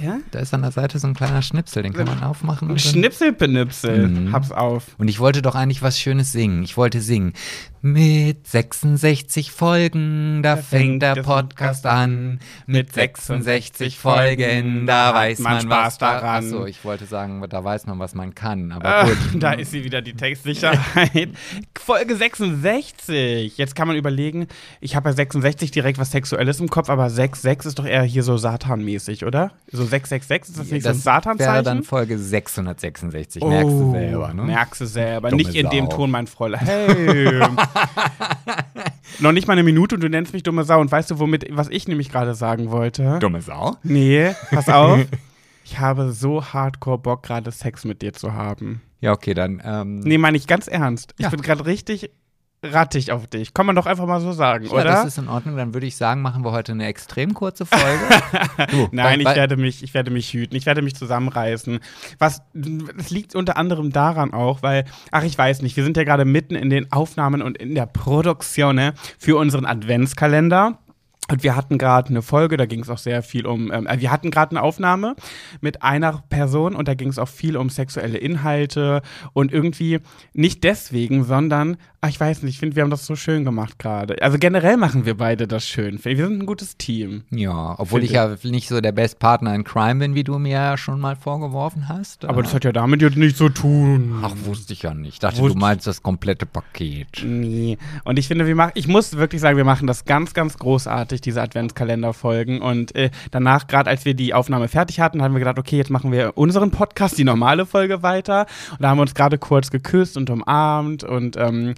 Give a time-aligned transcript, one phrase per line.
[0.00, 0.18] Ja?
[0.30, 2.70] da ist an der Seite so ein kleiner Schnipsel, den kann man aufmachen.
[2.70, 4.08] Und, Schnipselpenipsel.
[4.08, 4.32] Mhm.
[4.32, 4.84] Hab's auf.
[4.98, 6.62] und ich wollte doch eigentlich was Schönes singen.
[6.62, 7.32] Ich wollte singen.
[7.82, 12.40] Mit 66 Folgen, da fängt der Podcast an.
[12.66, 16.44] Mit 66 Folgen, da weiß man, Spaß was da- daran.
[16.44, 18.72] Achso, ich wollte sagen, da weiß man, was man kann.
[18.72, 19.16] Aber Ah, gut.
[19.40, 21.28] da ist sie wieder, die Textsicherheit.
[21.78, 23.56] Folge 66.
[23.56, 24.46] Jetzt kann man überlegen,
[24.80, 28.22] ich habe ja 66 direkt was Sexuelles im Kopf, aber 66 ist doch eher hier
[28.24, 29.52] so Satan-mäßig, oder?
[29.72, 31.64] So 666, ist das nicht so ein das wäre Satanzeichen?
[31.64, 33.42] dann Folge 666.
[33.42, 34.42] Merkst du selber, ne?
[34.42, 35.30] Oh, Merkst du selber.
[35.30, 35.96] Dumme nicht in dem Sau.
[35.96, 36.60] Ton, mein Fräulein.
[36.66, 37.40] Hey.
[39.20, 40.80] Noch nicht mal eine Minute und du nennst mich dumme Sau.
[40.80, 43.18] Und weißt du, womit, was ich nämlich gerade sagen wollte?
[43.20, 43.76] Dumme Sau.
[43.82, 45.00] Nee, pass auf.
[45.68, 48.82] Ich habe so hardcore Bock, gerade Sex mit dir zu haben.
[49.00, 49.60] Ja, okay, dann.
[49.64, 51.12] Ähm, Nee, meine ich ganz ernst.
[51.18, 51.30] Ich Ja.
[51.30, 52.12] bin gerade richtig
[52.62, 53.54] rattig auf dich.
[53.54, 54.84] Kann man doch einfach mal so sagen, ja, oder?
[54.84, 55.56] das ist in Ordnung.
[55.56, 58.66] Dann würde ich sagen, machen wir heute eine extrem kurze Folge.
[58.70, 61.80] du, Nein, ich werde mich, ich werde mich hüten, ich werde mich zusammenreißen.
[62.18, 62.42] Was,
[62.98, 66.24] es liegt unter anderem daran auch, weil, ach, ich weiß nicht, wir sind ja gerade
[66.24, 70.78] mitten in den Aufnahmen und in der Produktion ne, für unseren Adventskalender.
[71.28, 74.12] Und wir hatten gerade eine Folge, da ging es auch sehr viel um, ähm, wir
[74.12, 75.16] hatten gerade eine Aufnahme
[75.60, 79.98] mit einer Person und da ging es auch viel um sexuelle Inhalte und irgendwie
[80.34, 83.78] nicht deswegen, sondern, ach, ich weiß nicht, ich finde, wir haben das so schön gemacht
[83.78, 84.20] gerade.
[84.22, 85.98] Also generell machen wir beide das schön.
[86.04, 87.24] Wir sind ein gutes Team.
[87.30, 88.12] Ja, obwohl Finde ich
[88.44, 91.16] ja nicht so der Best Partner in Crime bin, wie du mir ja schon mal
[91.16, 92.24] vorgeworfen hast.
[92.24, 94.20] Aber Äh, das hat ja damit jetzt nichts zu tun.
[94.22, 95.14] Ach, wusste ich ja nicht.
[95.14, 97.22] Ich dachte, Wusste- du meinst das komplette Paket.
[97.24, 97.78] Nee.
[98.04, 101.20] Und ich finde, wir machen, ich muss wirklich sagen, wir machen das ganz, ganz großartig,
[101.20, 102.60] diese Adventskalender-Folgen.
[102.60, 105.90] Und äh, danach, gerade als wir die Aufnahme fertig hatten, haben wir gedacht, okay, jetzt
[105.90, 108.46] machen wir unseren Podcast, die normale Folge weiter.
[108.72, 111.74] Und da haben wir uns gerade kurz geküsst und umarmt und ähm,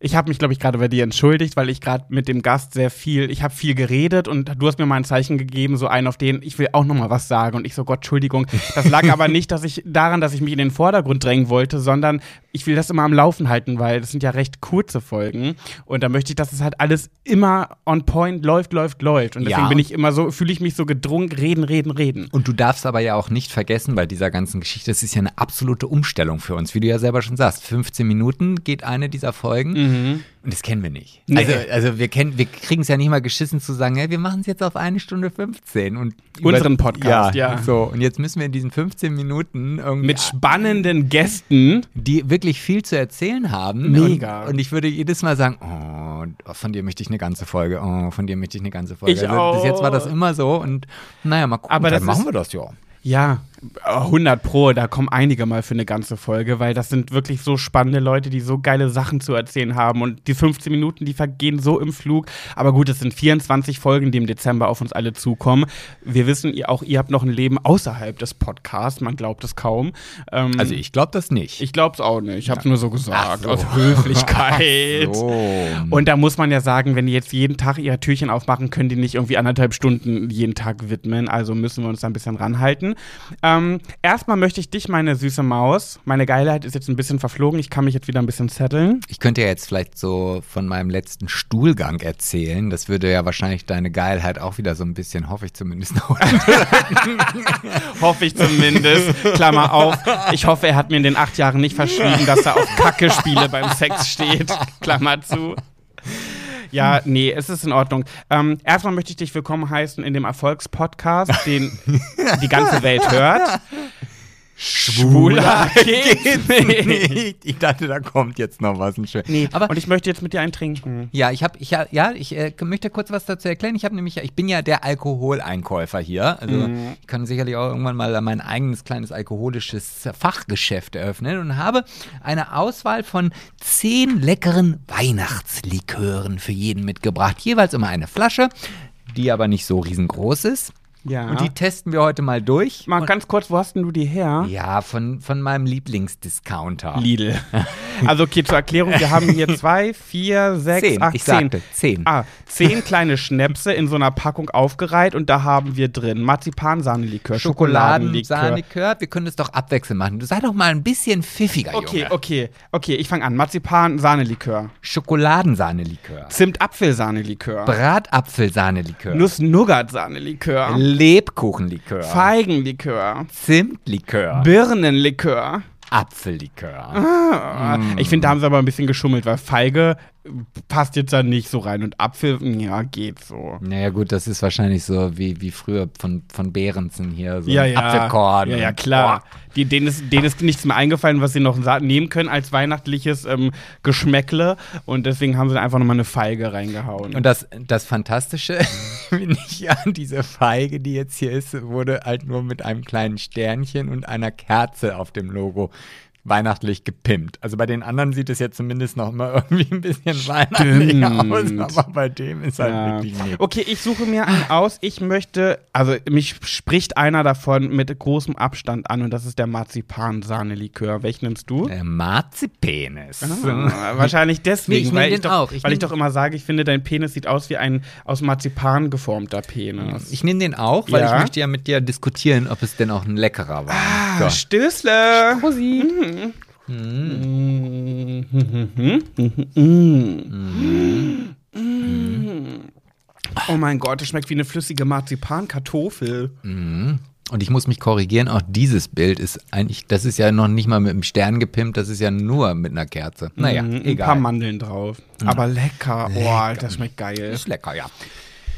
[0.00, 2.72] ich habe mich, glaube ich, gerade bei dir entschuldigt, weil ich gerade mit dem Gast
[2.74, 5.88] sehr viel, ich habe viel geredet und du hast mir mal ein Zeichen gegeben, so
[5.88, 7.56] einen, auf den ich will auch noch mal was sagen.
[7.56, 8.46] Und ich so, Gott, Entschuldigung.
[8.74, 11.80] Das lag aber nicht, dass ich daran, dass ich mich in den Vordergrund drängen wollte,
[11.80, 12.20] sondern
[12.52, 15.56] ich will das immer am Laufen halten, weil das sind ja recht kurze Folgen.
[15.84, 19.36] Und da möchte ich, dass es halt alles immer on point läuft, läuft, läuft.
[19.36, 19.68] Und deswegen Ja.
[19.68, 22.28] bin ich immer so, fühle ich mich so gedrungen, reden, reden, reden.
[22.30, 25.20] Und du darfst aber ja auch nicht vergessen bei dieser ganzen Geschichte, es ist ja
[25.20, 27.64] eine absolute Umstellung für uns, wie du ja selber schon sagst.
[27.64, 31.22] 15 Minuten geht eine dieser Folgen und das kennen wir nicht.
[31.26, 31.38] Nee.
[31.38, 34.18] Also, also wir kennen, wir kriegen es ja nicht mal geschissen zu sagen, hey, wir
[34.18, 37.58] machen es jetzt auf eine Stunde 15 und Unseren Podcast, ja.
[37.58, 41.84] So, und jetzt müssen wir in diesen 15 Minuten irgendwie Mit spannenden Gästen.
[41.94, 43.90] die wirklich viel zu erzählen haben.
[43.90, 44.42] Mega.
[44.42, 47.80] Und, und ich würde jedes Mal sagen, oh, von dir möchte ich eine ganze Folge,
[47.82, 49.12] oh, von dir möchte ich eine ganze Folge.
[49.14, 49.92] Ich also, bis jetzt war auch.
[49.94, 50.86] das immer so und
[51.24, 52.68] naja, mal gucken, Aber dann machen ist- wir das ja.
[53.02, 53.40] Ja,
[53.82, 57.56] 100 Pro, da kommen einige mal für eine ganze Folge, weil das sind wirklich so
[57.56, 61.58] spannende Leute, die so geile Sachen zu erzählen haben und die 15 Minuten, die vergehen
[61.58, 62.26] so im Flug.
[62.54, 65.64] Aber gut, es sind 24 Folgen, die im Dezember auf uns alle zukommen.
[66.04, 69.56] Wir wissen, ihr, auch ihr habt noch ein Leben außerhalb des Podcasts, man glaubt es
[69.56, 69.92] kaum.
[70.30, 71.60] Ähm, Also ich glaube das nicht.
[71.60, 73.50] ich glaub's auch nicht, ich hab's nur so gesagt, so.
[73.50, 75.12] aus Höflichkeit.
[75.14, 75.32] so.
[75.90, 78.88] Und da muss man ja sagen, wenn die jetzt jeden Tag ihre Türchen aufmachen, können
[78.88, 81.28] die nicht irgendwie anderthalb Stunden jeden Tag widmen.
[81.28, 82.94] Also müssen wir uns da ein bisschen ranhalten.
[83.42, 83.47] Ähm,
[84.02, 87.58] erstmal möchte ich dich, meine süße Maus, meine Geilheit ist jetzt ein bisschen verflogen.
[87.58, 89.00] Ich kann mich jetzt wieder ein bisschen zetteln.
[89.08, 92.70] ich könnte ja jetzt vielleicht so von meinem letzten Stuhlgang erzählen.
[92.70, 96.18] Das würde ja wahrscheinlich deine Geilheit auch wieder so ein bisschen, hoffe ich zumindest noch.
[98.00, 99.14] Hoffe ich zumindest.
[99.34, 99.96] Klammer auf.
[100.32, 103.48] Ich hoffe, er hat mir in den acht Jahren nicht verschwiegen, dass er auf Kacke-Spiele
[103.48, 104.52] beim Sex steht.
[104.80, 105.54] Klammer zu.
[106.70, 108.04] Ja, nee, es ist in Ordnung.
[108.30, 111.76] Ähm, erstmal möchte ich dich willkommen heißen in dem Erfolgspodcast, den
[112.42, 113.60] die ganze Welt hört.
[114.60, 117.36] Schwuler geht's nicht.
[117.44, 119.22] ich dachte, da kommt jetzt noch was ein schön.
[119.28, 121.08] Nee, aber und ich möchte jetzt mit dir einen trinken.
[121.12, 123.76] Ja, ich habe, ich, ja, ja, ich äh, möchte kurz was dazu erklären.
[123.76, 126.40] Ich habe nämlich, ich bin ja der Alkoholeinkäufer hier.
[126.42, 126.96] Also Mhm.
[127.00, 131.84] ich kann sicherlich auch irgendwann mal mein eigenes kleines alkoholisches Fachgeschäft eröffnen und habe
[132.20, 137.38] eine Auswahl von zehn leckeren Weihnachtslikören für jeden mitgebracht.
[137.40, 138.48] Jeweils immer eine Flasche,
[139.16, 140.72] die aber nicht so riesengroß ist.
[141.04, 141.26] Ja.
[141.30, 142.86] Und die testen wir heute mal durch.
[142.86, 144.44] Mal ganz kurz, wo hast denn du die her?
[144.48, 146.96] ja, von, von meinem Lieblingsdiscounter.
[147.00, 147.34] Lidl.
[148.06, 151.34] Also okay, zur Erklärung, wir haben hier zwei, vier, sechs, Zehn, acht, ich zehn.
[151.50, 152.02] sagte zehn.
[152.06, 157.40] Ah, zehn kleine Schnäpse in so einer Packung aufgereiht und da haben wir drin Marzipansahnelikör,
[157.40, 158.36] Schokoladenlikör.
[158.36, 159.00] Schokoladenlikör.
[159.00, 160.20] Wir können das doch abwechselnd machen.
[160.20, 162.12] Du sei doch mal ein bisschen pfiffiger, Okay, Junge.
[162.12, 163.34] okay, okay, ich fange an.
[163.34, 164.70] Marzipan-Sahnelikör.
[164.80, 166.28] Schokoladensahnelikör.
[166.28, 167.64] Zimt-Apfelsahnelikör.
[167.64, 169.16] Bratapfelsahnelikör.
[169.16, 170.78] Nuss-Nougat-Sahnelikör.
[170.98, 175.62] Lebkuchenlikör, Feigenlikör, Zimtlikör, Birnenlikör.
[175.90, 176.74] Apfellikör.
[176.94, 179.96] Ah, Ich finde, da haben sie aber ein bisschen geschummelt, weil Feige
[180.68, 183.58] passt jetzt da nicht so rein und Apfel, ja, geht so.
[183.60, 187.64] Naja gut, das ist wahrscheinlich so wie, wie früher von, von Behrensen hier, so Ja,
[187.64, 187.80] ja.
[187.80, 188.50] Apfelkorn.
[188.50, 189.22] Ja, ja, klar.
[189.56, 193.24] Die, denen, ist, denen ist nichts mehr eingefallen, was sie noch nehmen können als weihnachtliches
[193.24, 193.50] ähm,
[193.82, 194.56] Geschmäckle.
[194.84, 197.14] Und deswegen haben sie einfach nochmal eine Feige reingehauen.
[197.14, 198.58] Und das, das Fantastische,
[199.08, 203.18] finde ich ja, diese Feige, die jetzt hier ist, wurde halt nur mit einem kleinen
[203.18, 205.70] Sternchen und einer Kerze auf dem Logo
[206.28, 207.38] weihnachtlich gepimpt.
[207.42, 211.60] Also bei den anderen sieht es ja zumindest noch immer irgendwie ein bisschen weihnachtlich Stimmt.
[211.62, 212.86] aus, aber bei dem ist halt Ja.
[212.94, 213.40] wirklich nichts.
[213.40, 214.78] Okay, ich suche mir einen aus.
[214.80, 219.46] Ich möchte, also mich spricht einer davon mit großem Abstand an und das ist der
[219.46, 221.02] Marzipan-Sahne-Likör.
[221.02, 221.66] Welchen nimmst du?
[221.68, 223.22] Der Marzipenis.
[223.22, 225.52] Ah, wahrscheinlich deswegen, Nee, weil, den ich doch, auch.
[225.52, 228.20] Ich weil ich doch immer sage, ich finde, dein Penis sieht aus wie ein aus
[228.20, 230.10] Marzipan geformter Penis.
[230.12, 231.14] Ich nehme den auch, weil Ja.
[231.14, 233.74] ich möchte ja mit dir diskutieren, ob es denn auch ein leckerer war.
[233.74, 234.30] Ah, So.
[234.30, 235.36] Stößle!
[243.48, 246.30] Oh mein Gott, das schmeckt wie eine flüssige Marzipankartoffel.
[246.42, 250.66] Und ich muss mich korrigieren, auch dieses Bild ist eigentlich, das ist ja noch nicht
[250.66, 253.30] mal mit einem Stern gepimpt, das ist ja nur mit einer Kerze.
[253.36, 254.06] Naja, Mhm, Ein egal.
[254.06, 255.00] paar Mandeln drauf.
[255.24, 256.10] Aber lecker.
[256.14, 257.18] Oh, das schmeckt geil.
[257.18, 257.86] Ist lecker, ja.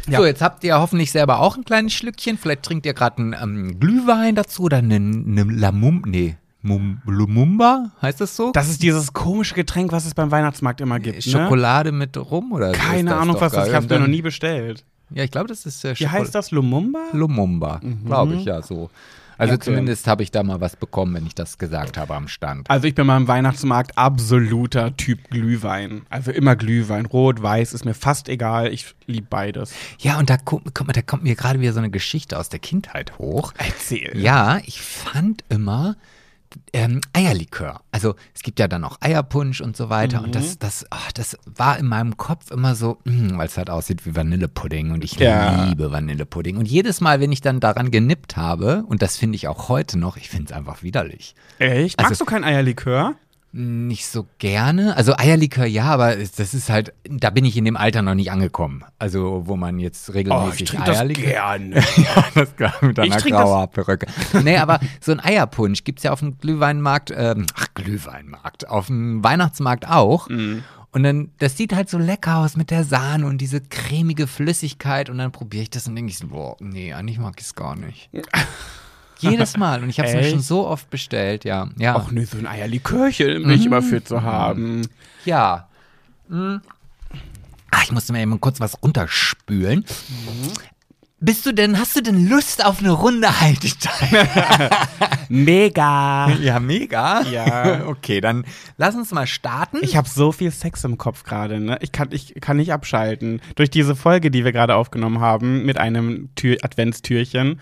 [0.08, 0.18] Ja.
[0.18, 2.38] So, jetzt habt ihr hoffentlich selber auch ein kleines Schlückchen.
[2.38, 7.90] Vielleicht trinkt ihr gerade einen ähm, Glühwein dazu oder einen, einen Lamum, nee, Mum, Lumumba,
[8.02, 8.52] heißt das so?
[8.52, 11.24] Das ist dieses komische Getränk, was es beim Weihnachtsmarkt immer gibt.
[11.26, 11.32] Ne?
[11.32, 13.68] Schokolade mit Rum oder Keine Ahnung, was das ist.
[13.70, 14.84] Ich habe Und mir noch nie bestellt.
[15.12, 16.50] Ja, ich glaube, das ist äh, Wie heißt das?
[16.50, 17.00] Lumumba?
[17.12, 18.90] Lumumba, glaube ich, ja, so.
[19.38, 19.64] Also Okay.
[19.64, 22.68] zumindest habe ich da mal was bekommen, wenn ich das gesagt habe am Stand.
[22.68, 26.02] Also ich bin beim Weihnachtsmarkt absoluter Typ Glühwein.
[26.10, 27.06] Also immer Glühwein.
[27.06, 28.70] Rot, weiß ist mir fast egal.
[28.70, 29.72] Ich liebe beides.
[29.98, 32.50] Ja, und da, gu- guck mal, da kommt mir gerade wieder so eine Geschichte aus
[32.50, 33.54] der Kindheit hoch.
[33.56, 34.12] Erzähl.
[34.14, 35.96] Ja, ich fand immer
[36.72, 37.80] ähm, Eierlikör.
[37.92, 40.22] Also es gibt ja dann auch Eierpunsch und so weiter.
[40.22, 43.70] Und das, das, ach, das war in meinem Kopf immer so, mm, weil es halt
[43.70, 44.90] aussieht wie Vanillepudding.
[44.90, 45.64] Und ich Ja.
[45.64, 46.56] liebe Vanillepudding.
[46.56, 49.98] Und jedes Mal, wenn ich dann daran genippt habe, und das finde ich auch heute
[49.98, 51.34] noch, ich finde es einfach widerlich.
[51.58, 51.98] Echt?
[51.98, 53.14] Also- Magst du kein Eierlikör?
[53.52, 54.96] Nicht so gerne.
[54.96, 58.14] Also Eierlikör ja, aber es- das ist halt, da bin ich in dem Alter noch
[58.14, 58.84] nicht angekommen.
[59.00, 61.24] Also wo man jetzt regelmäßig Eierlikör.
[61.24, 61.74] gerne.
[61.96, 64.06] ja, das klar mit einer Ich grauer Perücke.
[64.44, 69.24] Nee, aber so ein Eierpunsch gibt's ja auf dem Glühweinmarkt, ähm, ach Glühweinmarkt, auf dem
[69.24, 70.28] Weihnachtsmarkt auch.
[70.28, 70.62] Mhm.
[70.92, 75.08] Und dann, das sieht halt so lecker aus mit der Sahne und diese cremige Flüssigkeit
[75.10, 77.54] und dann probiere ich das und denke ich so, boah, nee, eigentlich mag ich es
[77.56, 78.10] gar nicht.
[79.22, 79.82] Jedes Mal.
[79.82, 81.68] Und ich habe es mir schon so oft bestellt, ja.
[81.78, 81.96] Ja.
[81.96, 84.04] Auch nur so ein Eierlikörchen bin ich immer für Mhm.
[84.06, 84.82] zu haben.
[85.24, 85.68] Ja.
[86.28, 86.60] Hm.
[87.72, 89.84] Ah, ich musste mir eben kurz was runterspülen.
[91.22, 94.26] Bist du denn, hast du denn Lust auf eine Runde Halteteil?
[95.28, 96.30] Mega.
[96.40, 97.20] ja, mega.
[97.22, 97.86] Ja.
[97.86, 98.44] Okay, dann
[98.78, 99.78] lass uns mal starten.
[99.82, 101.78] Ich habe so viel Sex im Kopf gerade, ne?
[101.82, 103.40] Ich kann, ich kann nicht abschalten.
[103.54, 107.60] Durch diese Folge, die wir gerade aufgenommen haben, mit einem Tür Adventstürchen,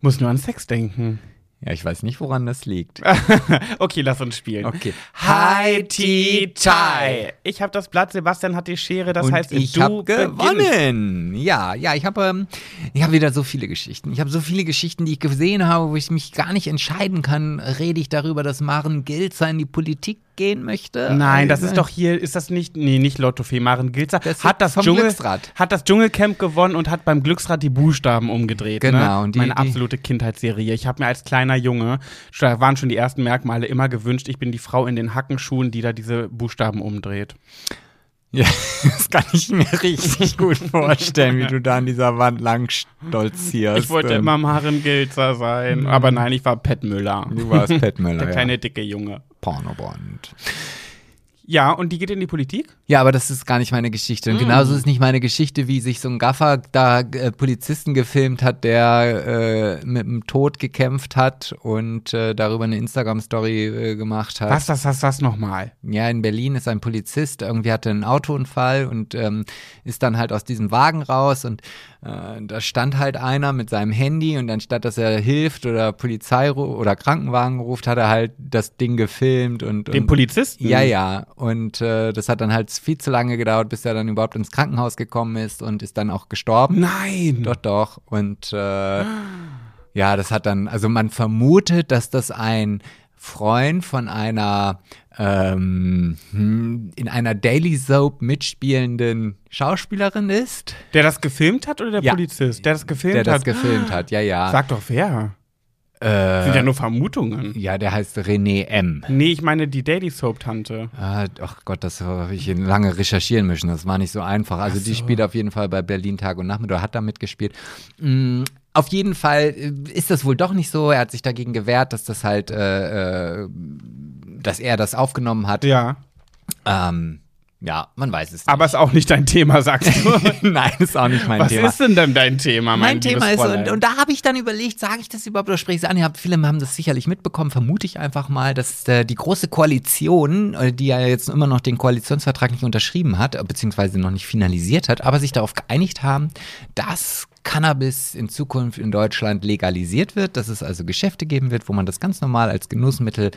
[0.00, 1.18] muss nur an Sex denken.
[1.60, 3.02] ja, ich weiß nicht, woran das liegt.
[3.78, 4.64] okay, lass uns spielen.
[4.64, 4.94] Okay.
[5.14, 7.34] Hi, Ti, Tai.
[7.42, 10.38] Ich habe das Blatt, Sebastian hat die Schere, das Und heißt, ich du habe beginnst.
[10.38, 11.34] gewonnen.
[11.34, 12.46] Ja, ja, ich habe ähm,
[12.94, 14.10] ich habe wieder so viele Geschichten.
[14.12, 17.20] Ich habe so viele Geschichten, die ich gesehen habe, wo ich mich gar nicht entscheiden
[17.22, 17.60] kann.
[17.60, 21.14] Rede ich darüber, dass Maren Gilzer in die Politik gehen möchte?
[21.14, 24.20] Nein, das Also- ist doch hier, ist das nicht, nee, nicht Lottofee, Maren Gilzer.
[24.20, 25.52] Das hat das, Dschungel, Glücksrad.
[25.54, 28.80] hat das Dschungelcamp gewonnen und hat beim Glücksrad die Buchstaben umgedreht.
[28.80, 29.24] Genau, Ne?
[29.24, 30.72] und die- Meine die- absolute Kindheitsserie.
[30.72, 31.98] Ich habe mir als kleiner Junge,
[32.40, 35.70] da waren schon die ersten Merkmale immer gewünscht, ich bin die Frau in den Hackenschuhen,
[35.70, 37.34] die da diese Buchstaben umdreht.
[38.32, 38.44] Ja,
[38.84, 43.78] das kann ich mir richtig gut vorstellen, wie du da an dieser Wand lang stolzierst.
[43.84, 47.26] Ich wollte Ähm, immer Maren Gilzer sein, aber nein, ich war Pat Müller.
[47.34, 48.32] Du warst Pat Müller, Der ja.
[48.32, 49.20] kleine dicke Junge.
[49.40, 50.34] Pornobond.
[51.46, 52.76] Ja, und die geht in die Politik?
[52.86, 54.30] Ja, aber das ist gar nicht meine Geschichte.
[54.30, 54.40] Und Mm.
[54.40, 58.62] genauso ist nicht meine Geschichte, wie sich so ein Gaffer da äh, Polizisten gefilmt hat,
[58.62, 64.48] der äh, mit dem Tod gekämpft hat und äh, darüber eine Instagram-Story äh, gemacht hat.
[64.50, 65.72] Was, was, was, was nochmal?
[65.82, 69.44] Ja, in Berlin ist ein Polizist, irgendwie hatte einen Autounfall und ähm,
[69.82, 71.62] ist dann halt aus diesem Wagen raus und
[72.02, 76.50] äh, da stand halt einer mit seinem Handy und anstatt dass er hilft oder Polizei
[76.50, 80.66] oder Krankenwagen ruft, hat er halt das Ding gefilmt und, Den und Polizisten?
[80.66, 81.26] ja, ja.
[81.36, 84.50] Und äh, das hat dann halt viel zu lange gedauert, bis er dann überhaupt ins
[84.50, 86.80] Krankenhaus gekommen ist und ist dann auch gestorben.
[86.80, 87.42] Nein.
[87.42, 88.00] Doch, doch.
[88.06, 89.04] Und äh,
[89.92, 92.82] ja, das hat dann, also man vermutet, dass das ein
[93.22, 94.80] Freund von einer
[95.18, 100.74] ähm, hm, in einer Daily Soap mitspielenden Schauspielerin ist.
[100.94, 102.14] Der das gefilmt hat oder der Ja.
[102.14, 102.64] Polizist?
[102.64, 103.44] Der das gefilmt Der das hat.
[103.44, 104.50] gefilmt hat, ja, ja.
[104.50, 105.34] Sag doch wer.
[106.00, 107.52] Äh, Sind ja nur Vermutungen.
[107.58, 109.04] ja, der heißt René M.
[109.08, 110.88] Nee, ich meine die Daily Soap-Tante.
[110.98, 113.68] Ah, ach Gott, das habe ich lange recherchieren müssen.
[113.68, 114.60] Das war nicht so einfach.
[114.60, 117.52] Also die spielt auf jeden Fall bei Berlin Tag und Nacht oder hat da mitgespielt.
[118.72, 120.90] Auf jeden Fall äh, ist das wohl doch nicht so.
[120.90, 123.48] Er hat sich dagegen gewehrt, dass das halt, äh, äh,
[124.40, 125.64] dass er das aufgenommen hat.
[125.64, 125.96] Ja.
[126.64, 127.20] Ähm,
[127.62, 128.48] ja, man weiß es nicht.
[128.48, 130.18] Aber ist auch nicht dein Thema, sagst du.
[130.48, 131.68] Nein, ist auch nicht mein Was Thema.
[131.68, 134.34] ist denn denn dein Thema, mein, mein Thema ist, und, und da habe ich dann
[134.36, 135.98] überlegt, sage ich das überhaupt oder spreche ich es an?
[135.98, 140.54] Ja, viele haben das sicherlich mitbekommen, vermute ich einfach mal, dass äh, die große Koalition,
[140.54, 144.88] äh, die ja jetzt immer noch den Koalitionsvertrag nicht unterschrieben hat, beziehungsweise noch nicht finalisiert
[144.88, 146.30] hat, aber sich darauf geeinigt haben,
[146.74, 151.72] dass Cannabis in Zukunft in Deutschland legalisiert wird, dass es also Geschäfte geben wird, wo
[151.72, 153.30] man das ganz normal als Genussmittel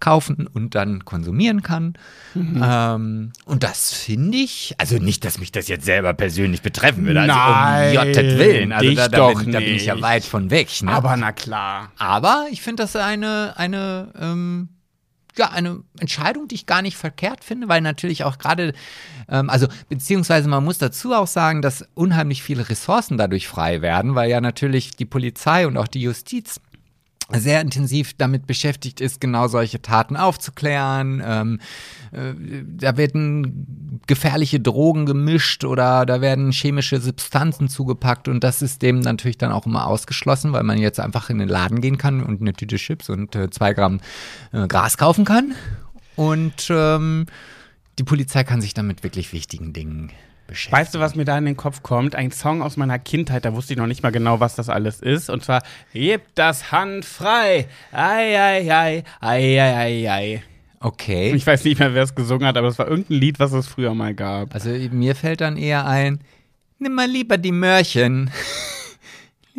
[0.00, 1.94] kaufen und dann konsumieren kann.
[2.34, 2.62] Mhm.
[2.64, 7.20] Ähm, und das finde ich, also nicht, dass mich das jetzt selber persönlich betreffen würde,
[7.20, 10.50] also Nein, um Jottet Willen, also da, da, bin, da bin ich ja weit von
[10.50, 10.68] weg.
[10.82, 10.90] Ne?
[10.90, 11.92] Aber na klar.
[11.98, 14.68] Aber ich finde das eine, eine, ähm,
[15.40, 18.74] ja, eine Entscheidung, die ich gar nicht verkehrt finde, weil natürlich auch gerade,
[19.28, 24.14] ähm, also beziehungsweise man muss dazu auch sagen, dass unheimlich viele Ressourcen dadurch frei werden,
[24.14, 26.60] weil ja natürlich die Polizei und auch die Justiz
[27.36, 31.22] sehr intensiv damit beschäftigt ist, genau solche Taten aufzuklären.
[31.24, 31.60] Ähm,
[32.12, 32.34] äh,
[32.66, 39.00] da werden gefährliche Drogen gemischt oder da werden chemische Substanzen zugepackt und das ist dem
[39.00, 42.40] natürlich dann auch immer ausgeschlossen, weil man jetzt einfach in den Laden gehen kann und
[42.40, 44.00] eine Tüte Chips und äh, zwei Gramm
[44.52, 45.54] äh, Gras kaufen kann.
[46.16, 47.26] Und ähm,
[47.98, 50.10] die Polizei kann sich dann mit wirklich wichtigen Dingen
[50.50, 50.80] beschäftigen.
[50.80, 52.14] Weißt du, was mir da in den Kopf kommt?
[52.14, 55.00] Ein Song aus meiner Kindheit, da wusste ich noch nicht mal genau, was das alles
[55.00, 55.30] ist.
[55.30, 57.68] Und zwar, Gib das Hand frei.
[57.92, 60.42] Ei, ei, ei, ei, ei, ei, ei.
[60.80, 61.32] Okay.
[61.34, 63.66] Ich weiß nicht mehr, wer es gesungen hat, aber es war irgendein Lied, was es
[63.66, 64.54] früher mal gab.
[64.54, 66.20] Also mir fällt dann eher ein,
[66.78, 68.30] nimm mal lieber die Möhrchen.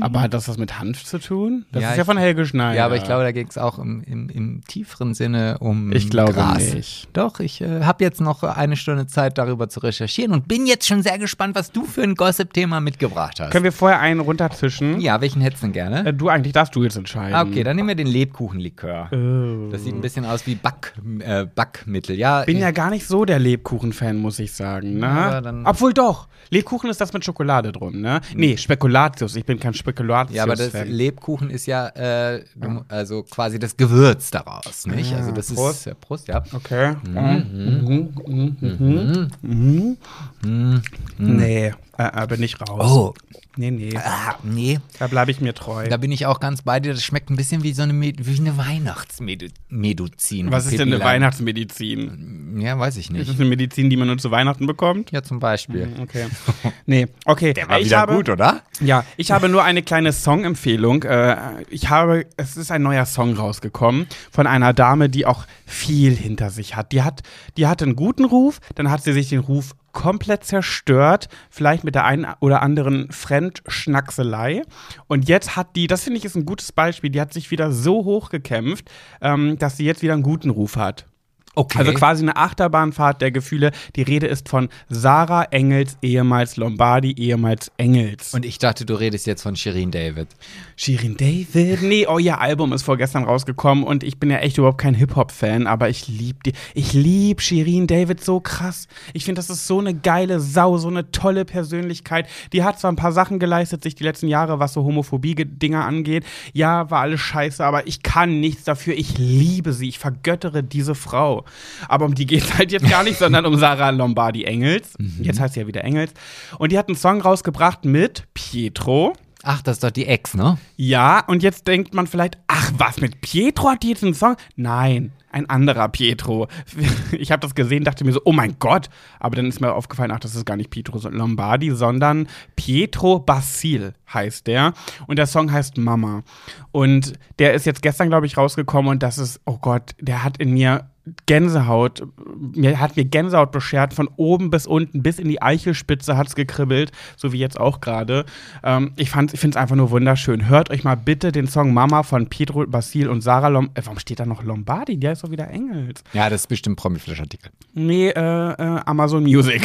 [0.00, 1.64] Aber hat das was mit Hanf zu tun?
[1.72, 2.76] Das Ja, ist ja ich- von Helge Schneider.
[2.78, 6.10] Ja, aber ich glaube, da ging es auch im, im, im tieferen Sinne um Ich
[6.10, 6.74] glaube Gras.
[6.74, 7.08] nicht.
[7.12, 10.86] Doch, ich äh, habe jetzt noch eine Stunde Zeit, darüber zu recherchieren und bin jetzt
[10.86, 13.50] schon sehr gespannt, was du für ein Gossip-Thema mitgebracht hast.
[13.50, 15.00] Können wir vorher einen runterzischen?
[15.00, 16.06] ja, welchen hättest du denn gerne?
[16.08, 17.34] Äh, Du eigentlich darfst du jetzt entscheiden.
[17.34, 19.08] Ah, okay, dann nehmen wir den Lebkuchenlikör.
[19.12, 19.70] Oh.
[19.70, 22.16] Das sieht ein bisschen aus wie Back, äh, Backmittel.
[22.16, 24.98] Ja, bin äh, ja gar nicht so der Lebkuchen-Fan, muss ich sagen.
[24.98, 25.08] Ne?
[25.08, 26.28] Aber dann- Obwohl doch.
[26.50, 28.20] Lebkuchen ist das mit Schokolade drum, ne?
[28.34, 29.36] Nee, Spekulatius.
[29.36, 30.34] Ich bin kein Spekulatius-Fan.
[30.36, 32.44] ja, aber das Lebkuchen ist ja äh,
[32.88, 35.12] also quasi das Gewürz daraus, nicht?
[35.14, 35.78] Ah, also das Prost.
[35.78, 36.44] ist ja Prost, ja.
[36.52, 36.94] Okay.
[37.02, 38.14] Mhm.
[38.26, 38.56] Mhm.
[38.62, 39.30] Mhm.
[39.42, 39.96] Mhm.
[40.44, 40.82] Mhm.
[41.18, 42.90] Nee, äh, bin ich raus.
[42.90, 43.14] Oh,
[43.54, 43.90] Nee, nee.
[43.98, 44.80] ah, nee.
[44.98, 45.86] Da bleibe ich mir treu.
[45.86, 46.94] Da bin ich auch ganz bei dir.
[46.94, 50.50] Das schmeckt ein bisschen wie so eine, Me- wie eine Weihnachtsmedizin.
[50.50, 52.60] Was ist denn eine Weihnachtsmedizin?
[52.60, 53.28] Ja, weiß ich Ist nicht.
[53.28, 55.10] das eine Medizin, die man nur zu Weihnachten bekommt?
[55.12, 55.88] Ja, zum Beispiel.
[56.00, 56.26] Okay.
[56.86, 57.52] Nee, okay.
[57.54, 58.62] Der war ich wieder habe, gut, oder?
[58.80, 61.02] Ja, ich habe nur eine kleine Songempfehlung.
[61.04, 61.36] Äh,
[61.68, 66.50] ich habe, es ist ein neuer Song rausgekommen von einer Dame, die auch viel hinter
[66.50, 66.92] sich hat.
[66.92, 67.22] Die hat,
[67.56, 71.94] die hatte einen guten Ruf, dann hat sie sich den Ruf komplett zerstört, vielleicht mit
[71.94, 74.62] der einen oder anderen Fremdschnackselei.
[75.06, 77.72] Und jetzt hat die, das finde ich ist ein gutes Beispiel, die hat sich wieder
[77.72, 81.06] so hochgekämpft, ähm, dass sie jetzt wieder einen guten Ruf hat.
[81.54, 81.78] Okay.
[81.78, 83.72] Also quasi eine Achterbahnfahrt der Gefühle.
[83.94, 88.32] Die Rede ist von Sarah Engels, ehemals Lombardi, ehemals Engels.
[88.32, 90.28] Und ich dachte, du redest jetzt von Shirin David.
[90.76, 91.82] Shirin David?
[91.82, 95.66] Nee, oh, ihr Album ist vorgestern rausgekommen und ich bin ja echt überhaupt kein Hip-Hop-Fan,
[95.66, 96.54] aber ich lieb die.
[96.72, 98.88] Ich lieb Shirin David so krass.
[99.12, 102.28] Ich finde, das ist so eine geile Sau, so eine tolle Persönlichkeit.
[102.54, 106.24] Die hat zwar ein paar Sachen geleistet, sich die letzten Jahre, was so Homophobie-Dinger angeht.
[106.54, 108.94] Ja, war alles scheiße, aber ich kann nichts dafür.
[108.94, 109.90] Ich liebe sie.
[109.90, 111.41] Ich vergöttere diese Frau.
[111.88, 114.94] Aber um die geht es halt jetzt gar nicht, sondern um Sarah Lombardi Engels.
[115.20, 116.12] Jetzt heißt sie ja wieder Engels.
[116.58, 119.14] Und die hat einen Song rausgebracht mit Pietro.
[119.44, 120.56] Ach, das ist doch die Ex, ne?
[120.76, 124.36] Ja, und jetzt denkt man vielleicht, ach was, mit Pietro hat die jetzt einen Song?
[124.54, 126.46] Nein, ein anderer Pietro.
[127.10, 128.88] Ich habe das gesehen, dachte mir so, oh mein Gott.
[129.18, 133.94] Aber dann ist mir aufgefallen, ach, das ist gar nicht Pietro Lombardi, sondern Pietro Basil
[134.14, 134.74] heißt der.
[135.08, 136.22] Und der Song heißt Mama.
[136.70, 140.36] Und der ist jetzt gestern, glaube ich, rausgekommen und das ist, oh Gott, der hat
[140.36, 140.88] in mir
[141.26, 142.06] Gänsehaut,
[142.54, 146.36] mir hat mir Gänsehaut beschert, von oben bis unten, bis in die Eichelspitze hat es
[146.36, 148.24] gekribbelt, so wie jetzt auch gerade.
[148.62, 150.48] Ähm, ich fand, ich finde es einfach nur wunderschön.
[150.48, 153.98] Hört euch mal bitte den Song Mama von Pietro Basil und Sarah Lom äh, Warum
[153.98, 154.96] steht da noch Lombardi?
[154.98, 156.04] Der ist doch wieder Engels.
[156.12, 157.50] Ja, das ist bestimmt Promi-Flash-Artikel.
[157.74, 159.62] Nee, äh, äh, Amazon Music.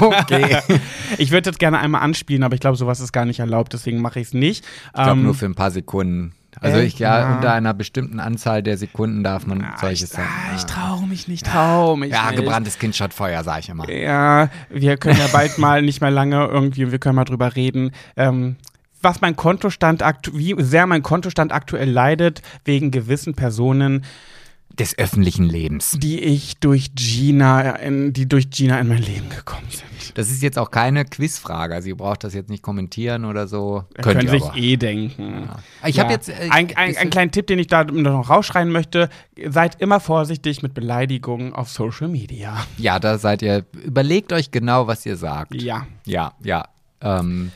[0.00, 0.58] okay.
[1.18, 4.00] ich würde jetzt gerne einmal anspielen, aber ich glaube, sowas ist gar nicht erlaubt, deswegen
[4.00, 4.64] mache ich es nicht.
[4.86, 6.94] Ich glaube Ähm, nur für ein paar Sekunden Also Echt?
[6.94, 7.34] ich ja, Ja.
[7.36, 10.28] unter einer bestimmten Anzahl der Sekunden darf man solches sagen.
[10.28, 12.40] Ah, ich traue mich nicht, traue mich Ja, nicht.
[12.40, 13.88] gebranntes Kind schaut Feuer, sag ich immer.
[13.90, 17.92] Ja, wir können ja bald mal nicht mehr lange irgendwie, wir können mal drüber reden,
[18.16, 18.56] ähm,
[19.02, 20.02] was mein Kontostand
[20.32, 24.04] wie sehr mein Kontostand aktuell leidet wegen gewissen Personen,
[24.80, 25.96] Des öffentlichen Lebens.
[26.00, 30.16] die ich durch Gina, in, die durch Gina in mein Leben gekommen sind.
[30.16, 31.74] Das ist jetzt auch keine Quizfrage.
[31.74, 33.84] Also ihr braucht das jetzt nicht kommentieren oder so.
[33.94, 35.48] Könnt Könnt ihr sich eh denken.
[35.86, 39.08] Ich habe jetzt, äh, ein, ein, einen kleinen Tipp, den ich da noch rausschreien möchte.
[39.48, 42.66] Seid immer vorsichtig mit Beleidigungen auf Social Media.
[42.78, 43.64] Ja, da seid ihr.
[43.84, 45.54] Überlegt euch genau, was ihr sagt.
[45.54, 45.86] Ja.
[46.06, 46.64] Ja, ja.
[47.02, 47.52] Ähm,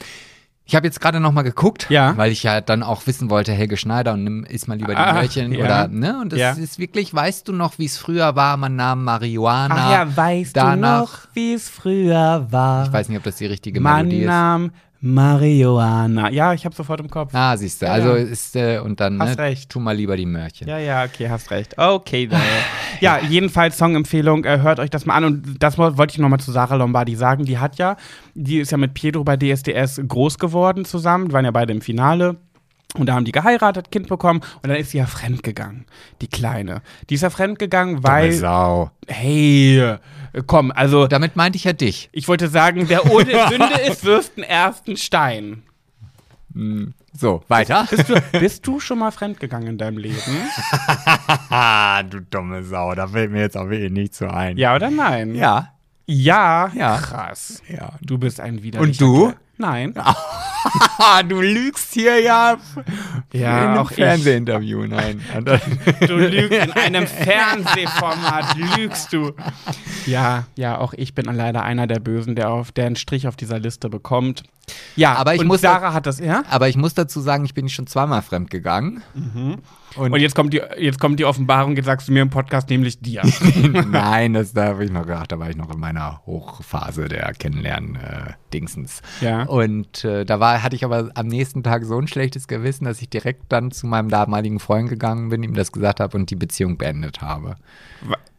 [0.67, 2.17] ich habe jetzt gerade noch mal geguckt, Ja.
[2.17, 5.01] weil ich ja dann auch wissen wollte, Helge Schneider und nimm, isst mal lieber die
[5.01, 5.65] Ah, Möhrchen ja.
[5.65, 6.19] oder ne?
[6.21, 6.53] Und das Ja.
[6.53, 8.57] ist wirklich, weißt du noch, wie es früher war?
[8.57, 9.75] Man nahm Marihuana.
[9.79, 12.87] Ach ja, weißt danach, du noch, wie es früher war?
[12.87, 14.27] Ich weiß nicht, ob das die richtige Man Melodie ist.
[14.29, 14.71] nahm
[15.05, 16.31] Marihuana.
[16.31, 17.31] Ja, ich habe sofort im Kopf.
[17.35, 17.87] Ah, siehst du.
[17.87, 18.23] Ja, Also ja.
[18.23, 19.71] ist äh, und dann Hast ne, recht.
[19.71, 20.67] tu mal lieber die Möhrchen.
[20.69, 21.77] Ja, ja, okay, hast recht.
[21.79, 22.41] Okay, dann.
[23.01, 25.25] ja, jedenfalls Songempfehlung, äh, hört euch das mal an.
[25.25, 27.45] Und das wo- wollte ich nochmal zu Sarah Lombardi sagen.
[27.45, 27.97] Die hat ja,
[28.35, 31.81] die ist ja mit Pietro bei DSDS groß geworden zusammen, die waren ja beide im
[31.81, 32.37] Finale.
[32.97, 35.85] Und da haben die geheiratet, Kind bekommen und dann ist sie ja fremdgegangen,
[36.23, 36.81] die Kleine.
[37.11, 38.91] Die ist ja fremdgegangen, Dumme weil, Sau.
[39.09, 39.97] hey,
[40.47, 42.09] komm, also Damit meinte ich ja dich.
[42.13, 45.63] ich wollte sagen, wer ohne Sünde ist, wirft den ersten Stein.
[47.13, 47.87] So, weiter.
[47.91, 50.15] Bist du, bist du schon mal fremdgegangen in deinem Leben?
[52.11, 54.57] Du dumme Sau, da fällt mir jetzt auch wirklich nicht so ein.
[54.57, 55.35] Ja oder nein?
[55.35, 55.74] Ja.
[56.07, 56.99] Ja, Ja.
[56.99, 57.63] krass.
[57.69, 57.93] Ja.
[58.03, 58.83] Du bist ein widerlicher.
[58.83, 59.27] Und du?
[59.29, 59.37] Kerl.
[59.57, 59.95] Nein.
[61.29, 62.57] du lügst hier ja
[63.33, 63.97] Ja, in einem auch ich.
[63.97, 64.87] Fernsehinterview.
[64.87, 65.23] Nein.
[66.01, 69.33] Du lügst in einem Fernsehformat, lügst du.
[70.07, 73.37] Ja, ja, auch ich bin leider einer der Bösen, der, auf, der einen Strich auf
[73.37, 74.43] dieser Liste bekommt.
[74.97, 76.43] Ja, Aber ich und muss Sarah hat das, ja?
[76.51, 79.03] Aber ich muss dazu sagen, ich bin schon zweimal fremd gegangen.
[79.97, 83.01] Und jetzt kommt die, jetzt kommt die Offenbarung, jetzt sagst du mir im Podcast, nämlich
[83.01, 83.23] dir.
[83.91, 87.33] Nein, das da habe ich noch gedacht, da war ich noch in meiner Hochphase der
[87.35, 89.03] Kennenlernen-Dingsens.
[89.21, 89.45] Ja.
[89.45, 93.01] Und äh, da war, hatte ich aber am nächsten Tag so ein schlechtes Gewissen, dass
[93.01, 96.37] ich direkt dann zu meinem damaligen Freund gegangen bin, ihm das gesagt habe und die
[96.37, 97.57] Beziehung beendet habe.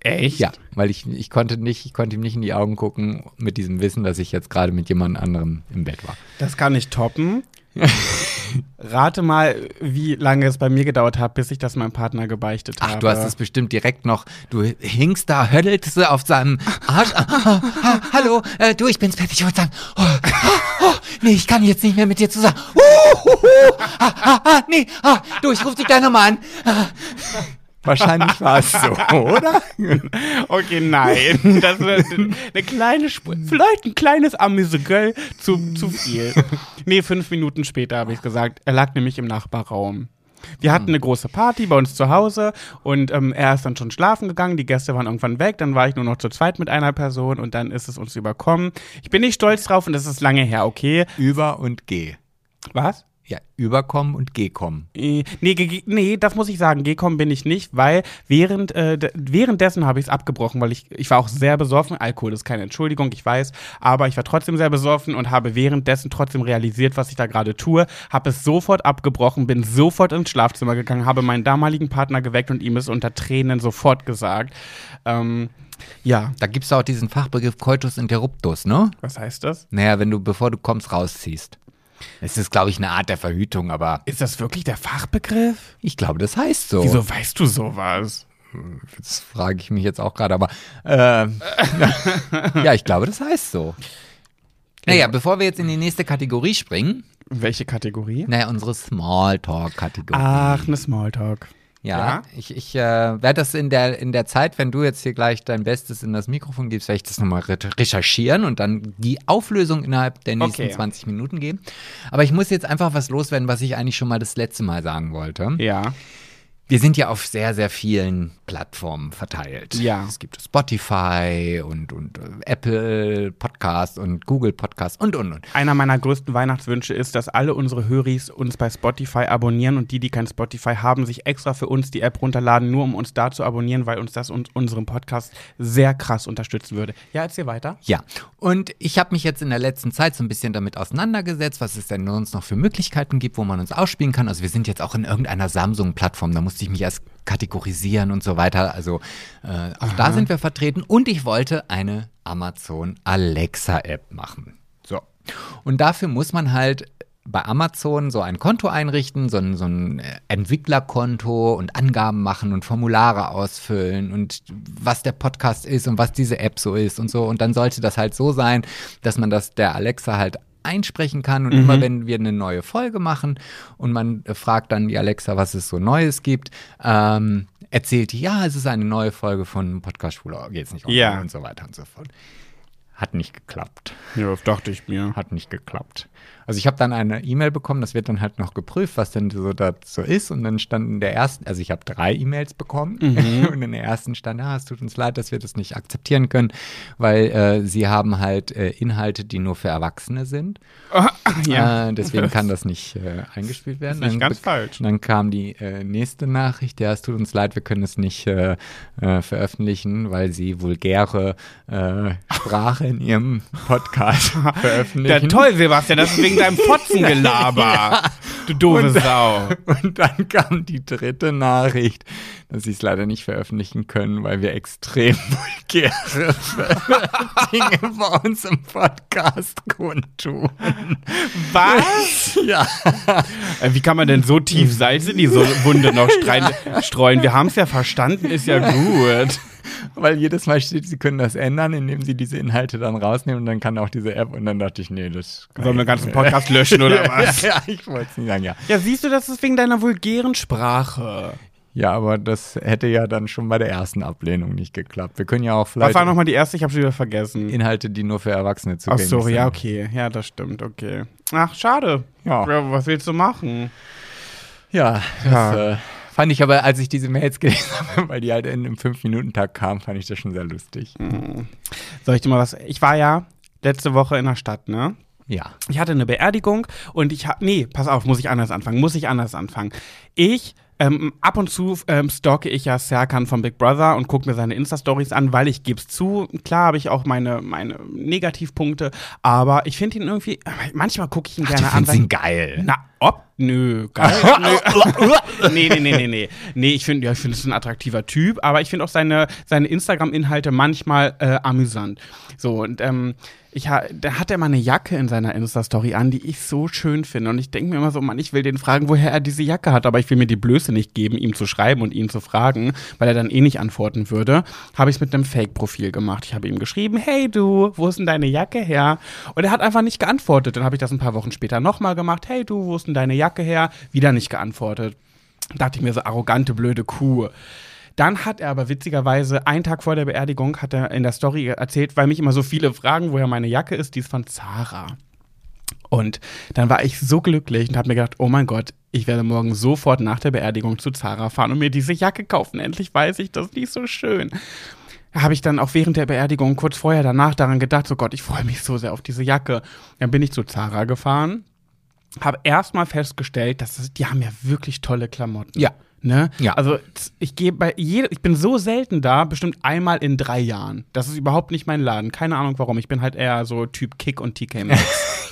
[0.01, 0.39] Echt?
[0.39, 3.57] Ja, weil ich, ich konnte nicht, ich konnte ihm nicht in die Augen gucken mit
[3.57, 6.15] diesem Wissen, dass ich jetzt gerade mit jemand anderem im Bett war.
[6.37, 7.43] Das kann ich toppen.
[8.77, 12.77] Rate mal, wie lange es bei mir gedauert hat, bis ich das meinem Partner gebeichtet
[12.79, 12.99] Ach, habe.
[12.99, 17.13] du hast es bestimmt direkt noch, du hingst da, hölzelst auf seinem Arsch.
[17.15, 20.03] Ah, ah, ah, hallo, äh, du, ich bin's, ich wollte sagen, oh,
[20.81, 22.57] oh, nee, ich kann jetzt nicht mehr mit dir zusammen.
[22.75, 26.37] Uh, uh, uh, ah, ah, ah, nee, ah, du, ich ruf dich gleich nochmal an.
[26.65, 26.85] Ah.
[27.85, 29.61] Wahrscheinlich war es so, oder?
[30.47, 31.59] Okay, nein.
[31.61, 36.33] Das wird eine kleine Spur, vielleicht ein kleines Amüsegöl zu, zu viel.
[36.85, 38.59] Nee, fünf Minuten später habe ich gesagt.
[38.65, 40.09] Er lag nämlich im Nachbarraum.
[40.59, 43.91] Wir hatten eine große Party bei uns zu Hause und ähm, er ist dann schon
[43.91, 44.57] schlafen gegangen.
[44.57, 45.57] Die Gäste waren irgendwann weg.
[45.57, 48.15] Dann war ich nur noch zu zweit mit einer Person und dann ist es uns
[48.15, 48.71] überkommen.
[49.01, 51.05] Ich bin nicht stolz drauf und das ist lange her, okay?
[51.17, 52.15] Über und geh.
[52.73, 53.05] Was?
[53.27, 54.87] Ja, überkommen und gehkommen.
[54.95, 56.83] Äh, Nee, nee, das muss ich sagen.
[56.83, 61.09] Gekommen bin ich nicht, weil während, äh, währenddessen habe ich es abgebrochen, weil ich, ich
[61.09, 61.97] war auch sehr besoffen.
[61.97, 66.11] Alkohol ist keine Entschuldigung, ich weiß, aber ich war trotzdem sehr besoffen und habe währenddessen
[66.11, 67.87] trotzdem realisiert, was ich da gerade tue.
[68.11, 72.61] Habe es sofort abgebrochen, bin sofort ins Schlafzimmer gegangen, habe meinen damaligen Partner geweckt und
[72.61, 74.53] ihm es unter Tränen sofort gesagt.
[75.03, 75.49] Ähm,
[76.03, 78.91] ja, Da gibt's auch diesen Fachbegriff Coitus interruptus, ne?
[79.01, 79.67] was heißt das?
[79.71, 81.57] Naja, wenn du, bevor du kommst, rausziehst.
[82.21, 85.75] Es ist, glaube ich, eine Art der Verhütung, aber Ist das wirklich der Fachbegriff?
[85.81, 86.83] ich glaube, das heißt so.
[86.83, 88.25] Wieso weißt du sowas?
[88.97, 90.47] Das frage ich mich jetzt auch gerade, aber
[90.85, 91.27] äh,
[92.63, 93.75] ja, ich glaube, das heißt so.
[94.85, 98.25] Naja, bevor wir jetzt in die nächste Kategorie springen, Welche Kategorie?
[98.27, 100.19] naja, unsere Smalltalk-Kategorie.
[100.21, 101.47] Ach, eine Smalltalk.
[101.85, 102.21] Ja, ja.
[102.35, 105.43] ich, ich äh, werde das in der, in der Zeit, wenn du jetzt hier gleich
[105.43, 109.19] dein Bestes in das Mikrofon gibst, werde ich das nochmal re recherchieren und dann die
[109.27, 110.71] Auflösung innerhalb der nächsten Okay.
[110.71, 111.59] 20 Minuten geben.
[112.11, 114.83] Aber ich muss jetzt einfach was loswerden, was ich eigentlich schon mal das letzte Mal
[114.83, 115.55] sagen wollte.
[115.59, 115.93] Ja.
[116.67, 119.75] Wir sind ja auf sehr, sehr vielen Plattformen verteilt.
[119.75, 120.03] Ja.
[120.07, 125.45] Es gibt Spotify und, und äh, Apple Podcast und Google Podcast und, und, und.
[125.53, 129.99] Einer meiner größten Weihnachtswünsche ist, dass alle unsere Höris uns bei Spotify abonnieren und die,
[129.99, 133.29] die kein Spotify haben, sich extra für uns die App runterladen, nur um uns da
[133.29, 136.95] zu abonnieren, weil uns das und unserem Podcast sehr krass unterstützen würde.
[137.13, 137.77] Ja, erzähl weiter.
[137.83, 138.03] Ja,
[138.37, 141.77] und ich habe mich jetzt in der letzten Zeit so ein bisschen damit auseinandergesetzt, was
[141.77, 144.27] es denn sonst noch für Möglichkeiten gibt, wo man uns ausspielen kann.
[144.27, 148.23] Also wir sind jetzt auch in irgendeiner Samsung-Plattform, da musste ich mich erst kategorisieren und
[148.23, 148.73] so weiter.
[148.73, 149.01] Also
[149.43, 150.83] äh, auch da sind wir vertreten.
[150.83, 154.57] Und ich wollte eine Amazon Alexa-App machen.
[154.87, 155.01] So.
[155.65, 156.85] Und dafür muss man halt
[157.27, 162.53] bei Amazon so ein Konto einrichten, so ein, so ein äh, Entwicklerkonto und Angaben machen
[162.53, 164.43] und Formulare ausfüllen und
[164.79, 167.25] was der Podcast ist und was diese App so ist und so.
[167.25, 168.61] Und dann sollte das halt so sein,
[169.01, 171.59] dass man das der Alexa halt einsprechen kann und Mhm.
[171.59, 173.39] immer wenn wir eine neue Folge machen
[173.77, 176.51] und man äh, fragt dann die Alexa, was es so Neues gibt,
[176.83, 180.99] ähm, erzählt die, ja, es ist eine neue Folge von Podcast Schule, geht's nicht online
[180.99, 181.21] Ja.
[181.21, 182.07] und so weiter und so fort.
[182.93, 183.93] Hat nicht geklappt.
[184.15, 185.13] Ja, dachte ich mir.
[185.15, 186.07] Hat nicht geklappt.
[186.47, 189.29] Also ich habe dann eine E-Mail bekommen, das wird dann halt noch geprüft, was denn
[189.29, 190.31] so dazu ist.
[190.31, 193.83] Und dann stand in der ersten, also ich habe drei E-Mails bekommen und in der
[193.83, 196.51] ersten stand, ah, es tut uns leid, dass wir das nicht akzeptieren können,
[196.97, 200.59] weil äh, sie haben halt äh, Inhalte, die nur für Erwachsene sind.
[201.47, 201.89] Ja.
[201.89, 203.95] Äh, deswegen kann das nicht äh, eingespielt werden.
[203.97, 204.77] Ist nicht Dann ganz falsch.
[204.79, 208.27] Dann kam die äh, nächste Nachricht, ja, es tut uns leid, wir können es nicht
[208.27, 208.55] äh,
[209.21, 211.35] veröffentlichen, weil sie vulgäre
[212.31, 215.29] Sprache in ihrem Podcast Ja, veröffentlichen.
[215.29, 218.01] toll, Sebastian, das ist wegen deinem Fotzengelaber.
[218.47, 219.49] Du doofe Sau.
[219.65, 222.05] Und dann kam die dritte Nachricht,
[222.49, 225.15] dass sie es leider nicht veröffentlichen können, weil wir extrem
[225.69, 225.91] vulgäre
[227.51, 230.49] Dinge bei uns im Podcast kundtun.
[231.51, 232.39] Was?
[232.45, 232.67] Ja.
[233.61, 236.45] Äh, Wie kann man denn so tief Salz in die so Wunde noch streuen?
[236.83, 237.21] streuen?
[237.23, 239.39] Wir haben es ja verstanden, ist ja gut.
[239.95, 243.45] Weil jedes Mal steht, sie können das ändern, indem sie diese Inhalte dann rausnehmen und
[243.47, 245.87] dann kann auch diese App und dann dachte ich, nee, das kann Sollen wir den
[245.87, 246.11] ganzen.
[246.11, 247.41] Podcast löschen oder was?
[247.41, 248.55] Ja, ja, ich wollte es nicht sagen, ja.
[248.67, 251.33] Ja, siehst du, das ist wegen deiner vulgären Sprache.
[251.75, 255.17] Ja, aber das hätte ja dann schon bei der ersten Ablehnung nicht geklappt.
[255.17, 256.55] Wir können ja auch Was vielleicht war nochmal die erste?
[256.55, 257.49] Ich habe schon wieder vergessen.
[257.49, 259.33] Inhalte, die nur für Erwachsene Ach zugänglich so, sind.
[259.35, 259.89] ja, okay.
[259.93, 261.03] Ja, das stimmt, okay.
[261.33, 262.05] Ach, schade.
[262.23, 262.49] Ja.
[262.49, 263.71] Ja, was willst du machen?
[264.71, 265.71] Ja, das Ja.
[265.73, 265.77] Äh,
[266.13, 269.53] fand ich aber, als ich diese Mails gelesen habe, weil die halt in einem 5-Minuten-Tag
[269.53, 270.93] kamen, fand ich das schon sehr lustig.
[272.05, 272.55] Soll ich dir mal was?
[272.65, 273.25] Ich war ja
[273.63, 274.95] letzte Woche in der Stadt, ne?
[275.27, 275.51] Ja.
[275.67, 278.95] Ich hatte eine Beerdigung und ich habe, nee, pass auf, muss ich anders anfangen, muss
[278.95, 279.71] ich anders anfangen.
[280.13, 284.27] Ich, ähm, ab und zu ähm, stalke ich ja Serkan von Big Brother und gucke
[284.27, 288.91] mir seine Insta-Stories an, weil ich geb's zu, klar habe ich auch meine, meine Negativpunkte,
[289.21, 290.39] aber ich finde ihn irgendwie,
[290.73, 291.87] manchmal gucke ich ihn gerne an.
[291.87, 292.61] weil- geil.
[292.65, 293.21] Na, ob?
[293.37, 294.13] Nö, geil.
[295.51, 296.29] Nee, nee, nee, nee, nee.
[296.53, 299.27] Nee, ich finde, ja, ich finde es ein attraktiver Typ, aber ich finde auch seine,
[299.45, 301.99] seine Instagram-Inhalte manchmal äh, amüsant.
[302.37, 303.15] So, und ähm,
[303.55, 306.67] ich ha, da hat er mal eine Jacke in seiner Insta-Story an, die ich so
[306.67, 307.29] schön finde.
[307.29, 309.71] Und ich denke mir immer so, Mann, ich will den fragen, woher er diese Jacke
[309.71, 312.19] hat, aber ich will mir die Blöße nicht geben, ihm zu schreiben und ihn zu
[312.19, 314.43] fragen, weil er dann eh nicht antworten würde.
[314.73, 316.25] Habe ich es mit einem Fake-Profil gemacht.
[316.25, 318.99] Ich habe ihm geschrieben, hey du, wo ist denn deine Jacke her?
[319.35, 320.57] Und er hat einfach nicht geantwortet.
[320.57, 322.27] Dann habe ich das ein paar Wochen später nochmal gemacht.
[322.27, 323.69] Hey du, wo ist denn deine Jacke her?
[323.91, 324.97] Wieder nicht geantwortet.
[325.55, 327.29] Dachte ich mir so, arrogante, blöde Kuh.
[327.95, 331.47] Dann hat er aber witzigerweise, einen Tag vor der Beerdigung, hat er in der Story
[331.47, 334.87] erzählt, weil mich immer so viele fragen, woher meine Jacke ist, die ist von Zara.
[335.89, 336.19] Und
[336.53, 339.55] dann war ich so glücklich und habe mir gedacht, oh mein Gott, ich werde morgen
[339.55, 342.59] sofort nach der Beerdigung zu Zara fahren und mir diese Jacke kaufen.
[342.59, 344.31] Endlich weiß ich das, die ist so schön.
[345.13, 348.21] Habe ich dann auch während der Beerdigung kurz vorher danach daran gedacht, so Gott, ich
[348.21, 349.61] freue mich so sehr auf diese Jacke.
[349.99, 351.45] Dann bin ich zu Zara gefahren,
[352.21, 355.59] habe erstmal festgestellt, dass es, die haben ja wirklich tolle Klamotten.
[355.59, 355.71] Ja.
[356.01, 356.29] Ne?
[356.37, 356.53] Ja.
[356.53, 356.77] Also
[357.17, 360.85] ich gehe bei jeder, ich bin so selten da, bestimmt einmal in drei Jahren.
[360.93, 362.11] Das ist überhaupt nicht mein Laden.
[362.11, 362.77] Keine Ahnung warum.
[362.77, 365.31] Ich bin halt eher so Typ Kick und TK Maxx.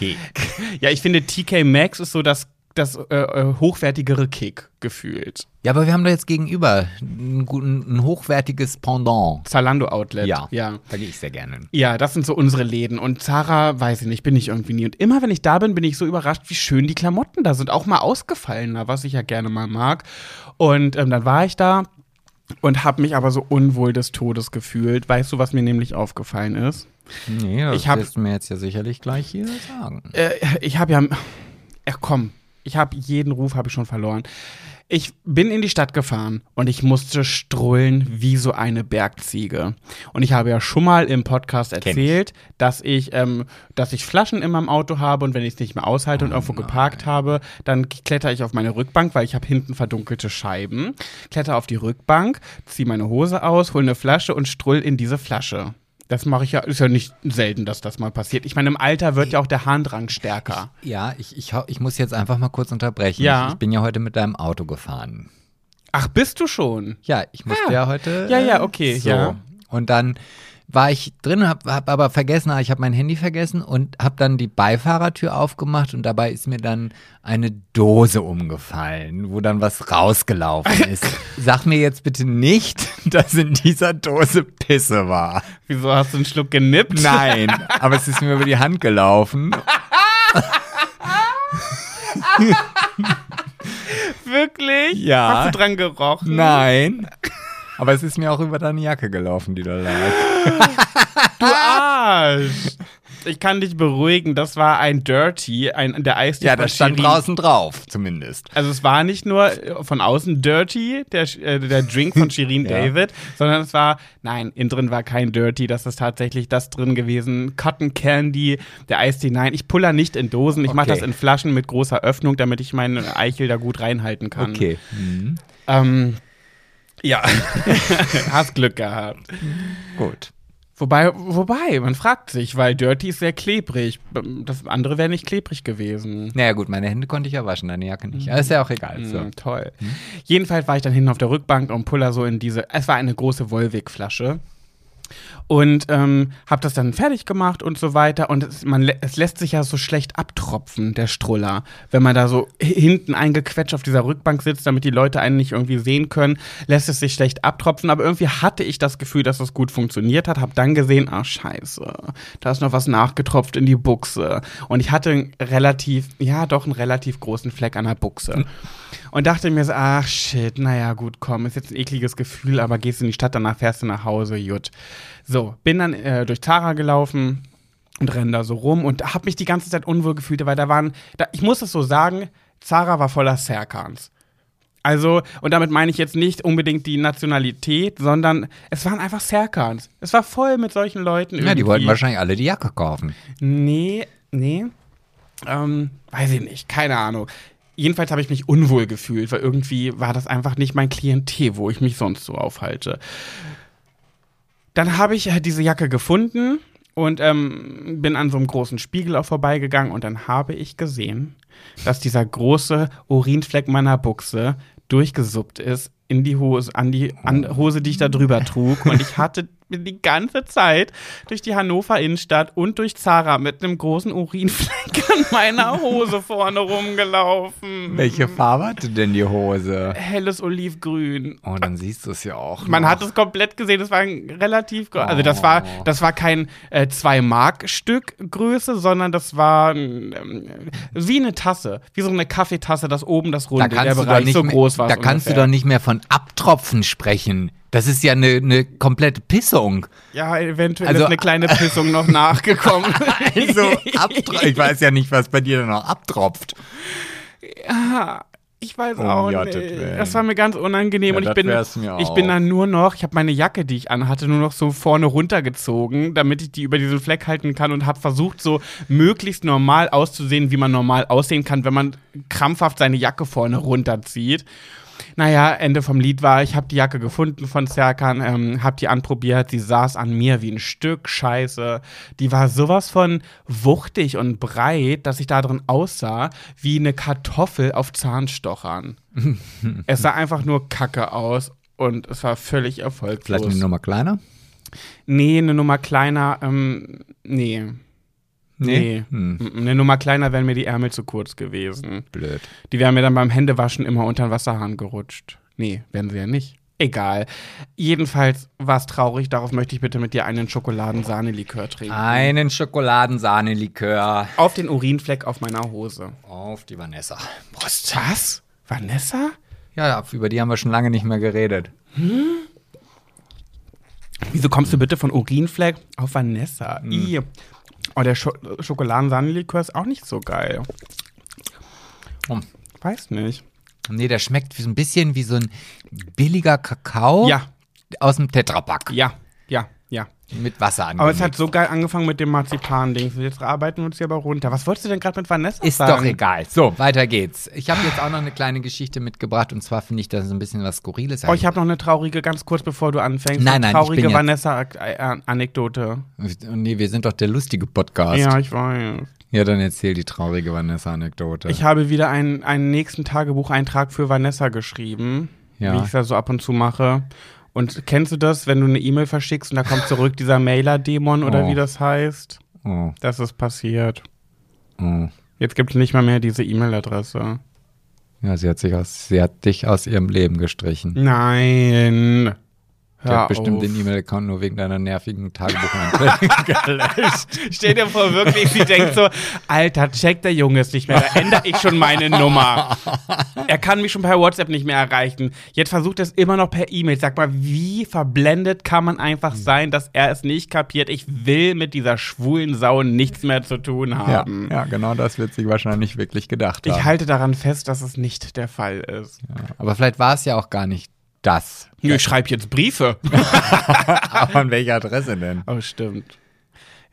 [0.80, 5.46] ja, ich finde TK Maxx ist so das, das äh, äh, hochwertigere Kick gefühlt.
[5.64, 9.46] Ja, aber wir haben da jetzt gegenüber ein, ein hochwertiges Pendant.
[9.48, 10.26] Zalando Outlet.
[10.26, 10.46] Ja.
[10.50, 10.78] ja.
[10.88, 11.60] Da gehe ich sehr gerne.
[11.72, 12.98] Ja, das sind so unsere Läden.
[12.98, 14.84] Und Zara, weiß ich nicht, bin ich irgendwie nie.
[14.84, 17.54] Und immer wenn ich da bin, bin ich so überrascht, wie schön die Klamotten da
[17.54, 17.70] sind.
[17.70, 20.04] Auch mal ausgefallener, was ich ja gerne mal mag.
[20.56, 21.82] Und ähm, dann war ich da
[22.60, 25.08] und habe mich aber so unwohl des Todes gefühlt.
[25.08, 26.86] Weißt du, was mir nämlich aufgefallen ist?
[27.26, 30.02] Nee, das Ich hab- wirst du mir jetzt ja sicherlich gleich hier sagen.
[30.12, 31.02] Äh, ich habe ja.
[31.88, 32.30] Ach komm,
[32.66, 34.24] ich habe jeden Ruf habe ich schon verloren.
[34.88, 39.74] Ich bin in die Stadt gefahren und ich musste strullen wie so eine Bergziege.
[40.12, 41.86] Und ich habe ja schon mal im Podcast ich.
[41.86, 45.60] erzählt, dass ich, ähm, dass ich Flaschen in meinem Auto habe und wenn ich es
[45.60, 49.34] nicht mehr aushalte und irgendwo geparkt habe, dann kletter ich auf meine Rückbank, weil ich
[49.34, 50.94] habe hinten verdunkelte Scheiben.
[51.30, 55.18] Kletter auf die Rückbank, ziehe meine Hose aus, hole eine Flasche und strull in diese
[55.18, 55.74] Flasche.
[56.08, 58.46] Das mache ich ja, ist ja nicht selten, dass das mal passiert.
[58.46, 60.70] Ich meine, im Alter wird ja auch der Harndrang stärker.
[60.82, 63.22] Ja, ich, ich, ich muss jetzt einfach mal kurz unterbrechen.
[63.22, 63.46] Ja.
[63.48, 65.30] Ich, ich bin ja heute mit deinem Auto gefahren.
[65.92, 66.96] Ach, bist du schon?
[67.02, 67.72] Ja, ich musste Ah.
[67.72, 68.28] ja heute.
[68.30, 69.08] Ja, ja, äh, okay, So.
[69.08, 69.36] ja.
[69.68, 70.16] Und dann
[70.68, 74.36] war ich drin, hab, hab aber vergessen, ich habe mein Handy vergessen und habe dann
[74.36, 80.90] die Beifahrertür aufgemacht und dabei ist mir dann eine Dose umgefallen, wo dann was rausgelaufen
[80.90, 81.06] ist.
[81.36, 85.42] Sag mir jetzt bitte nicht, dass in dieser Dose Pisse war.
[85.68, 87.00] Wieso hast du einen Schluck genippt?
[87.00, 89.52] Nein, aber es ist mir über die Hand gelaufen.
[94.24, 94.98] Wirklich?
[94.98, 95.44] Ja.
[95.44, 96.34] Hast du dran gerochen?
[96.34, 97.06] Nein.
[97.78, 99.92] Aber es ist mir auch über deine Jacke gelaufen, die da lag.
[101.38, 102.50] Du Arsch!
[103.26, 107.04] Ich kann dich beruhigen, das war ein Dirty, ein, der Eistee Ja, das stand Shirin.
[107.10, 108.46] draußen drauf, zumindest.
[108.54, 112.64] Also es war nicht nur äh, von außen Dirty, der, äh, der Drink von Shirin
[112.68, 112.78] Ja.
[112.86, 116.94] David, sondern es war, nein, innen drin war kein Dirty, das ist tatsächlich das drin
[116.94, 117.56] gewesen.
[117.56, 118.58] Cotton Candy,
[118.88, 121.00] der Eistee, nein, ich puller nicht in Dosen, ich mache Okay.
[121.00, 124.50] das in Flaschen mit großer Öffnung, damit ich meine Eichel da gut reinhalten kann.
[124.52, 124.78] Okay.
[124.92, 125.34] Mhm.
[125.66, 126.16] Ähm,
[127.02, 127.22] ja,
[128.30, 129.20] hast Glück gehabt.
[129.96, 130.30] Gut.
[130.78, 133.98] Wobei, wobei, man fragt sich, weil Dirty ist sehr klebrig.
[134.44, 136.30] Das andere wäre nicht klebrig gewesen.
[136.34, 138.28] Naja, gut, meine Hände konnte ich ja waschen, deine Jacke nicht.
[138.30, 139.02] Aber ist ja auch egal.
[139.06, 139.20] So.
[139.20, 139.72] Mm, toll.
[140.24, 142.96] Jedenfalls war ich dann hinten auf der Rückbank und puller so in diese, es war
[142.96, 144.40] eine große Volvic-Flasche.
[145.48, 148.30] Und ähm, habe das dann fertig gemacht und so weiter.
[148.30, 151.62] Und es, man, es lässt sich ja so schlecht abtropfen, der Struller.
[151.90, 155.52] Wenn man da so hinten eingequetscht auf dieser Rückbank sitzt, damit die Leute einen nicht
[155.52, 157.90] irgendwie sehen können, lässt es sich schlecht abtropfen.
[157.90, 160.38] Aber irgendwie hatte ich das Gefühl, dass das gut funktioniert hat.
[160.38, 161.92] Hab dann gesehen, ah scheiße,
[162.40, 164.40] da ist noch was nachgetropft in die Buchse.
[164.68, 168.44] Und ich hatte relativ, ja doch einen relativ großen Fleck an der Buchse.
[169.10, 172.78] Und dachte mir so, ach shit, naja, gut, komm, ist jetzt ein ekliges Gefühl, aber
[172.78, 174.70] gehst in die Stadt, danach fährst du nach Hause, gut.
[175.24, 177.42] So, bin dann äh, durch Zara gelaufen
[178.00, 180.68] und renn da so rum und hab mich die ganze Zeit unwohl gefühlt, weil da
[180.68, 182.28] waren, da, ich muss es so sagen,
[182.60, 184.10] Zara war voller Serkans.
[184.86, 189.90] Also, und damit meine ich jetzt nicht unbedingt die Nationalität, sondern es waren einfach Serkans.
[190.00, 191.34] Es war voll mit solchen Leuten.
[191.34, 191.66] Ja, die irgendwie.
[191.66, 193.12] wollten wahrscheinlich alle die Jacke kaufen.
[193.40, 194.66] Nee, nee.
[195.44, 197.26] Ähm, weiß ich nicht, keine Ahnung.
[197.76, 201.70] Jedenfalls habe ich mich unwohl gefühlt, weil irgendwie war das einfach nicht mein Klientel, wo
[201.70, 202.98] ich mich sonst so aufhalte.
[204.74, 206.58] Dann habe ich äh, diese Jacke gefunden
[206.94, 211.34] und ähm, bin an so einem großen Spiegel auch vorbeigegangen und dann habe ich gesehen,
[211.84, 214.56] dass dieser große Urinfleck meiner Buchse
[214.88, 218.86] durchgesuppt ist in die Hose, an die an Hose, die ich da drüber trug.
[218.86, 220.92] Und ich hatte bin die ganze Zeit
[221.28, 226.60] durch die Hannover Innenstadt und durch Zara mit einem großen Urinfleck an meiner Hose vorne
[226.60, 227.96] rumgelaufen.
[227.96, 229.92] Welche Farbe hatte denn die Hose?
[229.96, 231.40] Helles Olivgrün.
[231.44, 232.66] Oh, dann siehst du es ja auch.
[232.68, 232.90] Man noch.
[232.90, 235.82] hat es komplett gesehen, das war ein relativ, gro- also das war, Oh.
[235.84, 240.14] das war kein äh, zwei Mark Stück Größe, sondern das war ähm,
[240.92, 244.04] wie eine Tasse, wie so eine Kaffeetasse, das oben das da runde, der du doch
[244.04, 244.88] Bereich nicht so mehr, groß war.
[244.88, 245.44] da kannst du ungefähr.
[245.46, 247.50] doch nicht mehr von Abtropfen sprechen.
[247.70, 249.86] Das ist ja eine, eine komplette Pissung.
[250.12, 252.92] Ja, eventuell Also- ist eine kleine Pissung noch nachgekommen.
[253.34, 253.70] Also,
[254.42, 256.54] ich weiß ja nicht, was bei dir noch abtropft.
[257.68, 258.24] Ja,
[258.58, 259.58] ich weiß Um auch nicht.
[259.98, 261.50] Das war mir ganz unangenehm Ja, und ich bin,
[261.98, 264.70] ich bin dann nur noch, ich habe meine Jacke, die ich anhatte, nur noch so
[264.70, 269.44] vorne runtergezogen, damit ich die über diesen Fleck halten kann und habe versucht, so möglichst
[269.44, 271.96] normal auszusehen, wie man normal aussehen kann, wenn man
[272.28, 274.44] krampfhaft seine Jacke vorne runterzieht.
[275.18, 278.86] Naja, Ende vom Lied war, ich habe die Jacke gefunden von Serkan, ähm, habe die
[278.86, 281.80] anprobiert, sie saß an mir wie ein Stück Scheiße.
[282.20, 286.28] Die war sowas von wuchtig und breit, dass ich da drin aussah
[286.60, 288.98] wie eine Kartoffel auf Zahnstochern.
[289.86, 293.24] es sah einfach nur kacke aus und es war völlig erfolglos.
[293.24, 294.18] Vielleicht eine Nummer kleiner?
[295.06, 297.64] nee, eine Nummer kleiner, ähm, nee.
[298.58, 299.04] Nee.
[299.10, 302.04] Hm, Mm, Eine Nummer kleiner wären mir die Ärmel zu kurz gewesen.
[302.12, 302.40] blöd.
[302.72, 305.38] Die wären mir dann beim Händewaschen immer unter den Wasserhahn gerutscht.
[305.56, 306.56] Nee, werden sie ja nicht.
[306.78, 307.24] Egal.
[307.76, 309.30] Jedenfalls war es traurig.
[309.30, 311.94] Darauf möchte ich bitte mit dir einen Schokoladensahnelikör trinken.
[311.94, 316.12] Einen Schokoladensahnelikör Auf den Urinfleck auf meiner Hose.
[316.28, 317.16] auf die Vanessa.
[317.52, 317.96] Prost.
[317.96, 318.42] Was?
[318.68, 319.30] Vanessa?
[319.74, 321.70] Ja, über die haben wir schon lange nicht mehr geredet.
[324.32, 326.82] Wieso kommst du bitte von Urinfleck auf Vanessa?
[326.84, 327.20] I.
[327.96, 328.30] Oh, der Scho
[328.60, 330.62] Schokoladensahnelikör ist auch nicht so geil.
[332.28, 332.42] Hm.
[332.82, 333.42] Weiß nicht.
[333.88, 335.50] Nee, der schmeckt wie so ein bisschen wie so ein
[336.14, 337.46] billiger Kakao Ja,
[338.00, 339.14] aus dem Tetrapack ja,
[339.48, 340.06] ja, ja.
[340.40, 343.12] mit Wasser Aber es hat so geil angefangen mit dem Marzipan-Ding.
[343.18, 344.50] Jetzt arbeiten wir uns hier aber runter.
[344.50, 345.92] Was wolltest du denn gerade mit Vanessa Ist sagen?
[345.92, 346.44] doch egal.
[346.48, 347.48] So, weiter geht's.
[347.54, 350.38] Ich habe jetzt auch noch eine kleine Geschichte mitgebracht und zwar finde ich das ein
[350.38, 351.24] bisschen was Skurriles.
[351.26, 353.40] Oh, ich habe noch eine traurige, ganz kurz bevor du anfängst.
[353.42, 355.98] Nein, eine nein, ich traurige Vanessa-Anekdote.
[356.50, 358.18] nee, wir sind doch der lustige Podcast.
[358.18, 359.02] Ja, ich weiß.
[359.30, 361.48] Ja, dann erzähl die traurige Vanessa-Anekdote.
[361.48, 365.72] Ich habe wieder einen, einen nächsten Tagebucheintrag für Vanessa geschrieben, Ja.
[365.74, 367.02] wie ich es ja so ab und zu mache.
[367.56, 371.22] Und kennst du das, wenn du eine E-Mail verschickst und da kommt zurück dieser Mailer-Dämon
[371.22, 371.48] oder Oh.
[371.48, 372.38] wie das heißt?
[372.66, 374.02] Oh, Das ist passiert.
[374.78, 375.08] oh.
[375.38, 377.38] Jetzt gibt es nicht mal mehr diese E-Mail-Adresse.
[378.20, 380.92] Ja, sie hat, sich aus, sie hat dich aus ihrem Leben gestrichen.
[380.96, 382.34] Nein.
[383.08, 383.62] Der hat bestimmt auf.
[383.62, 386.28] den E-Mail-Account nur wegen deiner nervigen Tagebucheinträge
[386.64, 387.26] gelöscht.
[387.50, 389.08] Stell dir vor, wirklich, sie denkt so,
[389.48, 392.76] Alter, checkt der Junge es nicht mehr, da ändere ich schon meine Nummer.
[393.46, 395.32] Er kann mich schon per WhatsApp nicht mehr erreichen.
[395.52, 396.98] Jetzt versucht er es immer noch per E-Mail.
[396.98, 400.88] Sag mal, wie verblendet kann man einfach sein, dass er es nicht kapiert?
[400.88, 404.48] Ich will mit dieser schwulen Sau nichts mehr zu tun Ja, haben.
[404.50, 406.84] ja, genau das wird sich wahrscheinlich wirklich gedacht Ich haben.
[406.84, 409.20] halte daran fest, dass es nicht der Fall ist.
[409.28, 410.90] Ja, aber vielleicht war es ja auch gar nicht
[411.26, 411.68] das.
[411.80, 412.98] Ich schreibe jetzt Briefe.
[414.10, 415.42] Aber an welcher Adresse denn?
[415.46, 416.18] Oh, stimmt.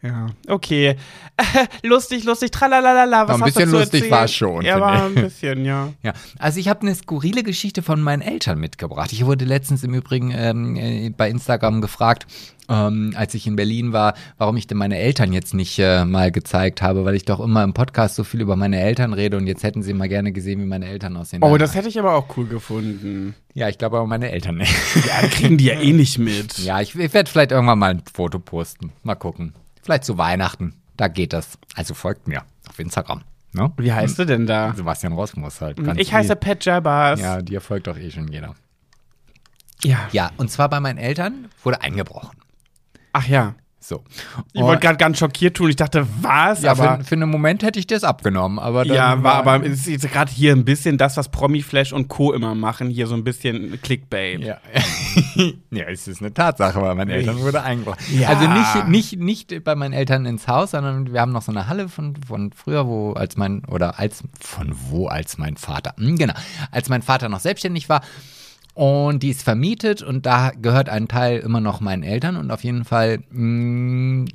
[0.03, 0.97] Ja, okay.
[1.83, 3.25] lustig, lustig, tralalala.
[3.25, 4.11] Was ein bisschen lustig erzählen?
[4.11, 5.93] war's schon, Ja, war ein bisschen, ja.
[6.03, 9.13] Ja, also ich habe eine skurrile Geschichte von meinen Eltern mitgebracht.
[9.13, 12.27] Ich wurde letztens im Übrigen ähm, äh, bei Instagram gefragt,
[12.69, 16.31] ähm, als ich in Berlin war, warum ich denn meine Eltern jetzt nicht äh, mal
[16.31, 19.47] gezeigt habe, weil ich doch immer im Podcast so viel über meine Eltern rede und
[19.47, 21.43] jetzt hätten sie mal gerne gesehen, wie meine Eltern aussehen.
[21.43, 23.35] Oh, das hätte ich aber auch cool gefunden.
[23.53, 24.73] ja, ich glaube aber meine Eltern nicht.
[25.05, 26.57] Ja, kriegen die ja eh nicht mit.
[26.63, 28.91] ja, ich, ich werde vielleicht irgendwann mal ein Foto posten.
[29.03, 29.53] Mal gucken.
[29.81, 30.75] Vielleicht zu Weihnachten.
[30.95, 31.57] Da geht das.
[31.75, 33.21] Also folgt mir auf Instagram.
[33.51, 33.71] Ne?
[33.77, 34.73] Wie heißt du denn da?
[34.73, 35.77] Sebastian Rosmus halt.
[35.97, 36.35] Ich heiße.
[36.35, 37.19] Pat Jabas.
[37.19, 38.55] Ja, dir folgt doch eh schon jeder.
[39.83, 40.07] ja.
[40.11, 42.42] Ja, und zwar bei meinen Eltern wurde eingebrochen.
[43.13, 43.55] Ach ja.
[43.83, 44.01] So.
[44.53, 45.69] Ich wollte gerade ganz schockiert tun.
[45.69, 46.61] Ich dachte, was?
[46.61, 49.65] ja, aber für, für einen Moment hätte ich das abgenommen, aber dann ja, war aber
[49.65, 52.31] es ist jetzt gerade hier ein bisschen das, was Promiflash und Co.
[52.31, 52.89] immer machen.
[52.89, 54.39] Hier so ein bisschen Clickbait.
[54.39, 54.57] Ja.
[55.71, 57.99] ja, es ist eine Tatsache, weil meine Eltern wurde eingebrochen.
[58.17, 58.29] Ja.
[58.29, 61.67] Also nicht, nicht, nicht bei meinen Eltern ins Haus, sondern wir haben noch so eine
[61.67, 66.17] Halle von, von früher, wo als mein, oder als, von wo als mein Vater, hm,
[66.17, 66.35] genau,
[66.71, 68.01] als mein Vater noch selbstständig war.
[68.73, 72.63] Und die ist vermietet und da gehört ein Teil immer noch meinen Eltern und auf
[72.63, 74.25] jeden Fall mh,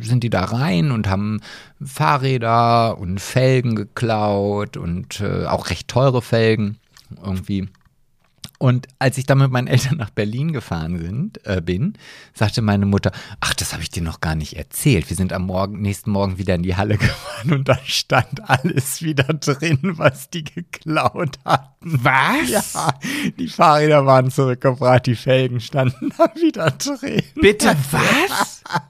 [0.00, 1.40] sind die da rein und haben
[1.84, 6.78] Fahrräder und Felgen geklaut und äh, auch recht teure Felgen
[7.24, 7.68] irgendwie.
[8.62, 11.94] Und als ich dann mit meinen Eltern nach Berlin gefahren sind, äh, bin,
[12.34, 15.08] sagte meine Mutter, ach, das habe ich dir noch gar nicht erzählt.
[15.08, 19.00] Wir sind am Morgen, nächsten Morgen wieder in die Halle gefahren und da stand alles
[19.00, 21.70] wieder drin, was die geklaut hatten.
[21.80, 22.74] Was?
[22.74, 22.94] Ja,
[23.38, 27.22] die Fahrräder waren zurückgebracht, die Felgen standen da wieder drin.
[27.36, 28.62] Bitte was?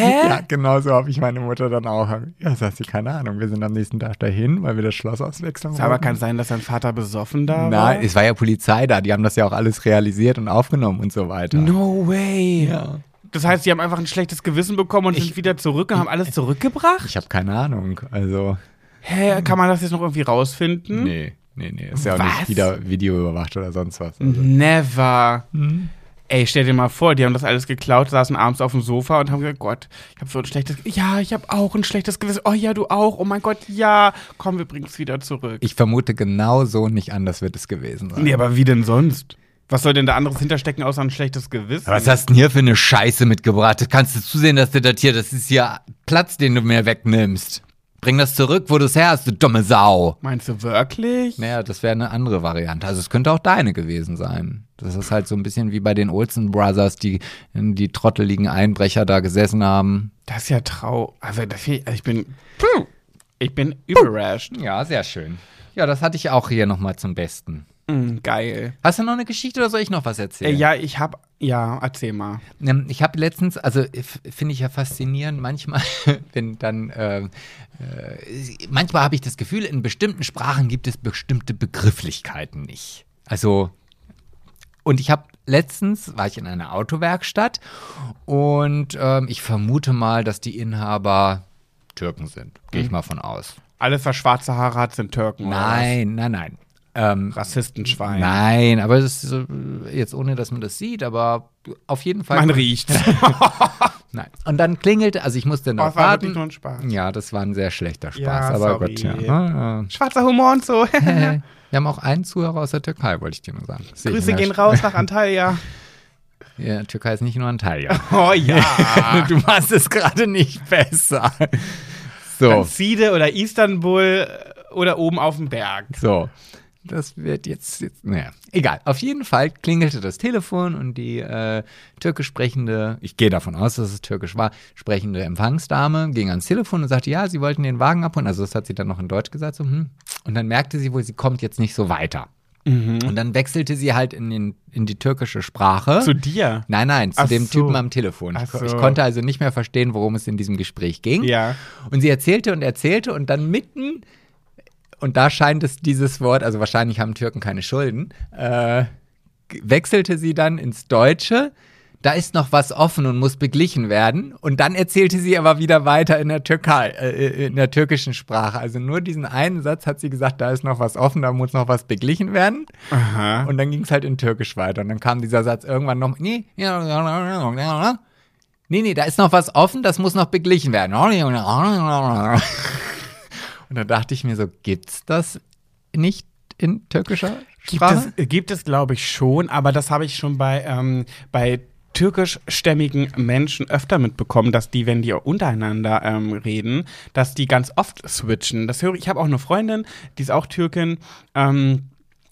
[0.00, 2.08] Ja, genau so habe ich meine Mutter dann auch.
[2.38, 5.20] Ja, sagt sie, keine Ahnung, wir sind am nächsten Tag dahin, weil wir das Schloss
[5.20, 7.70] auswechseln Es aber kann sein, dass dein Vater besoffen da war.
[7.70, 11.00] Nein, es war ja Polizei da, die haben das ja auch alles realisiert und aufgenommen
[11.00, 11.58] und so weiter.
[11.58, 12.68] No way.
[12.70, 13.00] Ja.
[13.32, 16.08] Das heißt, sie haben einfach ein schlechtes Gewissen bekommen und sind wieder zurück und haben
[16.08, 17.04] alles zurückgebracht?
[17.06, 18.56] Ich habe keine Ahnung, also
[19.00, 21.04] Hä, kann man das jetzt noch irgendwie rausfinden?
[21.04, 22.40] nee, nee, nee, ist ja auch Was?
[22.40, 24.20] nicht wieder Video überwacht oder sonst was.
[24.20, 24.40] Also.
[24.40, 25.44] Never.
[26.28, 29.20] Ey, stell dir mal vor, die haben das alles geklaut, saßen abends auf dem Sofa
[29.20, 32.18] und haben gesagt, Gott, ich habe so ein schlechtes, ja, ich habe auch ein schlechtes
[32.18, 32.40] Gewissen.
[32.44, 33.18] Oh ja, du auch.
[33.18, 34.12] Oh mein Gott, ja.
[34.36, 35.58] Komm, wir bringen es wieder zurück.
[35.60, 38.24] Ich vermute genau so nicht anders wird es gewesen sein.
[38.24, 39.36] nee, aber wie denn sonst?
[39.68, 41.86] Was soll denn da anderes hinterstecken, außer ein schlechtes Gewissen?
[41.86, 43.84] Was hast du denn hier für eine Scheiße mitgebracht?
[43.90, 47.62] Kannst du zusehen, dass du das hier, das ist hier Platz, den du mir wegnimmst.
[48.06, 50.16] Bring das zurück, wo du es her hast, du dumme Sau.
[50.20, 51.38] Meinst du wirklich?
[51.38, 52.86] Naja, das wäre eine andere Variante.
[52.86, 54.62] Also es könnte auch deine gewesen sein.
[54.76, 57.18] Das ist halt so ein bisschen wie bei den Olsen Brothers, die
[57.52, 60.12] die trotteligen Einbrecher da gesessen haben.
[60.24, 61.16] Das ist ja trau.
[61.18, 62.26] Also, das, also ich bin.
[63.40, 64.56] Ich bin überrascht.
[64.56, 65.38] Ja, sehr schön.
[65.74, 67.66] Ja, das hatte ich auch hier nochmal zum Besten.
[67.88, 68.74] Mm, geil.
[68.82, 70.56] Hast du noch eine Geschichte oder soll ich noch was Äh, erzählen?
[70.56, 71.24] ja, ich hab.
[71.38, 72.40] Ja, erzähl mal.
[72.60, 75.82] Ähm, Ich habe letztens, also f- finde ich ja faszinierend, manchmal,
[76.32, 77.28] wenn dann, äh, äh,
[78.70, 83.04] manchmal habe ich das Gefühl, in bestimmten Sprachen gibt es bestimmte Begrifflichkeiten nicht.
[83.26, 83.70] Also,
[84.82, 87.60] und ich habe letztens, war ich in einer Autowerkstatt
[88.24, 91.44] und ähm, ich vermute mal, dass die Inhaber
[91.94, 92.58] Türken sind.
[92.72, 93.54] Gehe ich mal von aus.
[93.78, 95.48] Alles, was schwarze Haare hat, sind Türken.
[95.50, 96.58] Nein, nein, nein.
[96.98, 97.32] Ähm?
[97.34, 98.20] Rassistenschwein.
[98.20, 99.44] Nein, aber das ist äh,
[99.92, 101.50] jetzt ohne, dass man das sieht, aber
[101.86, 102.38] auf jeden Fall.
[102.38, 102.88] Man riecht.
[104.12, 104.28] Nein.
[104.46, 106.36] Und dann klingelte, also ich musste Oh, noch es nur warten.
[106.38, 106.84] ein Spaß.
[106.88, 108.94] Ja, das war ein sehr schlechter Spaß, Ja, aber sorry.
[108.94, 109.14] gut, ja.
[109.20, 110.86] ja, Schwarzer Humor und so.
[110.92, 111.42] Wir
[111.74, 113.84] haben auch einen Zuhörer aus der Türkei, wollte ich dir nur sagen.
[114.02, 115.58] Grüße gehen raus nach Antalya.
[116.56, 118.00] Ja, Türkei ist nicht nur Antalya.
[118.12, 118.64] Oh ja.
[119.28, 121.30] du machst es gerade nicht besser.
[122.38, 124.26] So, Anzide oder Istanbul
[124.72, 125.86] oder oben auf dem Berg.
[126.00, 126.30] so.
[126.86, 128.80] Das wird jetzt, jetzt naja, egal.
[128.84, 131.62] Auf jeden Fall klingelte das Telefon und die äh,
[132.00, 136.82] türkisch sprechende, ich gehe davon aus, dass es türkisch war, sprechende Empfangsdame ging ans Telefon
[136.82, 138.26] und sagte, ja, sie wollten den Wagen abholen.
[138.26, 139.56] Also das hat sie dann noch in Deutsch gesagt.
[139.56, 139.90] So, hm.
[140.24, 142.28] Und dann merkte sie wohl, sie kommt jetzt nicht so weiter.
[142.66, 146.00] Und dann wechselte sie halt in, den, in die türkische Sprache.
[146.00, 146.64] Zu dir.
[146.66, 147.60] Nein, nein, zu Ach dem so.
[147.60, 148.36] Typen am Telefon.
[148.42, 148.64] Ich, so.
[148.64, 151.22] ich konnte also nicht mehr verstehen, worum es in diesem Gespräch ging.
[151.22, 151.54] Ja.
[151.92, 154.00] Und sie erzählte und erzählte und dann mitten,
[155.00, 158.84] und da scheint es dieses Wort, also wahrscheinlich haben Türken keine Schulden, äh,
[159.62, 161.52] wechselte sie dann ins Deutsche.
[162.02, 164.32] Da ist noch was offen und muss beglichen werden.
[164.32, 168.58] Und dann erzählte sie aber wieder weiter in der Türkei, äh, in der türkischen Sprache.
[168.58, 171.52] Also nur diesen einen Satz hat sie gesagt, da ist noch was offen, da muss
[171.52, 172.66] noch was beglichen werden.
[172.90, 173.44] Aha.
[173.44, 174.82] Und dann ging es halt in Türkisch weiter.
[174.82, 176.44] Und dann kam dieser Satz irgendwann noch, nee,
[178.68, 180.94] nee, nee, da ist noch was offen, das muss noch beglichen werden.
[183.68, 185.40] Und dann dachte ich mir so, gibt's das
[185.94, 186.26] nicht
[186.58, 187.36] in türkischer
[187.66, 188.12] Gibt Sprache?
[188.16, 191.60] es, gibt es glaube ich, schon, aber das habe ich schon bei, ähm, bei
[191.94, 198.06] türkischstämmigen Menschen öfter mitbekommen, dass die, wenn die untereinander ähm, reden, dass die ganz oft
[198.06, 198.66] switchen.
[198.68, 199.00] Das höre ich.
[199.02, 199.86] Ich habe auch eine Freundin,
[200.18, 200.98] die ist auch Türkin.
[201.34, 201.84] Ähm,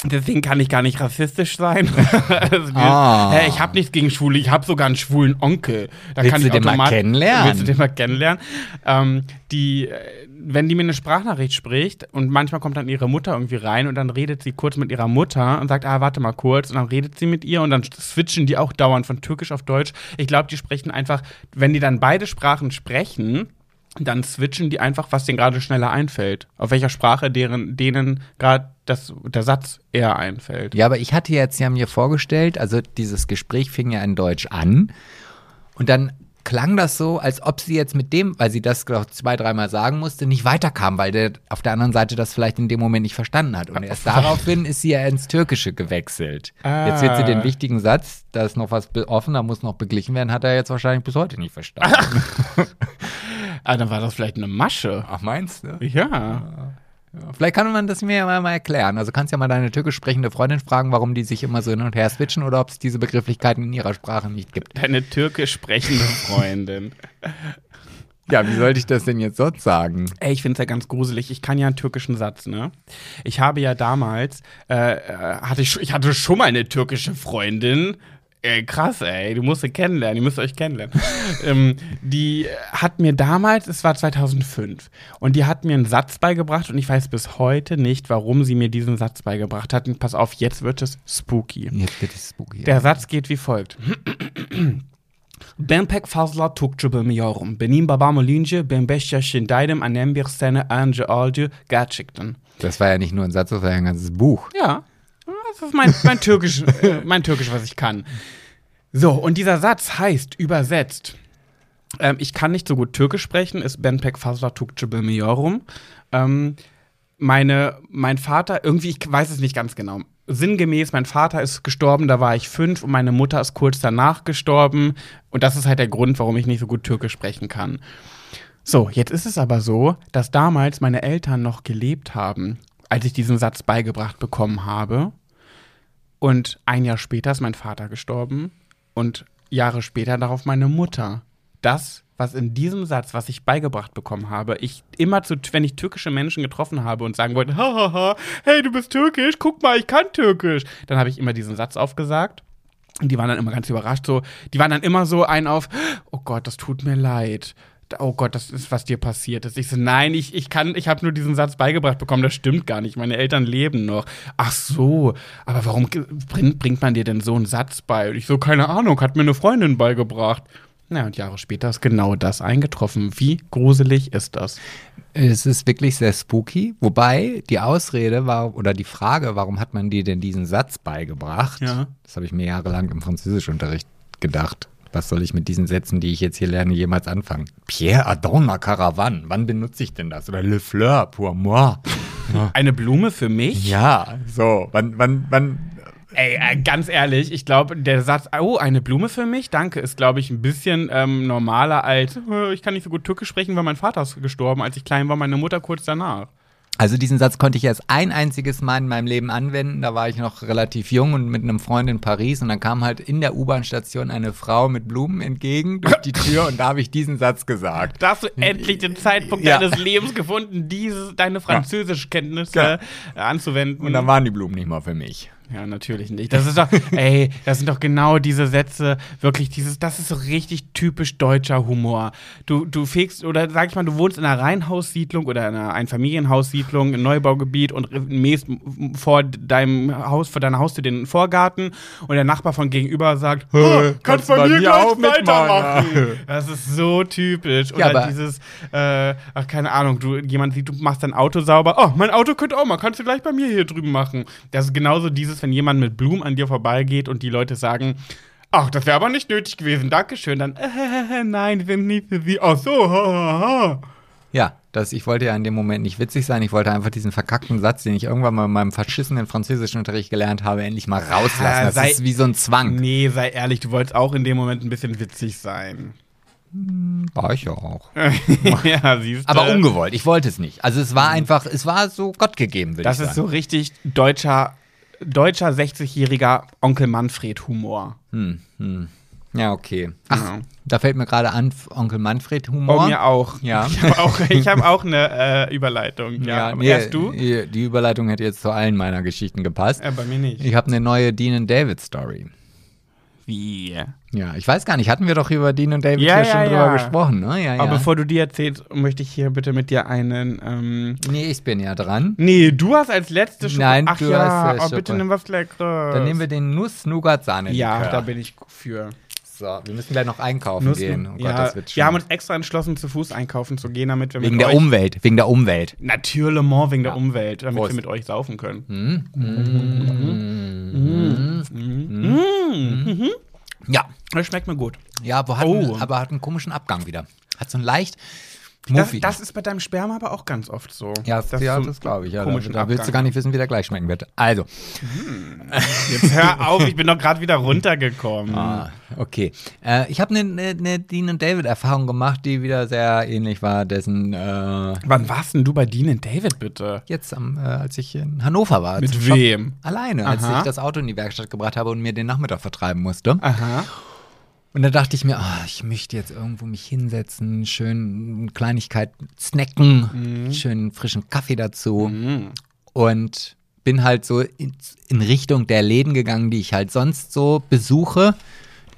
[0.07, 1.89] Deswegen kann ich gar nicht rassistisch sein.
[2.29, 3.31] also Ah.
[3.33, 5.89] hey, ich habe nichts gegen Schwule, ich habe sogar einen schwulen Onkel.
[6.15, 7.47] Da Willst kann du ich den mal kennenlernen?
[7.47, 8.39] Willst du den mal kennenlernen?
[8.85, 9.99] Ähm, die, äh,
[10.47, 13.95] wenn die mir eine Sprachnachricht spricht und manchmal kommt dann ihre Mutter irgendwie rein und
[13.95, 16.87] dann redet sie kurz mit ihrer Mutter und sagt, ah, warte mal kurz und dann
[16.87, 19.93] redet sie mit ihr und dann switchen die auch dauernd von Türkisch auf Deutsch.
[20.17, 21.23] Ich glaube, die sprechen einfach,
[21.55, 23.49] wenn die dann beide Sprachen sprechen,
[23.99, 26.49] dann switchen die einfach, was denen gerade schneller einfällt.
[26.59, 30.75] Auf welcher Sprache deren, denen gerade der Satz eher einfällt.
[30.75, 34.47] Ja, aber ich hatte jetzt ja mir vorgestellt, also dieses Gespräch fing ja in Deutsch
[34.47, 34.93] an
[35.77, 36.13] und dann
[36.45, 39.37] klang das so, als ob sie jetzt mit dem, weil sie das glaub, ich, zwei,
[39.37, 42.81] dreimal sagen musste, nicht weiterkam, weil der auf der anderen Seite das vielleicht in dem
[42.81, 43.71] Moment nicht verstanden hat.
[43.71, 46.53] Und erst daraufhin ist sie ja ins Türkische gewechselt.
[46.63, 46.89] Ah.
[46.89, 50.15] Jetzt wird sie den wichtigen Satz, da ist noch was offen, da muss noch beglichen
[50.15, 52.23] werden, hat er jetzt wahrscheinlich bis heute nicht verstanden.
[53.67, 55.07] Ah, dann war das vielleicht eine Masche.
[55.09, 55.79] Ach, meinst du?
[55.81, 56.75] Ja.
[57.37, 58.99] Vielleicht kann man das mir ja mal, erklären.
[58.99, 61.83] Also kannst ja mal deine türkisch sprechende Freundin fragen, warum die sich immer so hin
[61.83, 64.77] und her switchen oder ob es diese Begrifflichkeiten in ihrer Sprache nicht gibt.
[64.77, 66.93] Deine türkisch sprechende Freundin.
[68.31, 70.11] Ja, wie sollte ich das denn jetzt sonst sagen?
[70.19, 71.31] Ey, ich finde es ja ganz gruselig.
[71.31, 72.73] Ich kann ja einen türkischen Satz, ne?
[73.23, 74.41] Ich habe ja damals,
[74.71, 77.99] äh, äh, hatte ich, ich hatte schon mal eine türkische Freundin.
[78.45, 81.01] Äh, krass, ey, du musst sie kennenlernen, ihr müsst euch kennenlernen.
[81.45, 86.69] ähm, die hat mir damals, es war 2005, und die hat mir einen Satz beigebracht
[86.69, 89.89] und ich weiß bis heute nicht, warum sie mir diesen Satz beigebracht hat.
[89.89, 91.71] Und pass auf, jetzt wird es spooky.
[91.73, 92.65] Jetzt wird es spooky.
[92.65, 93.79] Der Satz geht wie folgt.
[95.59, 97.61] Ben pek fazla Türkçe bilmiyorum.
[97.61, 99.83] Benim babam olunca ben 5 yaşındaydım.
[99.83, 101.51] Annem bir sene önce öldü.
[101.69, 102.37] Gerçekten.
[102.63, 104.51] Das war ja nicht nur ein Satz, das war ja ein ganzes Buch.
[104.55, 104.85] Ja,
[105.61, 108.05] das ist mein, mein, Türkisch, äh, mein Türkisch, was ich kann.
[108.93, 111.17] So, und dieser Satz heißt übersetzt,
[112.01, 115.63] ähm, ich kann nicht so gut Türkisch sprechen, ist Ben pek fazla Türkçe bilmiyorum.
[116.13, 116.57] Ähm,
[117.19, 120.01] meine, mein Vater, irgendwie, ich weiß es nicht ganz genau.
[120.27, 124.25] Sinngemäß, mein Vater ist gestorben, da war ich fünf und meine Mutter ist kurz danach
[124.25, 124.95] gestorben.
[125.31, 127.81] Und das ist halt der Grund, warum ich nicht so gut Türkisch sprechen kann.
[128.63, 133.13] So, jetzt ist es aber so, dass damals meine Eltern noch gelebt haben, als ich
[133.13, 135.13] diesen Satz beigebracht bekommen habe.
[136.19, 138.53] Und ein Jahr später ist mein Vater gestorben
[138.95, 141.23] und Jahre später darauf meine Mutter.
[141.61, 145.77] Das, was in diesem Satz, was ich beigebracht bekommen habe, ich immer zu, wenn ich
[145.77, 149.87] türkische Menschen getroffen habe und sagen wollte, hahaha, hey, du bist türkisch, guck mal, ich
[149.87, 152.43] kann türkisch, dann habe ich immer diesen Satz aufgesagt.
[153.01, 155.69] Und die waren dann immer ganz überrascht, so, die waren dann immer so ein auf,
[156.13, 157.55] oh Gott, das tut mir leid.
[157.99, 159.59] Oh Gott, das ist, was dir passiert ist.
[159.59, 162.67] Ich so, nein, ich, ich kann, ich habe nur diesen Satz beigebracht bekommen, das stimmt
[162.67, 162.97] gar nicht.
[162.97, 164.07] Meine Eltern leben noch.
[164.37, 165.15] Ach so,
[165.47, 165.89] aber warum
[166.29, 168.11] bringt, bringt man dir denn so einen Satz bei?
[168.11, 170.43] Und ich so, keine Ahnung, hat mir eine Freundin beigebracht.
[170.89, 173.11] Na, und Jahre später ist genau das eingetroffen.
[173.17, 174.59] Wie gruselig ist das?
[175.15, 176.75] Es ist wirklich sehr spooky.
[176.81, 181.61] Wobei die Ausrede war, oder die Frage, warum hat man dir denn diesen Satz beigebracht?
[181.63, 181.87] Ja.
[182.03, 183.89] Das habe ich mir jahrelang im Französischunterricht
[184.21, 184.69] gedacht.
[184.95, 187.47] Was soll ich mit diesen Sätzen, die ich jetzt hier lerne, jemals anfangen?
[187.67, 189.25] Pierre Adon ma Caravan.
[189.27, 190.29] Wann benutze ich denn das?
[190.29, 191.79] Oder Le Fleur pour moi.
[192.53, 193.69] Eine Blume für mich?
[193.69, 194.69] Ja, so.
[194.73, 195.59] Wann, wann, wann.
[196.15, 199.97] Ey, äh, ganz ehrlich, ich glaube, der Satz, oh, eine Blume für mich, danke, ist,
[199.97, 203.57] glaube ich, ein bisschen ähm, normaler als, äh, ich kann nicht so gut Türkisch sprechen,
[203.57, 206.29] weil mein Vater ist gestorben, als ich klein war, meine Mutter kurz danach.
[206.77, 209.81] Also diesen Satz konnte ich erst ein einziges Mal in meinem Leben anwenden.
[209.81, 212.83] Da war ich noch relativ jung und mit einem Freund in Paris und dann kam
[212.85, 216.81] halt in der U-Bahn-Station eine Frau mit Blumen entgegen durch die Tür und da habe
[216.81, 218.03] ich diesen Satz gesagt.
[218.03, 219.59] Da hast du endlich den Zeitpunkt Ja.
[219.61, 222.79] deines Lebens gefunden, dieses, deine Französischkenntnisse Ja.
[223.15, 223.87] anzuwenden.
[223.87, 225.31] Und dann waren die Blumen nicht mal für mich.
[225.53, 226.33] Ja, natürlich nicht.
[226.33, 230.15] Das ist doch, ey, das sind doch genau diese Sätze, wirklich dieses, das ist so
[230.15, 232.13] richtig typisch deutscher Humor.
[232.47, 235.75] Du, du fegst, oder sag ich mal, du wohnst in einer Reihenhaussiedlung oder in einer
[235.75, 238.47] Einfamilienhaussiedlung, im Neubaugebiet und mähst
[238.97, 241.73] vor deinem Haus, vor deiner Haustür den Vorgarten
[242.09, 245.85] und der Nachbar von gegenüber sagt, oh, kannst bei mir gleich weitermachen.
[246.27, 247.71] Das ist so typisch.
[247.77, 248.39] Ja, Oder aber- dieses,
[248.73, 252.35] äh, ach, keine Ahnung, du, jemand sieht, du machst dein Auto sauber, oh, mein Auto
[252.35, 254.25] könnte auch mal, kannst du gleich bei mir hier drüben machen.
[254.51, 257.57] Das ist genauso dieses es, wenn jemand mit Blumen an dir vorbeigeht und die Leute
[257.57, 257.97] sagen,
[258.51, 262.21] ach, das wäre aber nicht nötig gewesen, Dankeschön, dann, äh, nein, wir sind nie für
[262.21, 262.41] sie.
[262.41, 263.81] Ach so, ha, ha, ha.
[264.33, 266.43] Ja, das, ich wollte ja in dem Moment nicht witzig sein.
[266.43, 270.43] Ich wollte einfach diesen verkackten Satz, den ich irgendwann mal in meinem verschissenen Französischunterricht gelernt
[270.43, 271.45] habe, endlich mal rauslassen.
[271.45, 272.75] Ah, Das sei- ist wie so ein Zwang.
[272.75, 275.95] Nee, sei ehrlich, du wolltest auch in dem Moment ein bisschen witzig sein.
[277.15, 277.91] War ich ja auch.
[278.65, 279.31] ja, siehst du.
[279.31, 279.93] Aber ungewollt.
[279.95, 280.65] Ich wollte es nicht.
[280.65, 283.11] Also es war einfach, es war so gottgegeben, würde ich Das sagen.
[283.11, 284.55] ist so richtig deutscher,
[285.01, 287.97] deutscher 60-jähriger Onkel Manfred-Humor.
[289.37, 289.91] Ja, okay.
[290.09, 290.39] Ach, Ja.
[290.65, 292.85] da fällt mir gerade an, Onkel Manfred Humor.
[292.85, 293.43] Oh, mir auch.
[293.43, 293.67] Ja.
[293.67, 296.23] Ich habe auch, ich hab auch eine äh, Überleitung.
[296.23, 297.11] Ja, aber nee, erst du?
[297.13, 299.83] Die Überleitung hätte jetzt zu allen meiner Geschichten gepasst.
[299.83, 300.45] Äh, bei mir nicht.
[300.45, 302.27] Ich habe eine neue Dean David Story.
[303.27, 303.77] Wie?
[304.15, 306.31] Ja, ich weiß gar nicht, hatten wir doch über Dean und David Ja, hier ja,
[306.31, 306.49] schon ja.
[306.49, 307.45] drüber gesprochen, ne?
[307.45, 307.73] Ja, Aber ja.
[307.79, 310.41] bevor du die erzählst, möchte ich hier bitte mit dir einen.
[310.45, 312.15] Ähm nee, ich bin ja dran.
[312.17, 313.63] nee, du hast als letzte Schoko.
[313.63, 315.95] Nein, Ach du ja, hast, äh, oh, bitte nimm was Leckeres.
[315.95, 317.51] Dann nehmen wir den Nuss-Nougat-Sahne.
[317.53, 318.91] Ja, da bin ich für.
[319.37, 321.09] So, wir müssen gleich noch einkaufen Nuss- gehen.
[321.09, 321.77] Oh Gott, ja, das wird schön.
[321.81, 325.03] wir haben uns extra entschlossen, zu Fuß einkaufen zu gehen, damit wir wegen der Umwelt,
[325.03, 325.75] wegen der Umwelt.
[325.81, 326.41] Natürlich
[326.71, 326.97] wegen der Ja.
[326.97, 327.73] Umwelt, damit Prost.
[327.73, 329.09] wir mit euch saufen können.
[333.67, 334.77] Ja, Das schmeckt mir gut.
[335.03, 335.59] ja, aber hat, Oh.
[335.59, 337.07] einen, aber hat einen komischen Abgang wieder.
[337.39, 337.97] Hat so ein leicht
[338.69, 340.95] Das, das ist bei deinem Sperma aber auch ganz oft so.
[341.05, 342.15] ja, Das ja, so das glaube ich.
[342.15, 344.07] Ja, da, da willst du gar nicht wissen, wie der gleich schmecken wird.
[344.17, 344.47] Also,
[345.91, 348.35] Jetzt hör auf, ich bin doch gerade wieder runtergekommen.
[348.35, 349.33] Ah, okay.
[349.65, 353.43] Äh, ich habe eine ne, ne Dean und David Erfahrung gemacht, die wieder sehr ähnlich
[353.43, 356.83] war, dessen äh, Wann warst denn du bei Dean und David bitte?
[356.87, 358.81] jetzt am, äh, als ich in Hannover war.
[358.81, 359.53] Mit wem?
[359.63, 360.39] Alleine, als Aha.
[360.39, 363.19] ich das Auto in die Werkstatt gebracht habe und mir den Nachmittag vertreiben musste.
[363.21, 363.65] Aha.
[364.55, 368.93] Und da dachte ich mir, ah, ich möchte jetzt irgendwo mich hinsetzen, schön eine Kleinigkeit
[369.19, 371.91] snacken, schön frischen Kaffee dazu.
[372.73, 374.53] Und bin halt so in,
[374.89, 378.15] in Richtung der Läden gegangen, die ich halt sonst so besuche.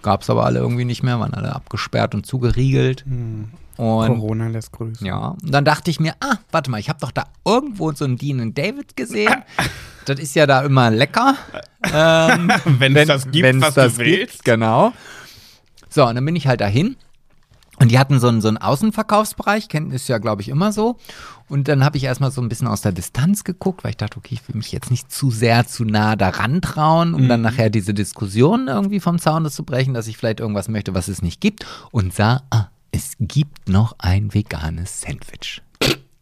[0.01, 3.05] Gab es aber alle irgendwie nicht mehr, waren alle abgesperrt und zugeriegelt.
[3.07, 5.07] Und Corona lässt grüßen.
[5.07, 8.07] ja, und dann dachte ich mir, ah, warte mal, ich habe doch da irgendwo so
[8.07, 9.43] einen Dean und David gesehen.
[10.07, 11.35] Das ist ja da immer lecker.
[11.93, 14.33] Ähm, Wenn es das gibt, was das du willst.
[14.33, 14.93] Gibt, genau.
[15.97, 16.97] So, und dann bin ich halt dahin.
[17.79, 20.99] Und die hatten so einen, so einen Außenverkaufsbereich, kennt ist ja, glaube ich, immer so.
[21.49, 24.19] Und dann habe ich erstmal so ein bisschen aus der Distanz geguckt, weil ich dachte,
[24.19, 27.71] okay, ich will mich jetzt nicht zu sehr zu nah daran trauen, um dann nachher
[27.71, 31.41] diese Diskussion irgendwie vom Zaun zu brechen, dass ich vielleicht irgendwas möchte, was es nicht
[31.41, 31.65] gibt.
[31.93, 35.63] Und sah, ah, es gibt noch ein veganes Sandwich.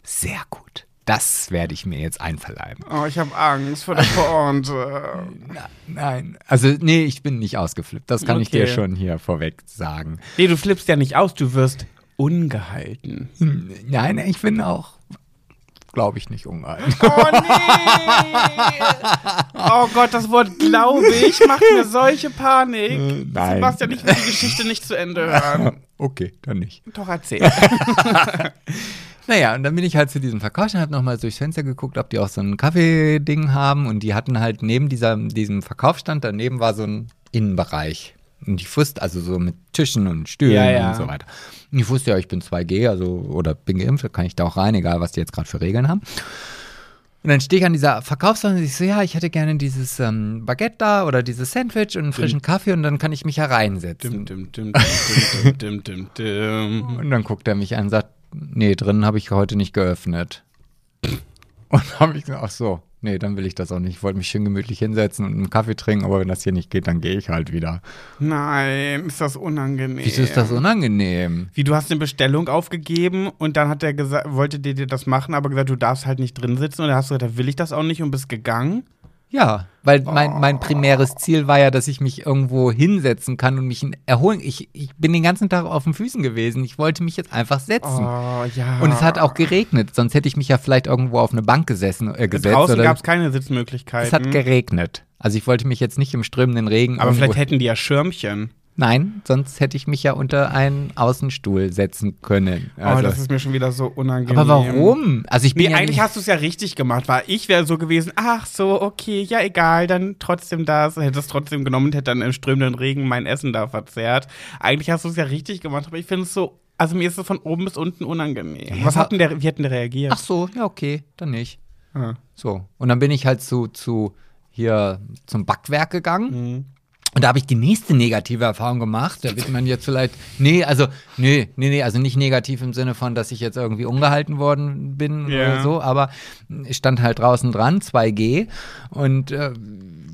[0.04, 0.86] Sehr gut.
[1.06, 2.82] Das werde ich mir jetzt einverleiben.
[2.90, 5.26] Oh, ich habe Angst vor der Pointe.
[5.86, 8.10] Nein, also nee, ich bin nicht ausgeflippt.
[8.10, 8.72] Das kann ich dir Okay.
[8.74, 10.18] schon hier vorweg sagen.
[10.38, 11.84] nee, du flippst ja nicht aus, du wirst
[12.16, 13.28] ungehalten.
[13.38, 14.92] Hm, Nein, ich bin auch,
[15.92, 16.94] glaube ich, nicht ungehalten.
[17.02, 18.80] Oh nee!
[19.54, 22.92] Oh Gott, das Wort glaube ich macht mir solche Panik.
[22.92, 23.56] Äh, nein.
[23.56, 25.76] Sebastian, ich will die Geschichte nicht zu Ende hören.
[25.96, 26.82] Okay, dann nicht.
[26.92, 27.40] Doch erzähl.
[29.26, 31.96] Naja, und dann bin ich halt zu diesem Verkauf und habe nochmal durchs Fenster geguckt,
[31.96, 33.86] ob die auch so ein Kaffeeding haben.
[33.86, 38.14] Und die hatten halt neben dieser, diesem Verkaufsstand, daneben war so ein Innenbereich.
[38.46, 40.90] Und ich wusste, also so mit Tischen und Stühlen Ja, ja.
[40.90, 41.26] und so weiter.
[41.72, 44.58] Und ich wusste ja, ich bin 2G, also, oder bin geimpft, kann ich da auch
[44.58, 46.02] rein, egal was die jetzt gerade für Regeln haben.
[47.22, 49.98] Und dann stehe ich an dieser Verkaufsstand und ich so, ja, ich hätte gerne dieses
[49.98, 53.38] ähm, Baguette da oder dieses Sandwich und einen frischen Kaffee und dann kann ich mich
[53.38, 54.26] hereinsetzen.
[54.26, 56.96] Dim, dim, dim, dim, dim, dim, dim, dim.
[56.98, 60.44] Und dann guckt er mich an und sagt, nee, drinnen habe ich heute nicht geöffnet.
[61.68, 63.96] Und dann habe ich gesagt, ach so, nee, dann will ich das auch nicht.
[63.96, 66.70] Ich wollte mich schön gemütlich hinsetzen und einen Kaffee trinken, aber wenn das hier nicht
[66.70, 67.82] geht, dann gehe ich halt wieder.
[68.18, 70.04] Nein, ist das unangenehm.
[70.04, 71.48] Wieso ist das unangenehm?
[71.54, 75.34] Wie, du hast eine Bestellung aufgegeben und dann hat er gesagt, wollte dir das machen,
[75.34, 77.48] aber gesagt, du darfst halt nicht drin sitzen und dann hast du gesagt, da will
[77.48, 78.84] ich das auch nicht und bist gegangen.
[79.34, 83.66] Ja, weil mein, mein primäres Ziel war ja, dass ich mich irgendwo hinsetzen kann und
[83.66, 84.38] mich erholen.
[84.40, 86.62] Ich, ich bin den ganzen Tag auf den Füßen gewesen.
[86.62, 88.04] Ich wollte mich jetzt einfach setzen.
[88.04, 88.78] Oh, ja.
[88.80, 91.66] Und es hat auch geregnet, sonst hätte ich mich ja vielleicht irgendwo auf eine Bank
[91.66, 92.54] gesessen, äh, gesetzt.
[92.54, 94.06] Draußen gab es keine Sitzmöglichkeiten.
[94.06, 95.04] es hat geregnet.
[95.18, 98.50] Also ich wollte mich jetzt nicht im strömenden Regen aber vielleicht hätten die ja Schirmchen.
[98.76, 102.72] Nein, sonst hätte ich mich ja unter einen Außenstuhl setzen können.
[102.76, 104.36] oh, Also, das ist mir schon wieder so unangenehm.
[104.38, 105.24] aber warum?
[105.28, 107.66] Also ich bin Nee, ja eigentlich hast du es ja richtig gemacht, weil ich wäre
[107.66, 111.94] so gewesen, ach so, okay, ja egal, dann trotzdem das, hätte es trotzdem genommen und
[111.94, 114.26] hätte dann im strömenden Regen mein Essen da verzehrt.
[114.58, 117.16] Eigentlich hast du es ja richtig gemacht, aber ich finde es so, also mir ist
[117.16, 118.76] es von oben bis unten unangenehm.
[118.78, 120.12] Ja, Was aber- hat denn der, wie hat denn der reagiert?
[120.12, 121.60] Ach so, ja okay, dann nicht.
[121.92, 122.14] Ah.
[122.34, 124.14] So und dann bin ich halt zu zu
[124.50, 126.64] hier zum Backwerk gegangen Mhm.
[127.14, 129.20] Und da habe ich die nächste negative Erfahrung gemacht.
[129.22, 130.86] Da wird man jetzt vielleicht, nee, also,
[131.16, 134.96] nee, nee, nee, also nicht negativ im Sinne von, dass ich jetzt irgendwie ungehalten worden
[134.96, 135.36] bin Ja.
[135.54, 136.10] oder so, aber
[136.66, 138.48] ich stand halt draußen dran, 2G,
[138.90, 139.52] und äh,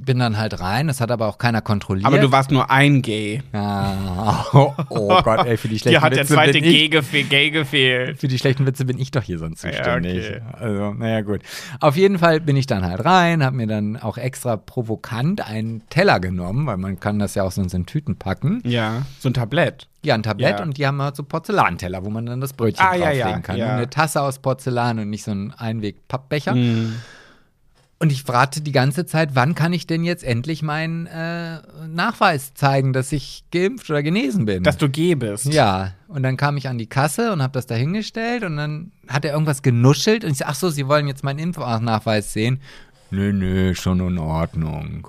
[0.03, 0.86] bin dann halt rein.
[0.88, 2.07] Das hat aber auch keiner kontrolliert.
[2.07, 3.42] Aber du warst nur ein Gay.
[3.53, 6.88] Ah, oh, oh Gott, ey, für die schlechten Dir hat der Witze zweite ich, Gay,
[6.88, 8.18] gefe Gay gefehlt.
[8.18, 10.26] für die schlechten Witze bin ich doch hier sonst Ja, zuständig.
[10.26, 10.40] okay.
[10.55, 11.40] Also, naja, gut.
[11.80, 15.82] Auf jeden Fall bin ich dann halt rein, habe mir dann auch extra provokant einen
[15.90, 18.61] Teller genommen, weil man kann das ja auch sonst in Tüten packen.
[18.64, 19.86] Ja, so ein Tablett.
[20.03, 20.62] Ja, ein Tablett Ja.
[20.64, 23.38] und die haben halt so Porzellanteller, wo man dann das Brötchen Ah, ja, drauflegen ja,
[23.41, 23.57] kann.
[23.59, 23.76] ja.
[23.76, 26.55] Eine Tasse aus Porzellan und nicht so ein Einweg-Pappbecher.
[26.55, 26.97] Mhm.
[28.03, 32.55] Und ich fragte die ganze Zeit, wann kann ich denn jetzt endlich meinen äh, Nachweis
[32.55, 34.62] zeigen, dass ich geimpft oder genesen bin?
[34.62, 35.45] Dass du Gay bist.
[35.45, 38.93] ja, und dann kam ich an die Kasse und habe das da hingestellt und dann
[39.07, 42.61] hat er irgendwas genuschelt und ich so, ach so, Sie wollen jetzt meinen Impfnachweis sehen?
[43.11, 45.09] Nö, nö, schon in Ordnung.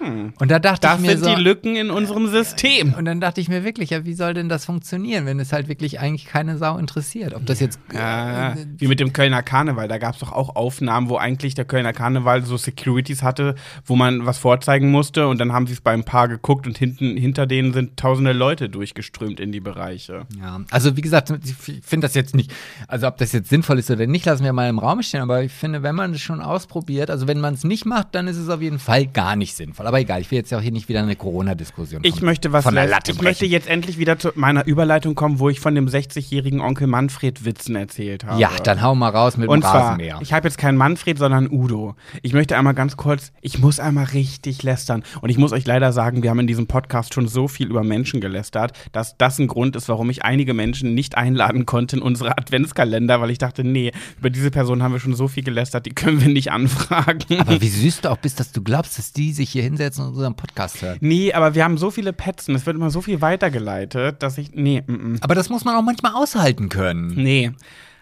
[0.00, 2.94] Und da dachte Das ich mir sind so, die Lücken in unserem System.
[2.94, 5.68] und dann dachte ich mir wirklich, ja, wie soll denn das funktionieren, wenn es halt
[5.68, 7.34] wirklich eigentlich keine Sau interessiert?
[7.34, 7.78] Ob das jetzt.
[7.92, 9.88] Ja, äh, wie mit dem Kölner Karneval.
[9.88, 13.96] Da gab es doch auch Aufnahmen, wo eigentlich der Kölner Karneval so Securities hatte, wo
[13.96, 15.26] man was vorzeigen musste.
[15.28, 18.68] Und dann haben sie es beim Paar geguckt und hinten hinter denen sind tausende Leute
[18.68, 20.26] durchgeströmt in die Bereiche.
[20.40, 22.52] ja, also wie gesagt, ich finde das jetzt nicht,
[22.86, 25.42] also ob das jetzt sinnvoll ist oder nicht, lassen wir mal im Raum stehen, aber
[25.42, 28.36] ich finde, wenn man es schon ausprobiert, also wenn man es nicht macht, dann ist
[28.36, 29.86] es auf jeden Fall gar nicht sinnvoll.
[29.88, 32.64] Aber egal, ich will jetzt ja auch hier nicht wieder eine Corona-Diskussion Ich möchte was
[32.64, 35.74] von der Latte Ich möchte jetzt endlich wieder zu meiner Überleitung kommen, wo ich von
[35.74, 38.38] dem 60-jährigen Onkel Manfred Witzen erzählt habe.
[38.38, 40.18] Ja, dann hau mal raus mit Und dem zwar, Rasenmäher.
[40.20, 41.94] ich habe jetzt keinen Manfred, sondern Udo.
[42.20, 45.04] Ich möchte einmal ganz kurz, ich muss einmal richtig lästern.
[45.22, 47.82] Und ich muss euch leider sagen, wir haben in diesem Podcast schon so viel über
[47.82, 52.02] Menschen gelästert, dass das ein Grund ist, warum ich einige Menschen nicht einladen konnte in
[52.02, 55.86] unsere Adventskalender, weil ich dachte, nee, über diese Person haben wir schon so viel gelästert,
[55.86, 57.40] die können wir nicht anfragen.
[57.40, 60.10] aber wie süß du auch bist, dass du glaubst, dass die sich hier hinsetzen und
[60.10, 60.98] unseren Podcast hören.
[61.00, 64.52] Nee, aber wir haben so viele Petzen, es wird immer so viel weitergeleitet, dass ich,
[64.52, 65.18] nee, mm, mm.
[65.20, 67.14] Aber das muss man auch manchmal aushalten können.
[67.14, 67.52] Nee.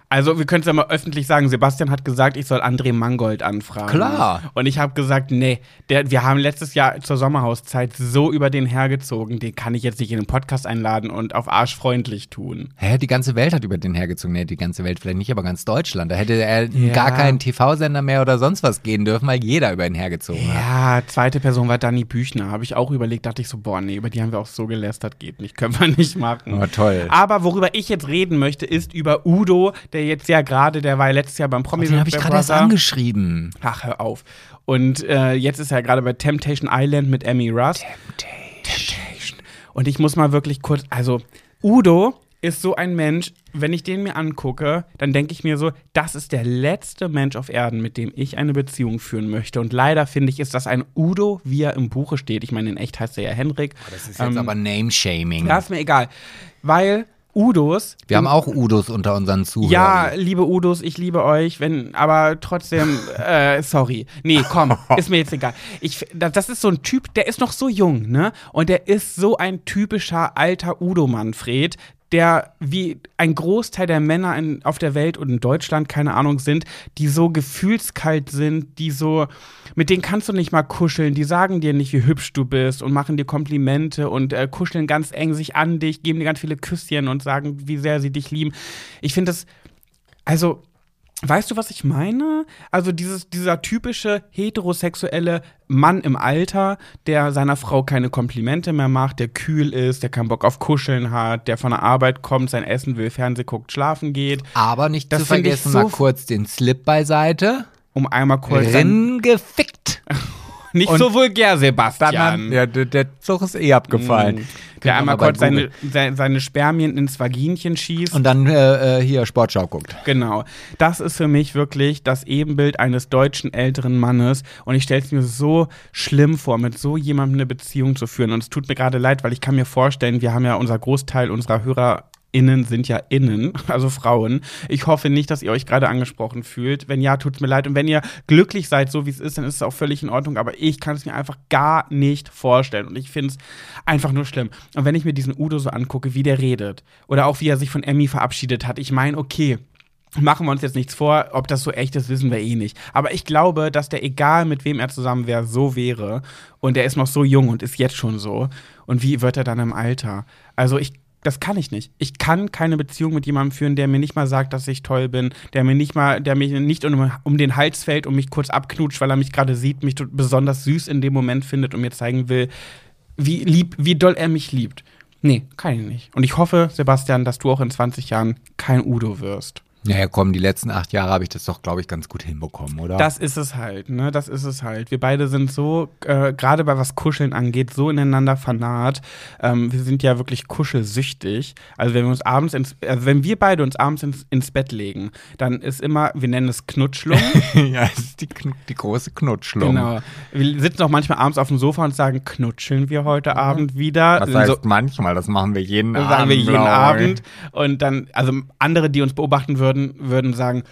[0.08, 1.48] Also, wir können es ja mal öffentlich sagen.
[1.48, 3.88] Sebastian hat gesagt, ich soll André Mangold anfragen.
[3.88, 4.42] Klar.
[4.54, 8.66] Und ich habe gesagt, nee, der, wir haben letztes Jahr zur Sommerhauszeit so über den
[8.66, 12.68] hergezogen, den kann ich jetzt nicht in den Podcast einladen und auf arschfreundlich tun.
[12.76, 14.32] Hä, die ganze Welt hat über den hergezogen.
[14.34, 16.10] Nee, die ganze Welt vielleicht nicht, aber ganz Deutschland.
[16.12, 16.92] Da hätte er Ja.
[16.92, 20.54] gar keinen TV-Sender mehr oder sonst was gehen dürfen, weil jeder über ihn hergezogen hat.
[20.54, 22.50] Ja, zweite Person war Dani Büchner.
[22.50, 24.66] Habe ich auch überlegt, dachte ich so, boah, nee, über die haben wir auch so
[24.66, 26.54] gelästert, geht nicht, können wir nicht machen.
[26.62, 27.06] Oh, toll.
[27.08, 31.08] Aber worüber ich jetzt reden möchte, ist über Udo, der jetzt ja gerade, der war
[31.08, 33.50] ja letztes Jahr beim Promi Den habe ich gerade erst angeschrieben.
[33.60, 34.24] Ach, hör auf.
[34.64, 37.82] Und äh, jetzt ist er gerade bei Temptation Island mit Emmy Russ.
[38.16, 39.38] Temptation.
[39.72, 41.20] Und ich muss mal wirklich kurz, also
[41.62, 45.72] Udo ist so ein Mensch, wenn ich den mir angucke, dann denke ich mir so,
[45.92, 49.60] das ist der letzte Mensch auf Erden, mit dem ich eine Beziehung führen möchte.
[49.60, 52.44] Und leider finde ich, ist das ein Udo, wie er im Buche steht.
[52.44, 53.74] Ich meine, in echt heißt er ja Henrik.
[53.90, 55.46] Das ist jetzt Ähm, aber Name-Shaming.
[55.46, 56.08] Ja, ist mir egal.
[56.62, 57.98] Weil Udos.
[58.08, 59.70] Wir haben auch Udos unter unseren Zuhörern.
[59.70, 64.06] Ja, liebe Udos, ich liebe euch, wenn, aber trotzdem, äh, sorry.
[64.22, 65.52] Nee, komm, ist mir jetzt egal.
[65.82, 68.32] Ich, da- das ist so ein Typ, der ist noch so jung, ne?
[68.52, 71.76] Und der ist so ein typischer alter Udo-Manfred,
[72.12, 76.38] der wie ein Großteil der Männer in, auf der Welt und in Deutschland, keine Ahnung,
[76.38, 76.64] sind,
[76.98, 79.26] die so gefühlskalt sind, die so,
[79.74, 82.82] mit denen kannst du nicht mal kuscheln, die sagen dir nicht, wie hübsch du bist
[82.82, 86.38] und machen dir Komplimente und äh, kuscheln ganz eng sich an dich, geben dir ganz
[86.38, 88.52] viele Küsschen und sagen, wie sehr sie dich lieben.
[89.00, 89.46] Ich finde das,
[90.24, 90.62] also,
[91.22, 92.44] weißt du, was ich meine?
[92.70, 99.18] Also dieses, dieser typische heterosexuelle Mann im Alter, der seiner Frau keine Komplimente mehr macht,
[99.18, 102.64] der kühl ist, der keinen Bock auf Kuscheln hat, der von der Arbeit kommt, sein
[102.64, 106.46] Essen will, Fernseh guckt, schlafen geht, Aber nicht Das zu vergessen, so mal kurz den
[106.46, 107.64] Slip beiseite.
[107.94, 110.02] um einmal kurz Rin gefickt.
[110.76, 112.18] nicht und so vulgär, Dann Sebastian.
[112.18, 114.36] haben, ja, der, Zug ist eh abgefallen.
[114.36, 114.80] Mm.
[114.84, 118.14] der einmal mal kurz seine, seine Spermien ins Vaginchen schießt.
[118.14, 119.96] Und dann äh, äh, hier Sportschau guckt.
[120.04, 120.44] Genau.
[120.78, 124.42] Das ist für mich wirklich das Ebenbild eines deutschen älteren Mannes.
[124.64, 128.32] Und ich stelle es mir so schlimm vor, mit so jemandem eine Beziehung zu führen.
[128.32, 130.78] Und es tut mir gerade leid, weil ich kann mir vorstellen, wir haben ja unser
[130.78, 132.04] Großteil unserer Hörer.
[132.36, 134.42] Innen sind ja innen, also Frauen.
[134.68, 136.86] Ich hoffe nicht, dass ihr euch gerade angesprochen fühlt.
[136.86, 137.66] Wenn ja, tut's mir leid.
[137.66, 140.10] Und wenn ihr glücklich seid, so wie es ist, dann ist es auch völlig in
[140.10, 140.36] Ordnung.
[140.36, 142.88] Aber ich kann es mir einfach gar nicht vorstellen.
[142.88, 143.38] Und ich finde es
[143.86, 144.50] einfach nur schlimm.
[144.74, 147.56] Und wenn ich mir diesen Udo so angucke, wie der redet, oder auch wie er
[147.56, 149.58] sich von Emmy verabschiedet hat, ich meine, okay,
[150.18, 152.78] Machen wir uns jetzt nichts vor, ob das so echt ist, wissen wir eh nicht.
[152.94, 156.22] Aber ich glaube, dass der, egal mit wem er zusammen wäre, so wäre.
[156.58, 158.48] Und er ist noch so jung und ist jetzt schon so.
[158.86, 160.24] Und wie wird er dann im Alter?
[160.54, 160.94] Also ich,
[161.26, 161.90] das kann ich nicht.
[161.98, 165.08] Ich kann keine Beziehung mit jemandem führen, der mir nicht mal sagt, dass ich toll
[165.08, 168.30] bin, der mir nicht mal, der mir nicht um, um den Hals fällt und mich
[168.30, 171.80] kurz abknutscht, weil er mich gerade sieht, mich besonders süß in dem Moment findet und
[171.80, 172.48] mir zeigen will,
[173.16, 174.84] wie lieb, wie doll er mich liebt.
[175.22, 176.14] Nee, kann ich nicht.
[176.14, 179.62] Und ich hoffe, Sebastian, dass du auch in 20 Jahren kein Udo wirst.
[179.86, 182.78] Naja, komm, die letzten acht Jahre habe ich das doch, glaube ich, ganz gut hinbekommen,
[182.80, 182.96] oder?
[182.96, 184.10] Das ist es halt, ne?
[184.10, 184.90] Das ist es halt.
[184.90, 189.02] Wir beide sind so, äh, gerade bei was Kuscheln angeht, so ineinander vernarrt.
[189.40, 191.54] Ähm, wir sind ja wirklich kuschelsüchtig.
[191.76, 194.72] Also wenn wir uns abends ins, also wenn wir beide uns abends ins, ins Bett
[194.72, 197.18] legen, dann ist immer, wir nennen es Knutschlung.
[197.54, 198.28] ja, es ist die,
[198.68, 199.74] die große Knutschlung.
[199.74, 199.98] genau.
[200.32, 204.20] Wir sitzen auch manchmal abends auf dem Sofa und sagen, knutscheln wir heute Abend wieder.
[204.20, 206.16] Das So- heißt manchmal, das machen wir jeden Das Abend.
[206.16, 206.56] sagen wir jeden.
[206.56, 207.22] Abend.
[207.52, 210.64] Und dann, also andere, die uns beobachten würden, würden sagen,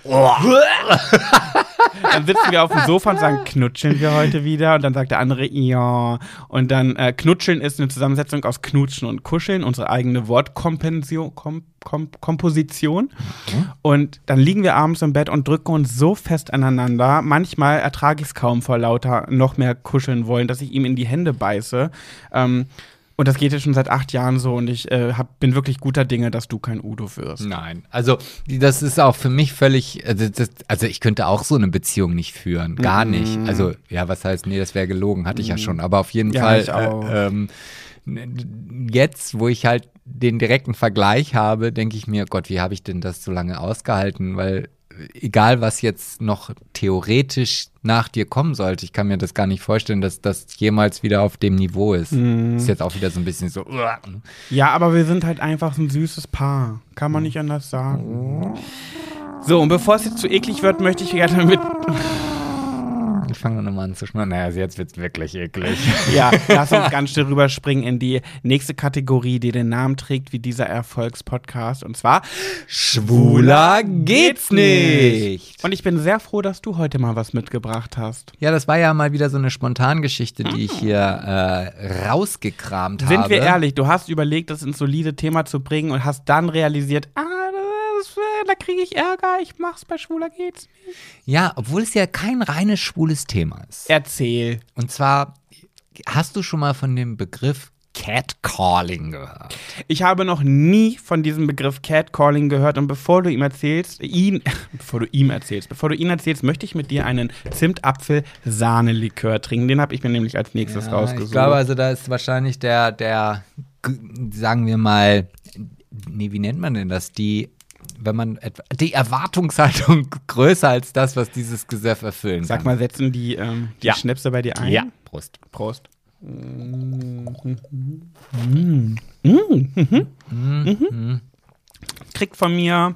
[2.12, 4.74] dann sitzen wir auf dem Sofa und sagen, knutscheln wir heute wieder?
[4.74, 6.18] Und dann sagt der andere, ja.
[6.48, 11.34] Und dann äh, knutscheln ist eine Zusammensetzung aus knutschen und kuscheln, unsere eigene Wortkomposition.
[11.34, 13.11] Kom Kom Komposition.
[13.82, 17.20] Und dann liegen wir abends im Bett und drücken uns so fest aneinander.
[17.20, 20.96] Manchmal ertrage ich es kaum vor lauter noch mehr kuscheln wollen, dass ich ihm in
[20.96, 21.90] die Hände beiße.
[22.32, 22.66] Ähm,
[23.16, 25.78] und das geht jetzt schon seit acht Jahren so und ich äh, hab, bin wirklich
[25.78, 27.46] guter Dinge, dass du kein Udo wirst.
[27.46, 31.54] Nein, also das ist auch für mich völlig, also, das, also ich könnte auch so
[31.54, 33.38] eine Beziehung nicht führen, gar nicht.
[33.46, 36.32] Also ja, was heißt, nee, das wäre gelogen, hatte ich ja schon, aber auf jeden
[36.32, 37.08] Ja, Fall ich auch.
[37.08, 37.48] Äh, ähm,
[38.90, 42.82] jetzt, wo ich halt den direkten Vergleich habe, denke ich mir, Gott, wie habe ich
[42.82, 44.36] denn das so lange ausgehalten?
[44.36, 44.68] Weil
[45.14, 49.62] egal, was jetzt noch theoretisch nach dir kommen sollte, ich kann mir das gar nicht
[49.62, 52.12] vorstellen, dass das jemals wieder auf dem Niveau ist.
[52.12, 53.66] Ist jetzt auch wieder so ein bisschen so.
[54.51, 56.80] Ja, aber wir sind halt einfach ein süßes Paar.
[56.95, 58.55] Kann man nicht anders sagen.
[59.47, 61.61] So, und bevor es jetzt zu eklig wird, möchte ich gerne mit.
[63.35, 64.28] Ich fange nochmal an zu schnurren.
[64.28, 65.76] Naja, also jetzt wird's wirklich eklig.
[66.14, 70.39] Ja, lass uns ganz schnell rüberspringen in die nächste Kategorie, die den Namen trägt wie
[70.39, 71.82] dieser Erfolgspodcast.
[71.82, 72.22] Und zwar
[72.66, 75.64] Schwuler geht's nicht.
[75.64, 78.32] Und ich bin sehr froh, dass du heute mal was mitgebracht hast.
[78.39, 83.14] Ja, das war ja mal wieder so eine Spontangeschichte, die ich hier äh, rausgekramt habe.
[83.14, 86.49] Sind wir ehrlich, du hast überlegt, das ins solide Thema zu bringen und hast dann
[86.49, 87.43] realisiert, ah,
[88.47, 90.99] da kriege ich Ärger, ich mach's bei Schwuler geht's nicht.
[91.24, 93.88] Ja, obwohl es ja kein reines schwules Thema ist.
[93.88, 94.61] Erzähl.
[94.74, 95.34] Und zwar,
[96.07, 99.57] hast du schon mal von dem Begriff Catcalling gehört?
[99.86, 104.42] Ich habe noch nie von diesem Begriff Catcalling gehört und bevor du ihm erzählst, ihn,
[104.72, 109.68] bevor du ihm erzählst, bevor du ihn erzählst, möchte ich mit dir einen Zimtapfel-Sahnelikör trinken.
[109.68, 111.26] Den habe ich mir nämlich als nächstes rausgesucht.
[111.26, 113.45] Ich glaube, also da ist wahrscheinlich der, der,
[114.32, 115.28] sagen wir mal,
[116.11, 117.12] nee, wie nennt man denn das?
[117.12, 117.51] Die,
[118.05, 122.64] wenn man etwa, die Erwartungshaltung größer als das, was dieses Gesöff erfüllen Sag kann.
[122.66, 123.94] mal, setzen die, ähm, die Ja.
[123.94, 124.70] Schnäpse bei dir ein?
[124.72, 125.38] Ja, Prost.
[125.50, 125.88] Prost.
[132.14, 132.94] Kriegt von mir,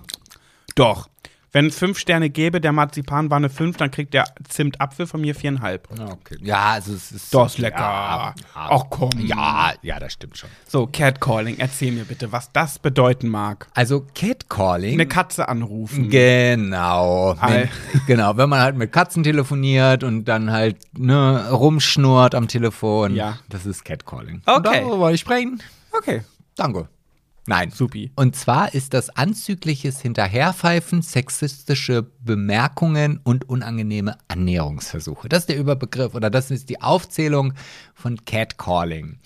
[0.74, 1.08] doch.
[1.52, 5.20] Wenn es fünf Sterne gäbe, der Marzipan war eine fünf, dann kriegt der Zimtapfel von
[5.20, 5.88] mir viereinhalb.
[5.90, 6.36] Okay.
[6.42, 7.34] Ja, also es ist.
[7.34, 7.78] Das ist lecker.
[7.78, 9.10] Ja, Ach komm.
[9.18, 10.50] Ja, ja, das stimmt schon.
[10.66, 13.68] So, Catcalling, erzähl mir bitte, was das bedeuten mag.
[13.74, 14.94] Also Catcalling.
[14.94, 16.10] Eine Katze anrufen.
[16.10, 17.36] Genau.
[17.40, 17.68] Wenn,
[18.06, 23.14] genau, wenn man halt mit Katzen telefoniert und dann halt ne, rumschnurrt am Telefon.
[23.14, 23.38] Ja.
[23.48, 24.42] Das ist Catcalling.
[24.44, 24.56] Okay.
[24.56, 25.62] Und darüber wollte ich sprechen.
[25.92, 26.22] Okay,
[26.58, 26.88] Danke.
[27.48, 27.70] Nein.
[27.70, 28.12] supi.
[28.14, 35.28] Und zwar ist das anzügliches Hinterherpfeifen, sexistische Bemerkungen und unangenehme Annäherungsversuche.
[35.28, 37.54] Das ist der Überbegriff oder das ist die Aufzählung
[37.94, 39.18] von Catcalling.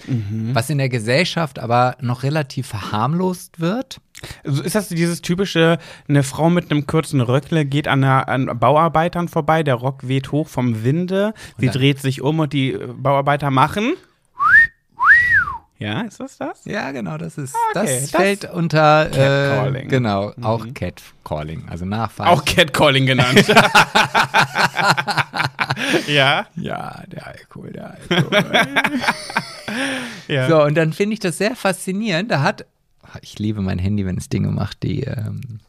[0.52, 4.00] Was in der Gesellschaft aber noch relativ verharmlost wird.
[4.44, 8.58] Also Ist das dieses typische, eine Frau mit einem kurzen Röckle geht an, einer, an
[8.58, 13.50] Bauarbeitern vorbei, der Rock weht hoch vom Winde, sie dreht sich um und die Bauarbeiter
[13.50, 13.94] machen.
[15.82, 16.64] Ja, ist das das?
[16.64, 19.88] Ja, genau, das ist, Okay, das, das- fällt unter, äh, Catcalling.
[19.88, 22.30] genau, auch Catcalling, also Nachfrage.
[22.30, 23.44] Auch Catcalling genannt.
[26.06, 28.44] ja, Ja, der Alkohol, der Alkohol.
[30.28, 30.48] ja.
[30.48, 32.30] So, und dann finde ich das sehr faszinierend.
[32.30, 32.66] Da hat,
[33.20, 35.60] ich liebe mein Handy, wenn es Dinge macht, die ähm,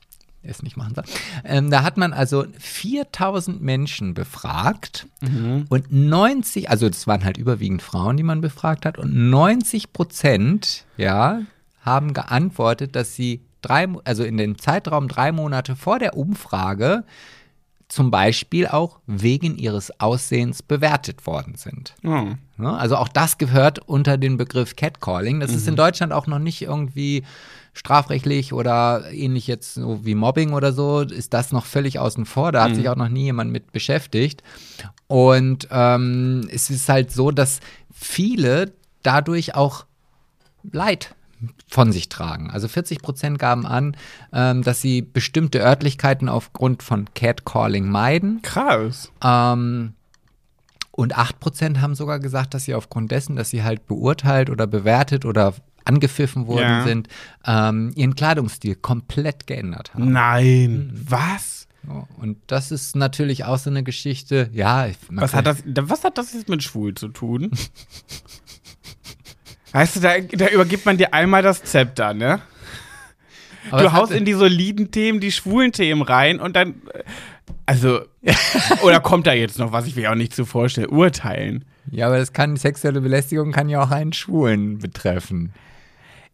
[0.43, 1.03] es nicht machen soll.
[1.45, 5.07] Ähm, da hat man also 4000 Menschen befragt
[5.69, 10.85] und 90, also das waren halt überwiegend Frauen, die man befragt hat, und 90 Prozent,
[10.97, 11.41] ja,
[11.81, 17.03] haben geantwortet, dass sie drei, also in den Zeitraum drei Monate vor der Umfrage
[17.89, 21.93] zum Beispiel auch wegen ihres Aussehens bewertet worden sind.
[22.03, 22.29] Oh.
[22.57, 22.77] Ne?
[22.77, 25.39] Also auch das gehört unter den Begriff Catcalling.
[25.39, 25.57] Das Mhm.
[25.57, 27.23] ist in Deutschland auch noch nicht irgendwie
[27.73, 32.51] strafrechtlich oder ähnlich jetzt so wie Mobbing oder so, ist das noch völlig außen vor.
[32.51, 32.75] Da hat Mhm.
[32.75, 34.43] sich auch noch nie jemand mit beschäftigt.
[35.07, 37.59] Und ähm, es ist halt so, dass
[37.91, 39.85] viele dadurch auch
[40.71, 41.15] Leid
[41.67, 42.51] von sich tragen.
[42.51, 43.97] Also 40 Prozent gaben an,
[44.31, 48.41] ähm, dass sie bestimmte Örtlichkeiten aufgrund von Catcalling meiden.
[48.43, 49.11] Krass.
[49.23, 49.93] Ähm,
[50.95, 55.25] Und 8% haben sogar gesagt, dass sie aufgrund dessen, dass sie halt beurteilt oder bewertet
[55.25, 55.55] oder
[55.85, 56.83] angepfiffen worden Ja.
[56.83, 57.07] sind,
[57.45, 60.11] ähm, ihren Kleidungsstil komplett geändert haben.
[60.11, 60.91] Nein.
[61.07, 61.67] Was?
[61.85, 64.49] So, Und das ist natürlich auch so eine Geschichte.
[64.53, 67.51] Ja, Was hat, das, da- was hat das jetzt mit schwul zu tun?
[69.71, 72.41] weißt du, da, da übergibt man dir einmal das Zepter, ne?
[73.71, 76.81] aber du haust in die soliden Themen die schwulen Themen rein und dann.
[76.93, 77.03] äh,
[77.65, 78.01] Also.
[78.83, 79.87] oder kommt da jetzt noch was?
[79.87, 80.89] Ich will auch nicht zu vorstellen.
[80.89, 81.65] Urteilen.
[81.91, 85.53] Ja, aber das kann, sexuelle Belästigung kann ja auch einen Schwulen betreffen.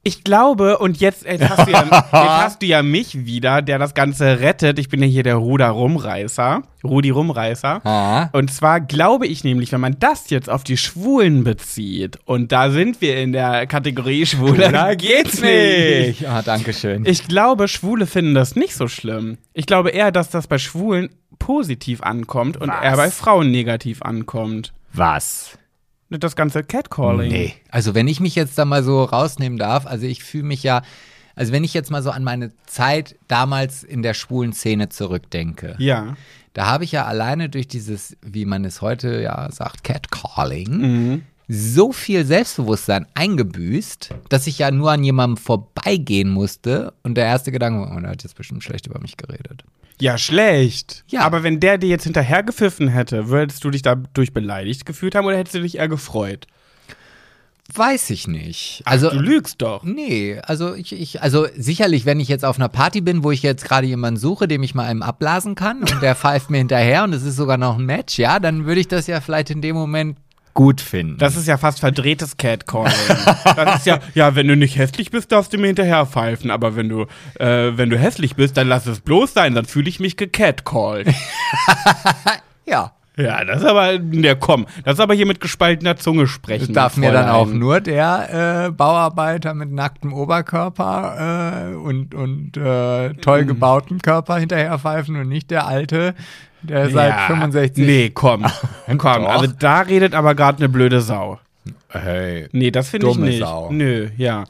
[0.02, 3.80] Ich glaube, und jetzt, jetzt, hast du ja, jetzt hast du ja mich wieder, der
[3.80, 4.80] das Ganze rettet.
[4.80, 6.62] Ich bin ja hier der Ruder Rumreißer.
[6.86, 7.86] Rudi Rumreißer.
[7.86, 8.30] Ah.
[8.32, 12.72] Und zwar glaube ich nämlich, wenn man das jetzt auf die Schwulen bezieht, und da
[12.72, 16.26] sind wir in der Kategorie Schwule, da geht's nicht.
[16.26, 17.06] Ah, danke schön.
[17.06, 19.38] Ich glaube, Schwule finden das nicht so schlimm.
[19.54, 22.84] Ich glaube eher, dass das bei Schwulen positiv ankommt und Was?
[22.84, 24.74] eher bei Frauen negativ ankommt.
[24.94, 25.59] Was?
[26.10, 27.32] Das ganze Catcalling.
[27.32, 27.54] Nee.
[27.70, 30.82] Also wenn ich mich jetzt da mal so rausnehmen darf, also ich fühle mich ja,
[31.36, 35.76] also wenn ich jetzt mal so an meine Zeit damals in der schwulen Szene zurückdenke,
[35.78, 36.16] Ja.
[36.54, 41.24] da habe ich ja alleine durch dieses, wie man es heute ja sagt, Catcalling, Mhm.
[41.52, 47.52] So viel Selbstbewusstsein eingebüßt, dass ich ja nur an jemandem vorbeigehen musste und der erste
[47.52, 49.64] Gedanke war, oh, der hat jetzt bestimmt schlecht über mich geredet.
[50.00, 51.04] Ja, schlecht.
[51.08, 51.22] Ja.
[51.22, 55.38] Aber wenn der dir jetzt hinterhergepfiffen hätte, würdest du dich dadurch beleidigt gefühlt haben oder
[55.38, 56.46] hättest du dich eher gefreut?
[57.74, 58.82] Weiß ich nicht.
[58.86, 59.84] Also du lügst doch.
[59.84, 63.44] Nee, also ich, ich, also sicherlich, wenn ich jetzt auf einer Party bin, wo ich
[63.44, 67.04] jetzt gerade jemanden suche, dem ich mal einem abblasen kann und der pfeift mir hinterher
[67.04, 69.62] und es ist sogar noch ein Match, ja, dann würde ich das ja vielleicht in
[69.62, 70.18] dem Moment
[70.54, 71.18] gut finden.
[71.18, 72.94] Das ist ja fast verdrehtes Catcalling.
[73.56, 76.52] das ist ja, ja, wenn du nicht hässlich bist, darfst du mir hinterher pfeifen.
[76.52, 77.06] Aber wenn du,
[77.40, 81.08] äh, wenn du hässlich bist, dann lass es bloß sein, dann fühle ich mich gecatcalled.
[82.66, 82.94] ja.
[83.20, 86.68] Ja, das ist aber, der komm, das ist aber hier mit gespaltener Zunge sprechen.
[86.68, 92.56] Das darf mir dann auch nur der äh, Bauarbeiter mit nacktem Oberkörper äh, und, und
[92.56, 96.16] äh, toll gebauten Körper hinterher pfeifen und nicht der alte,
[96.62, 97.86] der seit Ja, 65.
[97.86, 98.46] Nee, komm.
[98.98, 101.40] komm, also da redet aber gerade eine blöde Sau.
[101.90, 102.48] Hey.
[102.52, 103.40] Nee, das finde ich Dumme nicht.
[103.40, 103.70] Sau.
[103.72, 104.46] Nö, ja.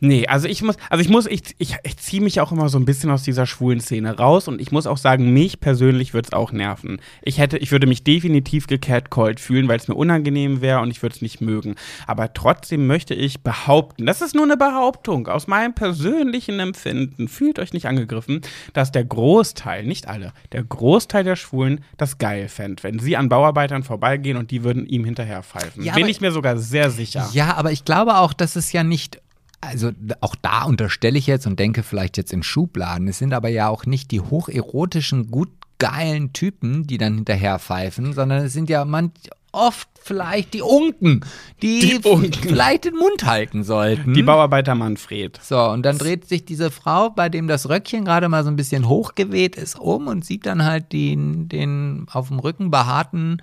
[0.00, 2.78] Nee, also ich muss, also ich muss, ich, ich, ich ziehe mich auch immer so
[2.78, 6.28] ein bisschen aus dieser schwulen Szene raus und ich muss auch sagen, mich persönlich würde
[6.28, 7.00] es auch nerven.
[7.20, 11.02] Ich hätte, ich würde mich definitiv gecatcalled fühlen, weil es mir unangenehm wäre und ich
[11.02, 11.74] würde es nicht mögen.
[12.06, 17.58] Aber trotzdem möchte ich behaupten, das ist nur eine Behauptung aus meinem persönlichen Empfinden, fühlt
[17.58, 18.40] euch nicht angegriffen,
[18.72, 23.28] dass der Großteil, nicht alle, der Großteil der Schwulen das geil fände, wenn sie an
[23.28, 25.84] Bauarbeitern vorbeigehen und die würden ihm hinterher pfeifen.
[25.84, 27.28] Ja, Bin ich mir sogar sehr sicher.
[27.34, 29.20] Ja, aber ich glaube auch, dass es ja nicht,
[29.60, 29.90] also
[30.20, 33.68] auch da unterstelle ich jetzt und denke vielleicht jetzt in Schubladen, es sind aber ja
[33.68, 38.84] auch nicht die hocherotischen, gut geilen Typen, die dann hinterher pfeifen, sondern es sind ja
[38.84, 39.12] manch,
[39.52, 41.24] oft vielleicht die Unken,
[41.60, 42.32] die, Die Unken.
[42.32, 44.14] vielleicht den Mund halten sollten.
[44.14, 45.40] Die Bauarbeiter Manfred.
[45.42, 48.56] so, und dann dreht sich diese Frau, bei dem das Röckchen gerade mal so ein
[48.56, 53.42] bisschen hochgeweht ist, um und sieht dann halt den, den auf dem Rücken behaarten,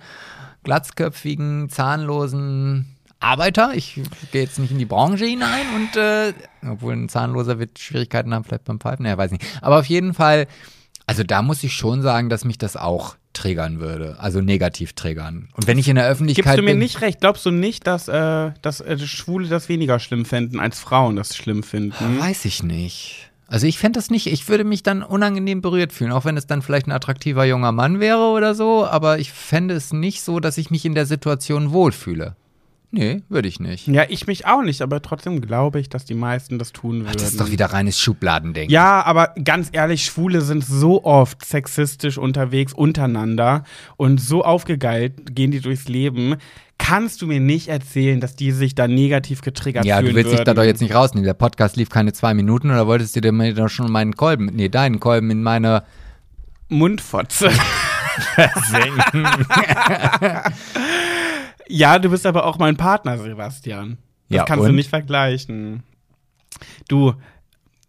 [0.64, 2.86] glatzköpfigen, zahnlosen
[3.20, 3.72] Arbeiter.
[3.74, 4.00] Ich
[4.32, 6.32] gehe jetzt nicht in die Branche hinein und, äh,
[6.70, 9.44] obwohl ein Zahnloser wird Schwierigkeiten haben, vielleicht beim Pfeifen, naja, weiß nicht.
[9.60, 10.46] Aber auf jeden Fall,
[11.06, 15.48] also da muss ich schon sagen, dass mich das auch triggern würde, also negativ triggern.
[15.54, 17.20] Und wenn ich in der Öffentlichkeit Gibst du mir bin, nicht recht?
[17.20, 21.36] Glaubst du nicht, dass, äh, dass äh, Schwule das weniger schlimm fänden, als Frauen das
[21.36, 22.20] schlimm finden?
[22.20, 23.30] Weiß ich nicht.
[23.46, 26.46] Also ich fände das nicht, ich würde mich dann unangenehm berührt fühlen, auch wenn es
[26.46, 30.38] dann vielleicht ein attraktiver junger Mann wäre oder so, aber ich fände es nicht so,
[30.38, 32.36] dass ich mich in der Situation wohlfühle.
[32.90, 33.86] Nee, würde ich nicht.
[33.86, 37.12] Ja, ich mich auch nicht, aber trotzdem glaube ich, dass die meisten das tun würden.
[37.12, 38.72] Das ist doch wieder reines Schubladendenken.
[38.72, 43.64] Ja, aber ganz ehrlich, Schwule sind so oft sexistisch unterwegs untereinander
[43.98, 46.36] und so aufgegeilt gehen die durchs Leben.
[46.78, 50.28] Kannst du mir nicht erzählen, dass die sich da negativ getriggert Ja, fühlen du willst
[50.30, 50.36] würden?
[50.38, 51.26] dich da doch jetzt nicht rausnehmen.
[51.26, 54.46] Der Podcast lief keine zwei Minuten oder wolltest du dir mir doch schon meinen Kolben,
[54.46, 55.82] nee, deinen Kolben in meine
[56.68, 57.50] Mundfotze.
[61.68, 63.98] ja, du bist aber auch mein Partner, Sebastian.
[64.28, 64.76] Das Ja, kannst du und?
[64.76, 65.82] nicht vergleichen.
[66.88, 67.14] Du,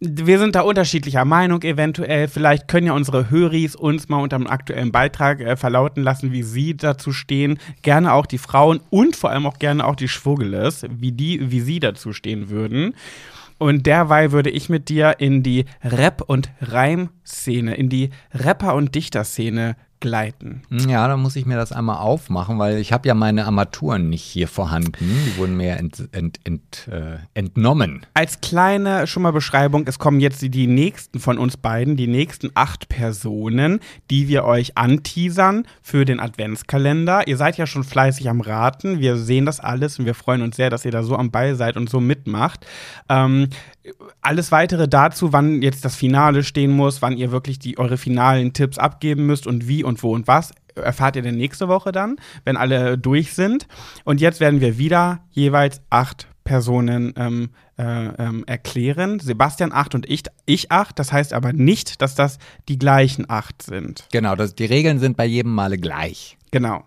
[0.00, 2.26] wir sind da unterschiedlicher Meinung eventuell.
[2.28, 6.42] Vielleicht können ja unsere Höris uns mal unter dem aktuellen Beitrag äh, verlauten lassen, wie
[6.42, 7.58] sie dazu stehen.
[7.82, 11.60] Gerne auch die Frauen und vor allem auch gerne auch die Schwuggeles, wie, die, wie
[11.60, 12.94] sie dazu stehen würden.
[13.58, 18.94] Und derweil würde ich mit dir in die Rap- und Reim-Szene, in die Rapper- und
[18.94, 20.62] Dichter-Szene gleiten.
[20.70, 24.22] Ja, dann muss ich mir das einmal aufmachen, weil ich habe ja meine Armaturen nicht
[24.22, 24.92] hier vorhanden.
[24.98, 28.06] Die wurden mir ent, ent, ent, äh, entnommen.
[28.14, 32.06] Als kleine schon mal Beschreibung, es kommen jetzt die, die nächsten von uns beiden, die
[32.06, 33.80] nächsten acht Personen,
[34.10, 37.28] die wir euch anteasern für den Adventskalender.
[37.28, 40.56] Ihr seid ja schon fleißig am Raten, wir sehen das alles und wir freuen uns
[40.56, 42.66] sehr, dass ihr da so am Ball seid und so mitmacht.
[43.08, 43.48] Ähm,
[44.20, 48.52] alles weitere dazu, wann jetzt das Finale stehen muss, wann ihr wirklich die, eure finalen
[48.52, 52.16] Tipps abgeben müsst und wie und wo und was, erfahrt ihr denn nächste Woche dann,
[52.44, 53.66] wenn alle durch sind.
[54.04, 59.20] Und jetzt werden wir wieder jeweils acht Personen ähm, äh, ähm, erklären.
[59.20, 60.98] Sebastian acht und ich, ich acht.
[60.98, 62.38] Das heißt aber nicht, dass das
[62.68, 64.06] die gleichen acht sind.
[64.12, 66.38] Genau, das, die Regeln sind bei jedem Male gleich.
[66.50, 66.84] Genau.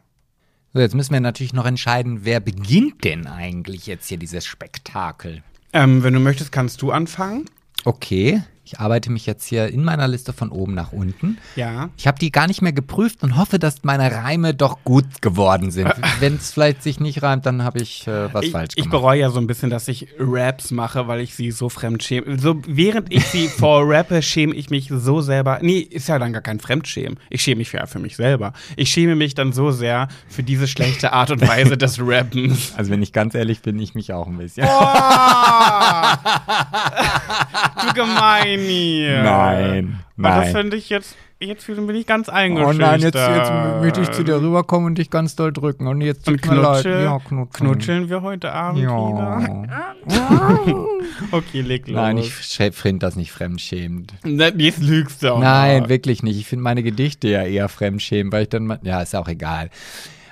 [0.74, 5.44] So, jetzt müssen wir natürlich noch entscheiden, wer beginnt denn eigentlich jetzt hier dieses Spektakel?
[5.74, 7.46] Ähm, wenn du möchtest, kannst du anfangen.
[7.84, 11.38] Okay, ich arbeite mich jetzt hier in meiner Liste von oben nach unten.
[11.58, 11.90] Ja.
[11.98, 15.70] Ich habe die gar nicht mehr geprüft und hoffe, dass meine Reime doch gut geworden
[15.70, 15.94] sind.
[16.22, 18.92] Wenn es vielleicht sich nicht reimt, dann habe ich äh, was Ich, falsch ich gemacht.
[18.92, 22.40] bereue ja so ein bisschen, dass ich Raps mache, weil ich sie so fremd schäme.
[22.40, 25.60] So, während ich sie vorrappe, schäme ich mich so selber.
[25.62, 27.20] Nee, ist ja dann gar kein Fremdschämen.
[27.30, 28.54] Ich schäme mich ja für mich selber.
[28.78, 32.74] Ich schäme mich dann so sehr für diese schlechte Art und Weise des Rappens.
[32.78, 34.66] also wenn ich ganz ehrlich bin, ich mich auch ein bisschen.
[34.66, 34.86] Oh!
[37.88, 38.53] du Gemeini.
[38.58, 40.56] Nein, Und das nein.
[40.56, 42.78] finde ich jetzt, jetzt bin ich ganz Oh eingeschüchtert.
[42.80, 43.52] nein, jetzt, jetzt
[43.82, 45.88] möchte ich zu dir rüberkommen und dich ganz doll drücken.
[45.88, 46.86] Und jetzt Und tut mir leid.
[46.86, 47.50] Ja, knutscheln.
[47.52, 49.66] knutscheln wir heute Abend wieder?
[50.10, 50.60] Ja.
[51.32, 51.96] Okay, leg los.
[51.96, 54.14] Nein, ich finde das nicht fremdschämend.
[54.58, 55.40] Jetzt lügst du auch.
[55.40, 56.38] Nein, wirklich nicht.
[56.38, 58.80] Ich finde meine Gedichte ja eher fremdschämend, weil ich dann.
[58.84, 59.70] Ja, ist auch egal.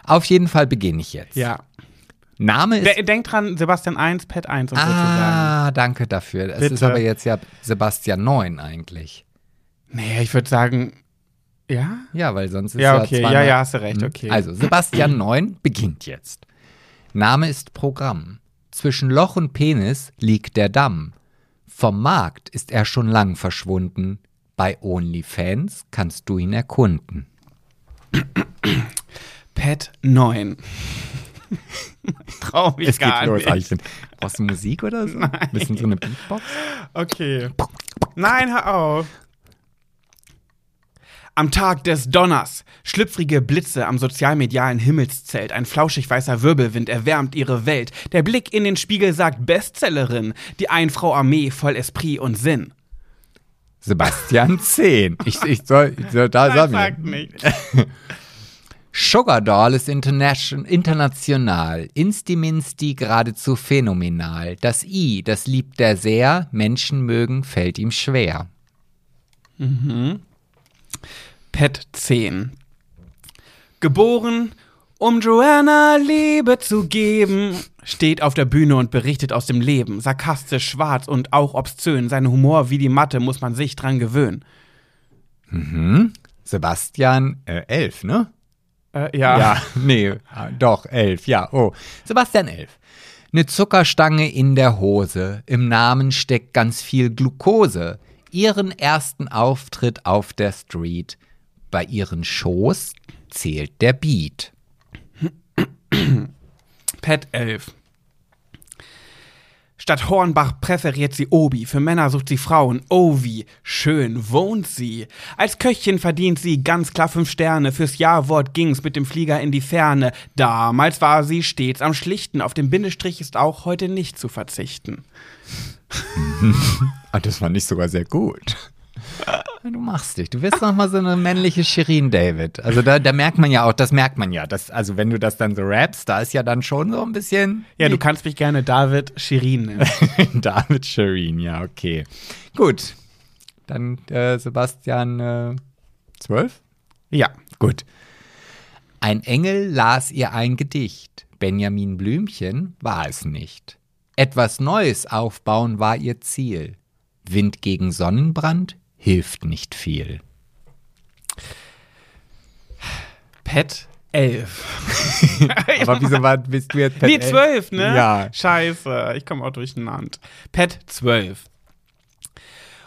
[0.03, 1.36] Auf jeden Fall beginne ich jetzt.
[1.36, 1.59] Ja.
[2.46, 2.98] Name ist.
[2.98, 4.98] De denk dran, Sebastian 1, Pet 1 und so zu sagen.
[5.02, 6.50] ah, danke dafür.
[6.50, 6.74] Es Bitte.
[6.76, 9.26] ist aber jetzt ja Sebastian 9 eigentlich.
[9.89, 10.94] Nee, ich würde sagen,
[11.70, 12.00] ja?
[12.14, 13.02] Ja, weil sonst ist Ja, ja.
[13.04, 14.08] okay, zweimal- ja, ja, hast du recht, Hm.
[14.08, 14.30] okay.
[14.30, 16.46] Also, Sebastian 9 beginnt jetzt.
[17.14, 18.39] Name ist Programm.
[18.72, 21.14] Zwischen Loch und Penis liegt der Damm.
[21.68, 24.20] Vom Markt ist er schon lang verschwunden.
[24.56, 27.28] Bei OnlyFans kannst du ihn erkunden.
[29.54, 30.58] Pet 9.
[31.52, 33.47] ich trau mich gar nicht.
[33.47, 33.82] Eichen.
[34.20, 35.20] Brauchst du Musik oder so?
[35.20, 35.49] Nein.
[35.52, 36.43] Bisschen so eine Beatbox?
[36.93, 37.49] Okay.
[38.16, 39.08] Nein, hör auf.
[41.34, 42.66] Am Tag des Donners.
[42.84, 45.52] Schlüpfrige Blitze am sozialmedialen Himmelszelt.
[45.52, 47.91] Ein flauschig weißer Wirbelwind erwärmt ihre Welt.
[48.12, 50.34] Der Blick in den Spiegel sagt Bestsellerin.
[50.60, 52.74] Die Einfrau Armee voll Esprit und Sinn.
[53.80, 55.18] Sebastian 10.
[55.26, 56.74] Ich, ich soll, ich soll da sagen.
[56.74, 57.34] sag nicht.
[58.94, 64.58] Sugar Doll ist internation, international, Insti-Minsti geradezu phänomenal.
[64.58, 68.48] Das I, das liebt er sehr, Menschen mögen, fällt ihm schwer.
[71.52, 72.52] Pet 10.
[73.80, 74.52] Geboren,
[74.98, 80.02] um Joanna Liebe zu geben, steht auf der Bühne und berichtet aus dem Leben.
[80.02, 82.10] Sarkastisch, schwarz und auch obszön.
[82.10, 84.44] Sein Humor wie die Matte muss man sich dran gewöhnen.
[86.44, 88.32] Sebastian äh, 11, ne?
[88.94, 89.39] Äh, ja.
[89.39, 91.52] Ja, nee, ah, doch, 11, ja.
[91.52, 91.72] Oh,
[92.04, 92.78] Sebastian 11.
[93.34, 98.00] Eine Zuckerstange in der Hose, im Namen steckt ganz viel Glucose.
[98.30, 101.18] Ihren ersten Auftritt auf der Street,
[101.70, 102.94] bei ihren Shows
[103.30, 104.52] zählt der Beat.
[107.02, 107.74] Pet 11.
[109.82, 112.84] Statt Hornbach präferiert sie Obi, für Männer sucht sie Frauen.
[112.88, 115.07] Oh, wie schön wohnt sie.
[115.38, 117.71] Als Köchin verdient sie ganz klar fünf Sterne.
[117.71, 120.11] Fürs Jawort ging's mit dem Flieger in die Ferne.
[120.36, 122.41] Damals war sie stets am Schlichten.
[122.41, 125.03] Auf den Bindestrich ist auch heute nicht zu verzichten.
[127.13, 128.70] Ah, das fand ich sogar sehr gut.
[129.64, 130.30] Du machst dich.
[130.30, 132.64] Du wirst noch mal so eine männliche Shirin David.
[132.64, 134.47] Also da, da merkt man ja auch, das merkt man ja.
[134.47, 137.12] Das, also wenn du das dann so rappst, da ist ja dann schon so ein
[137.12, 139.86] bisschen Ja, du kannst mich gerne David Shirin nennen.
[140.41, 142.05] David Shirin, ja, okay.
[142.55, 142.95] Gut.
[143.68, 145.55] Dann äh, Sebastian äh,
[146.20, 146.62] 12?
[147.12, 147.30] ja.
[147.59, 147.86] Gut.
[148.99, 151.28] Ein Engel las ihr ein Gedicht.
[151.38, 153.78] Benjamin Blümchen war es nicht.
[154.16, 156.78] Etwas Neues aufbauen war ihr Ziel.
[157.28, 160.22] Wind gegen Sonnenbrand hilft nicht viel.
[163.43, 165.47] Pet 11.
[165.82, 167.30] Aber wieso war, bist du jetzt Pet Nee, elf?
[167.30, 167.95] 12, ne?
[167.95, 168.30] Ja.
[168.32, 170.18] Scheiße, ich komme auch durcheinander.
[170.52, 171.45] Pet 12.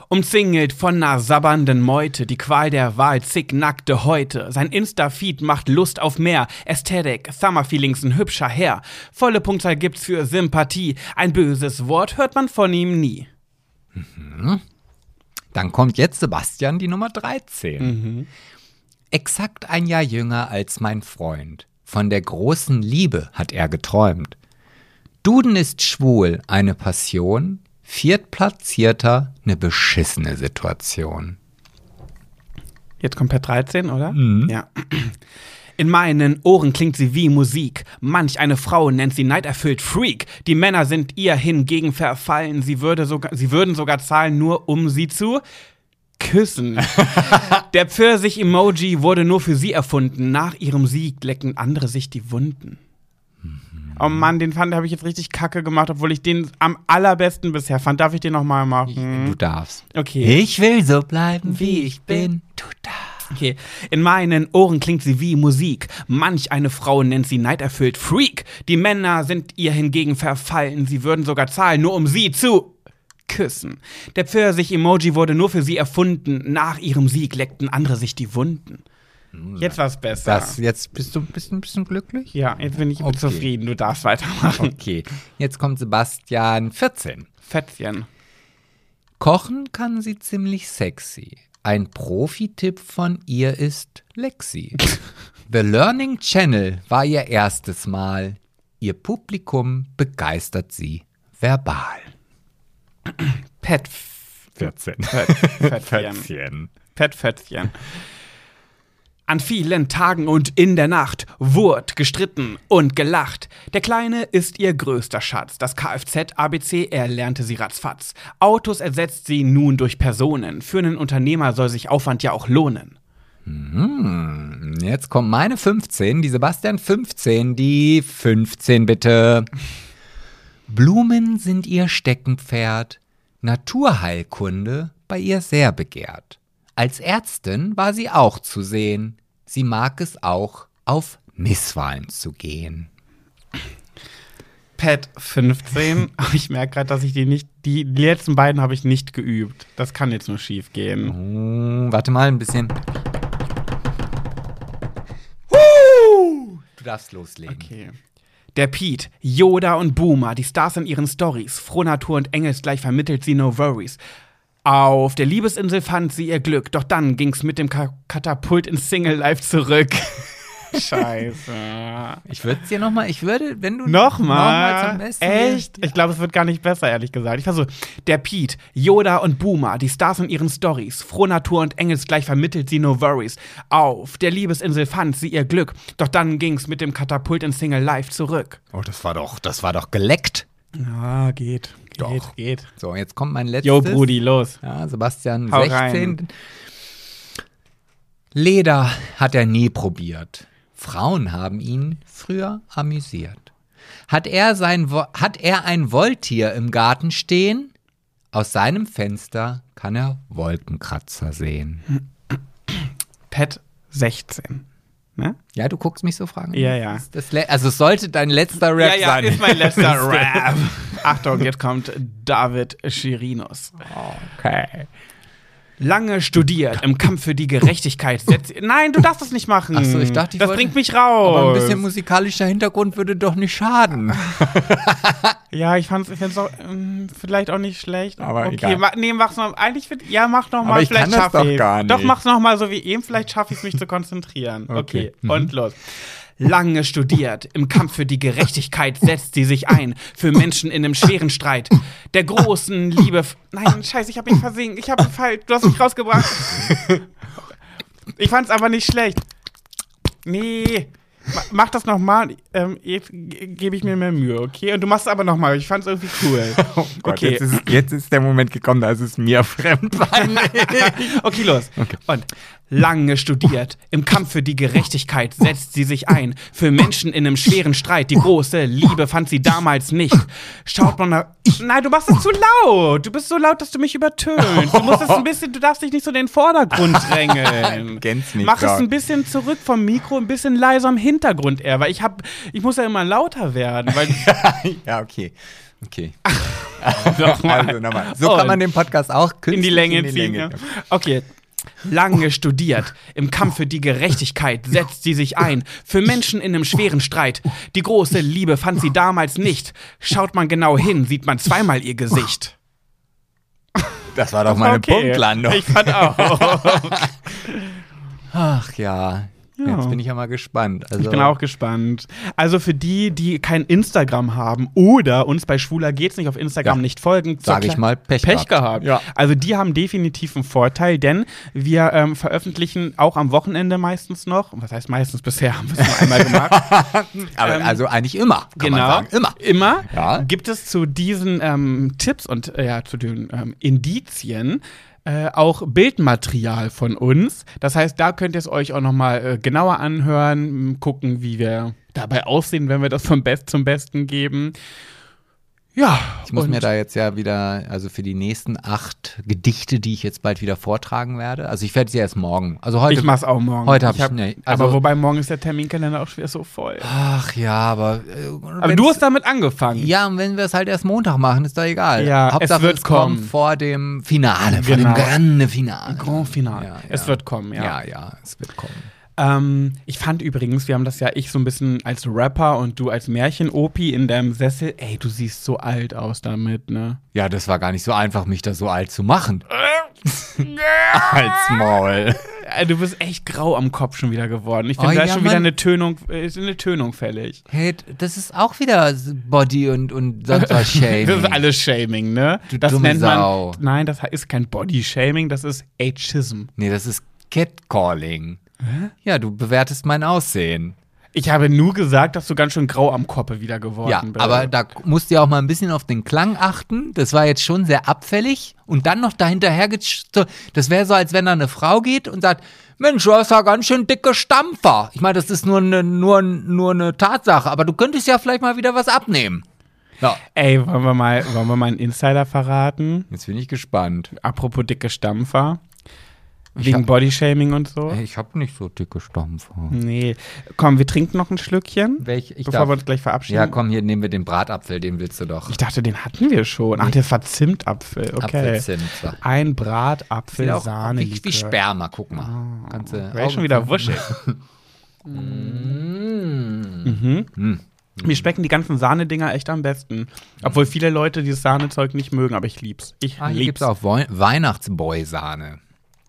[0.09, 4.53] Umzingelt von ner sabbernden Meute, die Qual der Wahl zicknackte heute.
[4.53, 6.47] Sein Insta-Feed macht Lust auf mehr.
[6.65, 8.83] Ästhetik, Summer-Feelings, ein hübscher Herr.
[9.11, 10.95] Volle Punktzahl gibt's für Sympathie.
[11.17, 13.27] Ein böses Wort hört man von ihm nie.
[15.55, 17.83] Dann kommt jetzt Sebastian die Nummer 13.
[17.83, 18.27] Mhm.
[19.11, 21.67] Exakt ein Jahr jünger als mein Freund.
[21.85, 24.37] Von der großen Liebe hat er geträumt.
[25.23, 27.61] Duden ist schwul, eine Passion.
[27.83, 31.37] Viertplatzierter, eine beschissene Situation.
[33.01, 34.13] Jetzt kommt Pet 13, oder?
[34.49, 34.69] Ja.
[35.77, 37.85] In meinen Ohren klingt sie wie Musik.
[38.01, 40.27] Manch eine Frau nennt sie neiderfüllt Freak.
[40.47, 42.63] Die Männer sind ihr hingegen verfallen.
[42.63, 45.41] Sie, würde sogar, sie würden sogar zahlen, nur um sie zu
[46.19, 46.79] küssen.
[47.75, 50.31] Der Pfirsich-Emoji wurde nur für sie erfunden.
[50.31, 52.79] Nach ihrem Sieg lecken andere sich die Wunden.
[54.01, 57.53] Oh Mann, den fand habe ich jetzt richtig kacke gemacht, obwohl ich den am allerbesten
[57.53, 58.01] bisher fand.
[58.01, 59.27] Darf ich den nochmal machen?
[59.27, 59.85] Du darfst.
[59.95, 60.41] Okay.
[60.41, 62.43] Ich will so bleiben, wie ich bin.
[62.57, 63.14] Du darfst.
[63.33, 63.57] Okay.
[63.91, 65.89] In meinen Ohren klingt sie wie Musik.
[66.07, 68.45] Manch eine Frau nennt sie neiderfüllt Freak.
[68.69, 70.87] Die Männer sind ihr hingegen verfallen.
[70.87, 72.75] Sie würden sogar zahlen, nur um sie zu
[73.29, 73.79] küssen.
[74.17, 76.53] Der Pfirsich-Emoji wurde nur für sie erfunden.
[76.53, 78.85] Nach ihrem Sieg leckten andere sich die Wunden.
[79.59, 80.37] Jetzt war's besser.
[80.37, 82.35] Das, jetzt bist du ein bisschen, bisschen glücklich?
[82.35, 83.19] ja, jetzt bin ich Okay.
[83.19, 83.67] zufrieden.
[83.67, 84.69] Du darfst weitermachen.
[84.75, 85.03] Okay.
[85.39, 87.27] Jetzt kommt Sebastian 14.
[87.41, 88.05] Fettchen.
[89.19, 91.39] Kochen kann sie ziemlich sexy.
[91.67, 94.77] Ein Profi-Tipp von ihr ist Lexi.
[95.51, 98.37] The Learning Channel war ihr erstes Mal.
[98.81, 101.05] Ihr Publikum begeistert sie
[101.41, 102.01] verbal.
[103.63, 103.89] Pet.
[104.57, 105.03] 14.
[105.03, 106.69] Fettchen.
[106.95, 107.71] Fettfettchen.
[109.27, 113.49] An vielen Tagen und in der Nacht wurde gestritten und gelacht.
[113.73, 115.57] Der Kleine ist ihr größter Schatz.
[115.57, 118.13] Das Kfz-ABC erlernte sie ratzfatz.
[118.39, 120.61] Autos ersetzt sie nun durch Personen.
[120.61, 122.99] Für einen Unternehmer soll sich Aufwand ja auch lohnen.
[124.83, 129.47] Jetzt kommt meine 15, die Sebastian 15, die 15 bitte.
[130.69, 133.01] Blumen sind ihr Steckenpferd,
[133.41, 136.39] Naturheilkunde bei ihr sehr begehrt.
[136.77, 139.19] Als Ärztin war sie auch zu sehen.
[139.47, 142.89] Sie mag es auch, auf Misswahlen zu gehen.
[144.77, 146.11] Pet 15.
[146.17, 147.49] Aber ich merke gerade, dass ich die nicht.
[147.65, 149.67] Die letzten beiden habe ich nicht geübt.
[149.77, 151.13] Das kann jetzt nur schief gehen.
[151.13, 152.69] Hm, warte mal ein bisschen.
[155.49, 157.55] Du darfst loslegen.
[157.55, 157.91] Okay.
[158.57, 161.59] Der Pete, Yoda und Boomer, die Stars in ihren Stories.
[161.59, 163.97] Frohnatur und Engelsgleich vermittelt sie No Worries.
[164.65, 168.89] Auf der Liebesinsel fand sie ihr Glück, doch dann ging's mit dem Ka Katapult ins
[168.89, 169.91] Single Life zurück.
[170.75, 171.53] Scheiße.
[172.31, 174.89] Ich würde es dir nochmal, ich würde, wenn du Nochmal?
[174.91, 175.85] zum Besten Echt?
[175.85, 177.39] Ich glaube, es wird gar nicht besser, ehrlich gesagt.
[177.39, 177.67] Ich versuche.
[178.07, 181.03] Der Pete, Yoda und Boomer, die Stars in ihren Stories.
[181.03, 183.37] Frohnatur und Engelsgleich vermittelt sie No Worries.
[183.69, 187.83] Auf der Liebesinsel fand sie ihr Glück, doch dann ging's mit dem Katapult ins Single
[187.83, 188.61] Life zurück.
[188.73, 190.47] Oh, das war doch, das war doch geleckt.
[190.77, 191.73] Ja, geht.
[191.97, 192.37] Geht, Doch.
[192.37, 192.67] geht.
[192.77, 193.69] So, jetzt kommt mein letztes.
[193.69, 194.59] Jo, Brudi, los.
[194.63, 195.71] Ja, Sebastian Hau 16.
[195.81, 196.29] rein.
[198.33, 200.47] Leder hat er nie probiert.
[200.73, 203.53] Frauen haben ihn früher amüsiert.
[204.09, 207.73] Hat er, sein, hat er ein Wolltier im Garten stehen?
[208.33, 212.11] Aus seinem Fenster kann er Wolkenkratzer sehen.
[213.31, 214.67] Pet 16.
[215.17, 215.37] Ne?
[215.55, 216.55] Ja, du guckst mich so fragen.
[216.55, 216.99] Ja, ja.
[217.13, 219.25] Das, also es sollte dein letzter Rap ja, ja, sein.
[219.25, 220.57] ist mein letzter Rap.
[221.05, 221.93] Achtung, jetzt kommt
[222.25, 223.73] David Chirinos.
[224.39, 224.87] Okay.
[225.79, 228.23] Lange studiert im Kampf für die Gerechtigkeit.
[228.61, 229.77] Nein, du darfst das nicht machen.
[229.77, 231.37] Ach so, ich dachte, ich das bringt mich raus.
[231.37, 234.13] Aber ein bisschen musikalischer Hintergrund würde doch nicht schaden.
[235.51, 238.21] ja, ich fand's, ich find's auch, ähm, vielleicht auch nicht schlecht.
[238.21, 238.77] Aber okay, egal.
[238.79, 239.55] ma, nee, mach's noch.
[239.55, 240.73] Eigentlich, find, ja, mach noch mal.
[240.73, 242.07] Aber ich vielleicht kann das doch gar Doch, nicht.
[242.07, 243.03] mach's noch mal so wie eben.
[243.03, 244.67] Vielleicht schaffe ich mich zu konzentrieren.
[244.69, 245.13] Okay, Okay.
[245.23, 245.31] Mhm.
[245.31, 245.73] und los.
[246.39, 250.95] Lange studiert, im Kampf für die Gerechtigkeit setzt sie sich ein, für Menschen in einem
[250.95, 251.69] schweren Streit.
[252.13, 253.23] Der großen Liebe.
[253.53, 254.79] Nein, scheiße, ich hab ihn versinkt.
[254.81, 255.43] Ich hab ihn falsch.
[255.47, 256.25] Du hast mich rausgebracht.
[258.19, 259.19] Ich fand's aber nicht schlecht.
[260.25, 260.89] Nee.
[261.35, 262.37] Ma- Mach das nochmal.
[262.53, 264.75] Ähm, jetzt ge- gebe ich mir mehr Mühe, okay?
[264.75, 265.57] Und du machst es aber nochmal.
[265.57, 266.45] Ich fand's irgendwie cool.
[266.77, 267.31] Oh Gott, okay.
[267.31, 269.97] jetzt, ist, jetzt ist der Moment gekommen, da ist es mir fremd.
[271.23, 271.71] okay, los.
[272.07, 272.25] Und
[272.71, 276.35] lange studiert, im Kampf für die Gerechtigkeit setzt sie sich ein.
[276.53, 278.11] Für Menschen in einem schweren Streit.
[278.11, 280.17] Die große Liebe fand sie damals nicht.
[280.65, 281.27] Schaut man nach.
[281.61, 283.07] Nein, du machst es zu laut.
[283.07, 284.75] Du bist so laut, dass du mich übertönst.
[284.75, 288.01] Du musst es ein bisschen, du darfst dich nicht so in den Vordergrund drängeln.
[288.01, 291.81] Kenn's nicht, Mach es ein bisschen zurück vom Mikro, ein bisschen leiser im Hintergrund eher,
[291.81, 292.23] weil ich hab,
[292.53, 293.95] ich muss ja immer lauter werden,
[294.87, 295.33] ja, okay.
[295.87, 296.13] Okay.
[297.19, 297.67] Nochmal.
[297.67, 298.13] Also nochmal.
[298.17, 300.33] So kann Und man den Podcast auch in künstlich die Länge in die ziehen.
[300.35, 300.59] Länge ja.
[300.91, 301.23] Okay.
[301.85, 306.65] Lange studiert, im Kampf für die Gerechtigkeit setzt sie sich ein, für Menschen in einem
[306.65, 307.43] schweren Streit.
[307.75, 309.75] Die große Liebe fand sie damals nicht.
[310.01, 312.59] Schaut man genau hin, sieht man zweimal ihr Gesicht.
[314.17, 314.93] Das war doch meine Okay.
[315.03, 315.53] Punktlandung.
[315.55, 316.17] Ich fand auch.
[318.33, 319.29] Ach ja.
[319.57, 319.77] Ja.
[319.77, 320.85] Jetzt bin ich ja mal gespannt.
[320.91, 322.07] Also, Ich bin auch gespannt.
[322.35, 326.79] Also für die, die kein Instagram haben oder uns bei Schwuler geht's nicht auf Instagram
[326.79, 326.83] Ja.
[326.83, 328.83] nicht folgen, Sag zur ich mal, Pech Pech gehabt.
[328.83, 328.85] gehabt.
[328.85, 329.01] Ja.
[329.15, 334.49] Also die haben definitiv einen Vorteil, denn wir ähm, veröffentlichen auch am Wochenende meistens noch.
[334.53, 335.23] Was heißt meistens?
[335.23, 336.53] Bisher haben wir es nur einmal gemacht.
[337.37, 339.03] Aber ähm, also eigentlich immer, genau.
[339.13, 339.35] Immer.
[339.39, 340.23] Immer Ja.
[340.23, 344.63] gibt es zu diesen ähm, Tipps und äh, ja, zu den ähm, Indizien
[345.05, 347.45] äh, auch Bildmaterial von uns.
[347.61, 351.75] Das heißt, da könnt ihr es euch auch nochmal äh, genauer anhören, gucken, wie wir
[351.93, 354.53] dabei aussehen, wenn wir das vom Best zum Besten geben.
[355.77, 359.93] Ja, Ich muss mir da jetzt ja wieder, also für die nächsten acht Gedichte, die
[359.93, 361.49] ich jetzt bald wieder vortragen werde.
[361.49, 362.59] Also ich werde sie erst morgen.
[362.61, 362.95] Also heute.
[363.01, 363.67] ich mach's auch morgen.
[363.67, 366.45] Heute hab ich- hab, nee, also- aber wobei morgen ist der Terminkalender auch schwer so
[366.45, 366.79] voll.
[366.83, 367.97] Ach ja, aber.
[368.07, 369.85] Äh, Aber du hast damit angefangen.
[369.85, 372.07] Ja, und wenn wir es halt erst Montag machen, ist doch egal.
[372.07, 373.17] Ja, es Hauptsache, wird kommen.
[373.17, 374.95] kommt vor dem Finale, vor Genau.
[374.95, 375.97] dem Grande Finale.
[375.97, 376.67] Grand Finale.
[376.67, 377.07] Ja, Es ja.
[377.09, 377.65] wird kommen, ja.
[377.83, 378.73] Ja, ja, es wird kommen.
[379.17, 382.81] Ähm, ich fand übrigens, wir haben das ja ich so ein bisschen als Rapper und
[382.81, 384.75] du als Märchen-Opi in deinem Sessel.
[384.77, 386.99] Ey, du siehst so alt aus damit, ne?
[387.13, 389.45] Ja, das war gar nicht so einfach, mich da so alt zu machen.
[391.13, 392.15] Als Maul.
[392.47, 394.69] Äh, Du bist echt grau am Kopf schon wieder geworden.
[394.69, 397.43] Ich Oh, finde, da ist ja, schon wieder eine Tönung, äh, ist eine Tönung fällig.
[397.49, 398.93] Hey, das ist auch wieder
[399.29, 401.07] Body und, und sonst was Shaming.
[401.07, 402.41] Das ist alles Shaming, ne?
[402.51, 403.17] Du das dumme nennt man.
[403.19, 403.53] Sau.
[403.61, 406.43] Nein, das ist kein Body-Shaming, das ist Ageism.
[406.57, 408.39] Nee, das ist Catcalling.
[409.05, 410.75] Ja, du bewertest mein Aussehen.
[411.17, 414.19] Ich habe nur gesagt, dass du ganz schön grau am Koppe wieder geworden Ja, bist.
[414.19, 416.93] aber da musst du ja auch mal ein bisschen auf den Klang achten.
[416.95, 418.57] Das war jetzt schon sehr abfällig.
[418.67, 422.43] Und dann noch dahinterher, das wäre so, als wenn da eine Frau geht und sagt,
[422.79, 424.91] Mensch, du hast ja ganz schön dicke Stampfer.
[424.93, 428.43] Ich meine, das ist nur eine, nur, nur eine Tatsache, aber du könntest ja vielleicht
[428.43, 429.45] mal wieder was abnehmen.
[430.01, 433.05] Ja, Ey, wollen wir mal, wollen wir mal einen Insider verraten?
[433.11, 434.11] jetzt bin ich gespannt.
[434.23, 435.61] Apropos dicke Stampfer.
[436.57, 437.91] Wegen hab- Bodyshaming und so.
[438.01, 439.55] Ich habe nicht so dicke Stampfer.
[439.71, 440.15] Nee.
[440.57, 443.37] Komm, wir trinken noch ein Schlückchen, Welch, ich bevor darf, wir uns gleich verabschieden.
[443.39, 445.51] ja, komm, hier nehmen wir den Bratapfel, den willst du doch.
[445.51, 446.81] Ich dachte, den hatten wir schon.
[446.81, 448.13] Ach, der Verzimtapfel.
[448.15, 448.25] Okay.
[448.25, 448.83] Apfelzimt.
[449.03, 449.09] So.
[449.21, 451.01] Ein Bratapfel, auch Sahne.
[451.01, 452.67] wie, wie Sperma, guck mal.
[452.71, 453.97] Kannst du Wäre schon wieder wuschig.
[455.07, 456.85] Mm.
[456.85, 457.27] Mhm.
[457.37, 457.61] Mm.
[458.05, 460.09] Mir schmecken die ganzen Sahnedinger echt am besten.
[460.43, 462.95] Obwohl viele Leute dieses Sahnezeug nicht mögen, aber ich lieb's.
[463.01, 463.61] Ich Ah, hier lieb's.
[463.61, 465.59] gibt's auch Weihnachtsboy-Sahne.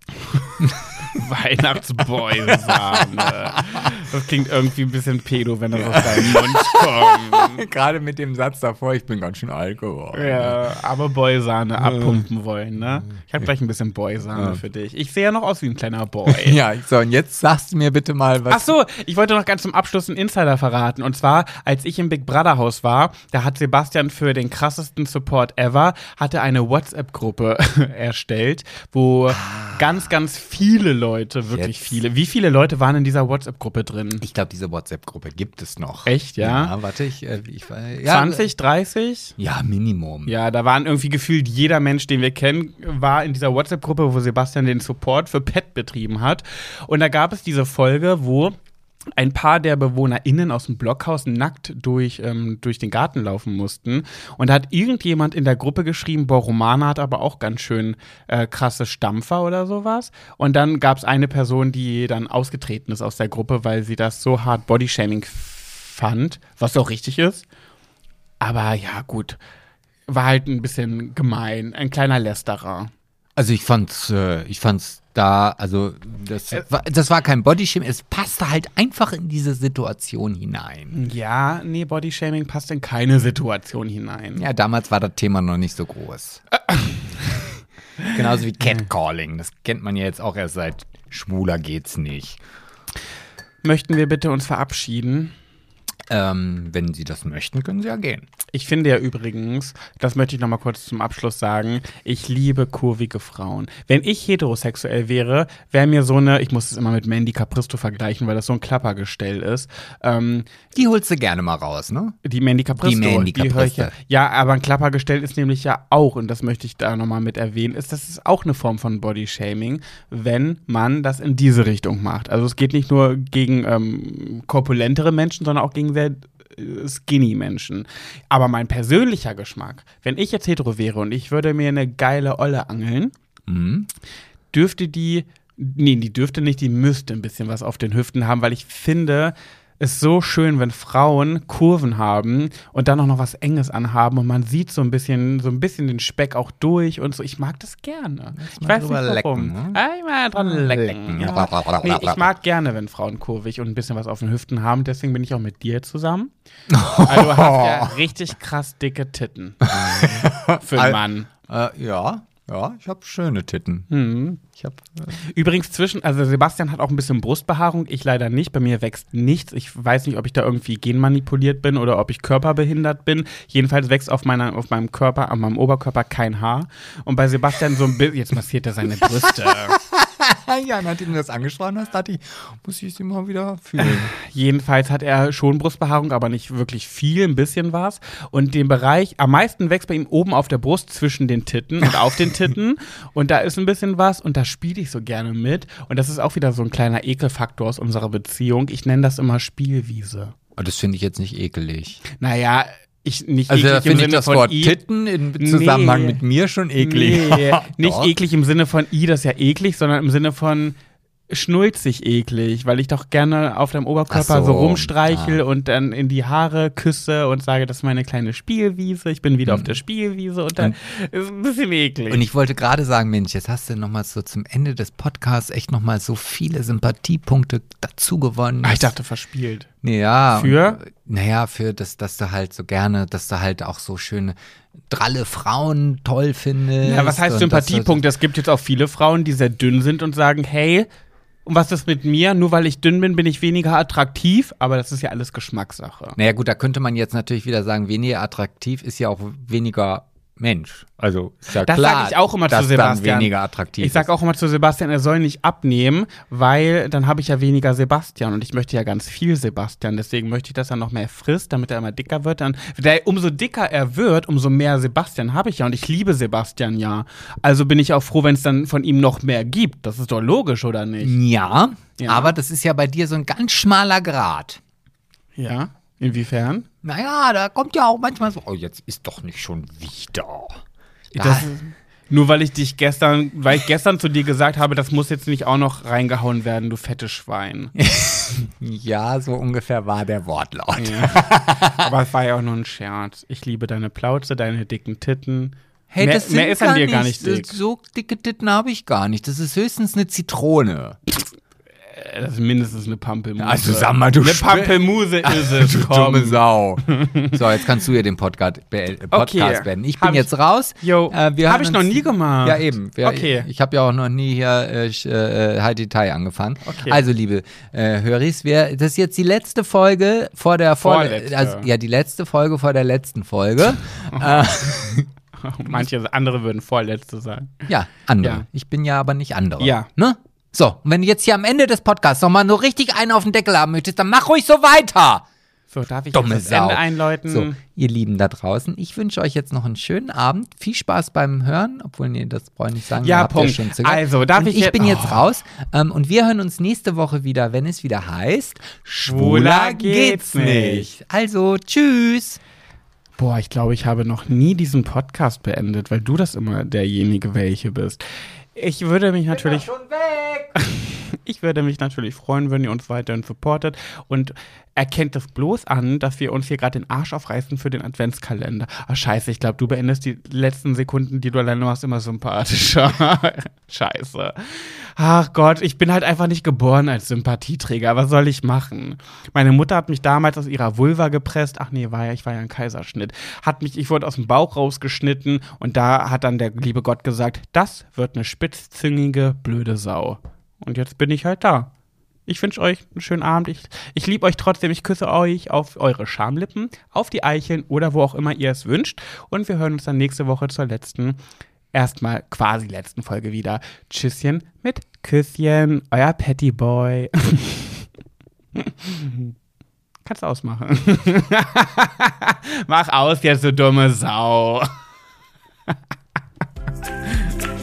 [1.30, 3.54] Weihnachtsboy-Sahne.
[4.12, 7.35] Das klingt irgendwie ein bisschen pedo, wenn das aus deinem Mund kommt.
[7.70, 10.26] Gerade mit dem Satz davor, ich bin ganz schön alt geworden.
[10.26, 13.04] Ja, aber Boy-Sahne abpumpen wollen, ne?
[13.28, 14.54] Ich habe gleich ein bisschen Boy-Sahne Ja.
[14.56, 14.96] für dich.
[14.98, 16.34] Ich sehe ja noch aus wie ein kleiner Boy.
[16.46, 18.56] Ja, so, und jetzt sagst du mir bitte mal, was.
[18.56, 21.02] Ach so, ich wollte noch ganz zum Abschluss einen Insider verraten.
[21.04, 25.06] Und zwar, als ich im Big Brother Haus war, da hat Sebastian für den krassesten
[25.06, 27.58] Support ever, hatte eine WhatsApp-Gruppe
[27.98, 29.32] erstellt, wo
[29.80, 31.88] ganz, ganz viele Leute, wirklich Jetzt.
[31.88, 32.16] viele.
[32.16, 34.20] Wie viele Leute waren in dieser WhatsApp-Gruppe drin?
[34.24, 36.06] Ich glaube, diese WhatsApp-Gruppe gibt es noch.
[36.08, 36.66] Echt, ja?
[36.66, 39.36] Ja, warte, ich, äh, ich äh, ja, 20, 30?
[39.38, 40.28] Ja, Minimum.
[40.28, 44.20] Ja, da waren irgendwie gefühlt jeder Mensch, den wir kennen, war in dieser WhatsApp-Gruppe, wo
[44.20, 46.44] Sebastian den Support für Pet betrieben hat.
[46.88, 48.54] Und da gab es diese Folge, wo
[49.16, 54.04] ein paar der BewohnerInnen aus dem Blockhaus nackt durch, ähm, durch den Garten laufen mussten.
[54.38, 57.96] Und da hat irgendjemand in der Gruppe geschrieben, boah, Romana hat aber auch ganz schön
[58.28, 60.12] äh, krasse Stampfer oder sowas.
[60.38, 63.96] Und dann gab es eine Person, die dann ausgetreten ist aus der Gruppe, weil sie
[63.96, 65.26] das so hart Bodyshaming
[65.96, 67.46] fand, was auch richtig ist.
[68.40, 69.38] Aber ja, gut.
[70.08, 71.74] War halt ein bisschen gemein.
[71.74, 72.88] Ein kleiner Lästerer.
[73.34, 75.94] Also ich fand's, äh, ich fand's da, also
[76.26, 81.10] das, Äh, war, das war kein Bodyshaming, es passte halt einfach in diese Situation hinein.
[81.12, 84.40] Ja, nee, Bodyshaming passt in keine Situation hinein.
[84.40, 86.42] Ja, damals war das Thema noch nicht so groß.
[88.18, 92.38] Genauso wie Catcalling, das kennt man ja jetzt auch erst seit Schwuler geht's nicht.
[93.64, 95.32] Möchten wir bitte uns verabschieden?
[96.10, 98.28] Ähm, wenn Sie das möchten, können Sie ja gehen.
[98.52, 102.68] Ich finde ja übrigens, das möchte ich noch mal kurz zum Abschluss sagen, ich liebe
[102.68, 103.66] kurvige Frauen.
[103.88, 107.78] Wenn ich heterosexuell wäre, wäre mir so eine, ich muss es immer mit Mandy Capristo
[107.78, 109.70] vergleichen, weil das so ein Klappergestell ist,
[110.04, 110.46] ähm,
[110.78, 112.14] Die holst du gerne mal raus, ne?
[112.24, 113.00] Die Mandy Capristo.
[113.00, 114.06] Die Mandy höre ich ja, Capristo.
[114.08, 117.38] ja, aber ein Klappergestell ist nämlich ja auch, und das möchte ich da nochmal mit
[117.38, 122.04] erwähnen, ist, das ist auch eine Form von Bodyshaming, wenn man das in diese Richtung
[122.04, 122.30] macht.
[122.30, 126.12] Also es geht nicht nur gegen ähm, korpulentere Menschen, sondern auch gegen sehr
[126.58, 127.88] äh, skinny Menschen.
[128.30, 132.38] Aber mein persönlicher Geschmack, wenn ich jetzt hetero wäre und ich würde mir eine geile
[132.40, 133.12] Olle angeln,
[133.48, 133.86] Mhm.
[134.56, 135.26] dürfte die,
[135.58, 138.66] nee, die dürfte nicht, die müsste ein bisschen was auf den Hüften haben, weil ich
[138.66, 139.34] finde,
[139.80, 144.26] ist so schön, wenn Frauen Kurven haben und dann auch noch was Enges anhaben und
[144.26, 147.24] man sieht so ein bisschen, so ein bisschen den Speck auch durch und so.
[147.24, 148.36] Ich mag das gerne.
[148.62, 149.14] Ich weiß nicht warum.
[149.14, 149.72] lecken, ne?
[149.74, 150.86] Ah, ich mag dran lecken.
[150.86, 151.22] Lecken.
[151.22, 151.82] Ja.
[151.84, 154.84] Nee, ich mag gerne, wenn Frauen kurvig und ein bisschen was auf den Hüften haben.
[154.84, 156.32] Deswegen bin ich auch mit dir zusammen.
[156.72, 159.56] Also du hast ja richtig krass dicke Titten.
[160.62, 161.26] Für einen Mann.
[161.50, 163.86] Äh, ja, ja, ich habe schöne Titten.
[163.90, 164.40] Mhm.
[164.54, 164.76] Ich habe
[165.34, 168.52] Übrigens zwischen, also Sebastian hat auch ein bisschen Brustbehaarung, ich leider nicht.
[168.52, 169.52] Bei mir wächst nichts.
[169.52, 173.26] Ich weiß nicht, ob ich da irgendwie genmanipuliert bin oder ob ich körperbehindert bin.
[173.48, 176.68] Jedenfalls wächst auf, meiner, auf meinem Körper, an meinem Oberkörper kein Haar.
[177.04, 179.44] Und bei Sebastian so ein bisschen, jetzt massiert er seine Brüste.
[180.66, 182.20] ja, nachdem du das angesprochen hast, dachte ich,
[182.66, 183.98] muss ich sie mal wieder fühlen.
[184.32, 188.00] Jedenfalls hat er schon Brustbehaarung, aber nicht wirklich viel, ein bisschen was.
[188.32, 191.82] Und den Bereich, am meisten wächst bei ihm oben auf der Brust zwischen den Titten
[191.82, 192.78] und auf den Titten.
[193.14, 195.68] Und da ist ein bisschen was und da spiele ich so gerne mit.
[195.90, 198.68] Und das ist auch wieder so ein kleiner Ekelfaktor aus unserer Beziehung.
[198.70, 200.34] Ich nenne das immer Spielwiese.
[200.56, 202.02] Aber das finde ich jetzt nicht ekelig.
[202.20, 202.66] Naja,
[203.06, 204.62] ich nicht Also eklig im finde ich Sinne das von Wort i.
[204.62, 206.08] Titten in Zusammenhang Nee.
[206.08, 207.20] mit mir schon eklig.
[207.30, 210.76] Nee, nicht eklig im Sinne von i, das ist ja eklig, sondern im Sinne von
[211.32, 215.46] schnulzig eklig, weil ich doch gerne auf deinem Oberkörper Ach so, so, rumstreichel ah.
[215.46, 219.40] und dann in die Haare küsse und sage, das ist meine kleine Spielwiese, ich bin
[219.40, 220.76] wieder auf der Spielwiese und dann
[221.12, 222.14] ist ein bisschen eklig.
[222.14, 225.50] Und ich wollte gerade sagen, Mensch, jetzt hast du nochmal so zum Ende des Podcasts
[225.50, 228.64] echt nochmal so viele Sympathiepunkte dazu gewonnen.
[228.64, 229.68] ah, ich dachte verspielt.
[229.82, 230.40] Ja.
[230.42, 230.80] Für?
[230.80, 234.36] Und, naja, für das, dass du halt so gerne, dass du halt auch so schöne
[234.90, 236.96] dralle Frauen toll findest.
[236.96, 238.06] Ja, was heißt und Sympathiepunkt?
[238.06, 240.88] Es gibt jetzt auch viele Frauen, die sehr dünn sind und sagen, hey,
[241.46, 242.34] und was ist mit mir?
[242.34, 246.12] Nur weil ich dünn bin, bin ich weniger attraktiv, aber das ist ja alles Geschmackssache.
[246.18, 250.06] Naja, gut, da könnte man jetzt natürlich wieder sagen, weniger attraktiv ist ja auch weniger
[250.38, 250.86] Mensch.
[250.98, 253.06] Also ist ja Das klar, ich auch immer dass zu Sebastian.
[253.06, 257.08] dann weniger attraktiv Ich sage auch immer zu Sebastian, er soll nicht abnehmen, weil dann
[257.08, 259.96] habe ich ja weniger Sebastian und ich möchte ja ganz viel Sebastian.
[259.96, 262.42] Deswegen möchte ich, dass er noch mehr frisst, damit er immer dicker wird.
[262.42, 266.14] Dann, der, umso dicker er wird, umso mehr Sebastian habe ich ja und ich liebe
[266.14, 267.06] Sebastian ja.
[267.42, 269.86] Also bin ich auch froh, wenn es dann von ihm noch mehr gibt.
[269.86, 271.08] Das ist doch logisch, oder nicht?
[271.32, 272.12] Ja, Ja.
[272.12, 274.62] aber das ist ja bei dir so ein ganz schmaler Grad.
[275.36, 275.70] Ja.
[275.98, 276.66] Inwiefern?
[276.86, 280.48] Naja, da kommt ja auch manchmal so, oh, jetzt ist doch nicht schon wieder.
[281.14, 281.44] Das,
[282.12, 285.28] nur weil ich dich gestern, weil ich gestern zu dir gesagt habe, das muss jetzt
[285.28, 287.72] nicht auch noch reingehauen werden, du fette Schwein.
[288.60, 290.90] Ja, so ungefähr war der Wortlaut.
[290.90, 291.12] Ja.
[291.78, 293.24] Aber es war ja auch nur ein Scherz.
[293.30, 295.56] Ich liebe deine Plauze, deine dicken Titten.
[295.86, 297.46] Hey, mehr, das sind mehr ist an dir gar nicht dick.
[297.46, 299.28] So dicke Titten habe ich gar nicht.
[299.28, 300.98] Das ist höchstens eine Zitrone.
[302.14, 303.46] Äh, Das ist mindestens eine Pampelmuse.
[303.48, 305.72] Also sag mal, du Eine Pampelmuse ist es.
[305.74, 306.14] Du komm.
[306.14, 306.78] dumme Sau.
[307.34, 309.62] So, jetzt kannst du ja den Podcast, be äh, Podcast Okay.
[309.64, 309.86] beenden.
[309.86, 310.74] Ich Hab bin ich- jetzt raus.
[310.82, 312.48] Jo, Äh, wir hab hören ich noch uns- nie gemacht.
[312.48, 312.92] Ja, eben.
[312.96, 313.44] Wir, Okay.
[313.46, 316.58] Ich, ich habe ja auch noch nie hier äh, sch- äh, High Detail angefangen.
[316.66, 316.92] Okay.
[316.92, 321.10] Also, liebe äh, Höris, wir, das ist jetzt die letzte Folge vor der Folge.
[321.10, 321.38] Vorletzte.
[321.38, 323.74] Also, ja, die letzte Folge vor der letzten Folge.
[324.22, 324.44] äh,
[325.68, 327.50] Manche andere würden vorletzte sagen.
[327.68, 328.34] ja, andere.
[328.34, 328.42] Ja.
[328.52, 329.64] Ich bin ja aber nicht andere.
[329.64, 329.88] Ja.
[329.96, 330.18] Ne?
[330.56, 333.24] So, und wenn du jetzt hier am Ende des Podcasts nochmal nur richtig einen auf
[333.24, 335.26] den Deckel haben möchtest, dann mach ruhig so weiter.
[335.68, 336.64] So, darf ich Dumme jetzt das Sau.
[336.70, 337.30] Ende einläuten?
[337.30, 340.48] So, ihr Lieben da draußen, ich wünsche euch jetzt noch einen schönen Abend.
[340.58, 343.04] Viel Spaß beim Hören, obwohl, nee, das brauche ich nicht sagen.
[343.04, 343.52] Ja, Punkt.
[343.52, 343.98] schon zu gehört.
[344.00, 345.14] Also, darf und ich ich jetzt- bin jetzt Oh.
[345.14, 350.36] raus ähm, und wir hören uns nächste Woche wieder, wenn es wieder heißt, Schwuler geht's
[350.36, 351.04] nicht.
[351.10, 352.40] Also, tschüss.
[353.18, 357.34] Boah, ich glaube, ich habe noch nie diesen Podcast beendet, weil du das immer derjenige
[357.34, 358.06] welche bist.
[358.58, 359.66] Ich würde mich natürlich.
[359.66, 360.50] Schon weg.
[361.26, 363.78] Ich würde mich natürlich freuen, wenn ihr uns weiterhin supportet
[364.08, 364.34] und
[364.76, 368.68] erkennt es bloß an, dass wir uns hier gerade den Arsch aufreißen für den Adventskalender.
[368.88, 372.92] Ah, scheiße, ich glaube, du beendest die letzten Sekunden, die du alleine machst, immer sympathischer.
[373.70, 374.34] scheiße.
[374.98, 377.96] Ach Gott, ich bin halt einfach nicht geboren als Sympathieträger.
[377.96, 378.98] Was soll ich machen?
[379.34, 381.62] Meine Mutter hat mich damals aus ihrer Vulva gepresst.
[381.62, 383.14] Ach nee, war ja, ich war ja ein Kaiserschnitt.
[383.44, 387.06] Hat mich, ich wurde aus dem Bauch rausgeschnitten und da hat dann der liebe Gott
[387.06, 390.20] gesagt, das wird eine spitzzüngige, blöde Sau.
[390.60, 391.72] Und jetzt bin ich halt da.
[392.26, 393.50] Ich wünsche euch einen schönen Abend.
[393.50, 393.62] Ich,
[393.94, 394.72] ich liebe euch trotzdem.
[394.72, 398.66] Ich küsse euch auf eure Schamlippen, auf die Eicheln oder wo auch immer ihr es
[398.66, 399.02] wünscht.
[399.30, 401.18] Und wir hören uns dann nächste Woche zur letzten,
[401.72, 403.60] erstmal quasi letzten Folge wieder.
[403.90, 405.84] Tschüsschen mit Küsschen.
[405.92, 407.12] Euer Patty Boy.
[410.04, 410.80] Kannst du ausmachen.
[412.68, 414.64] Mach aus, jetzt du dumme Sau.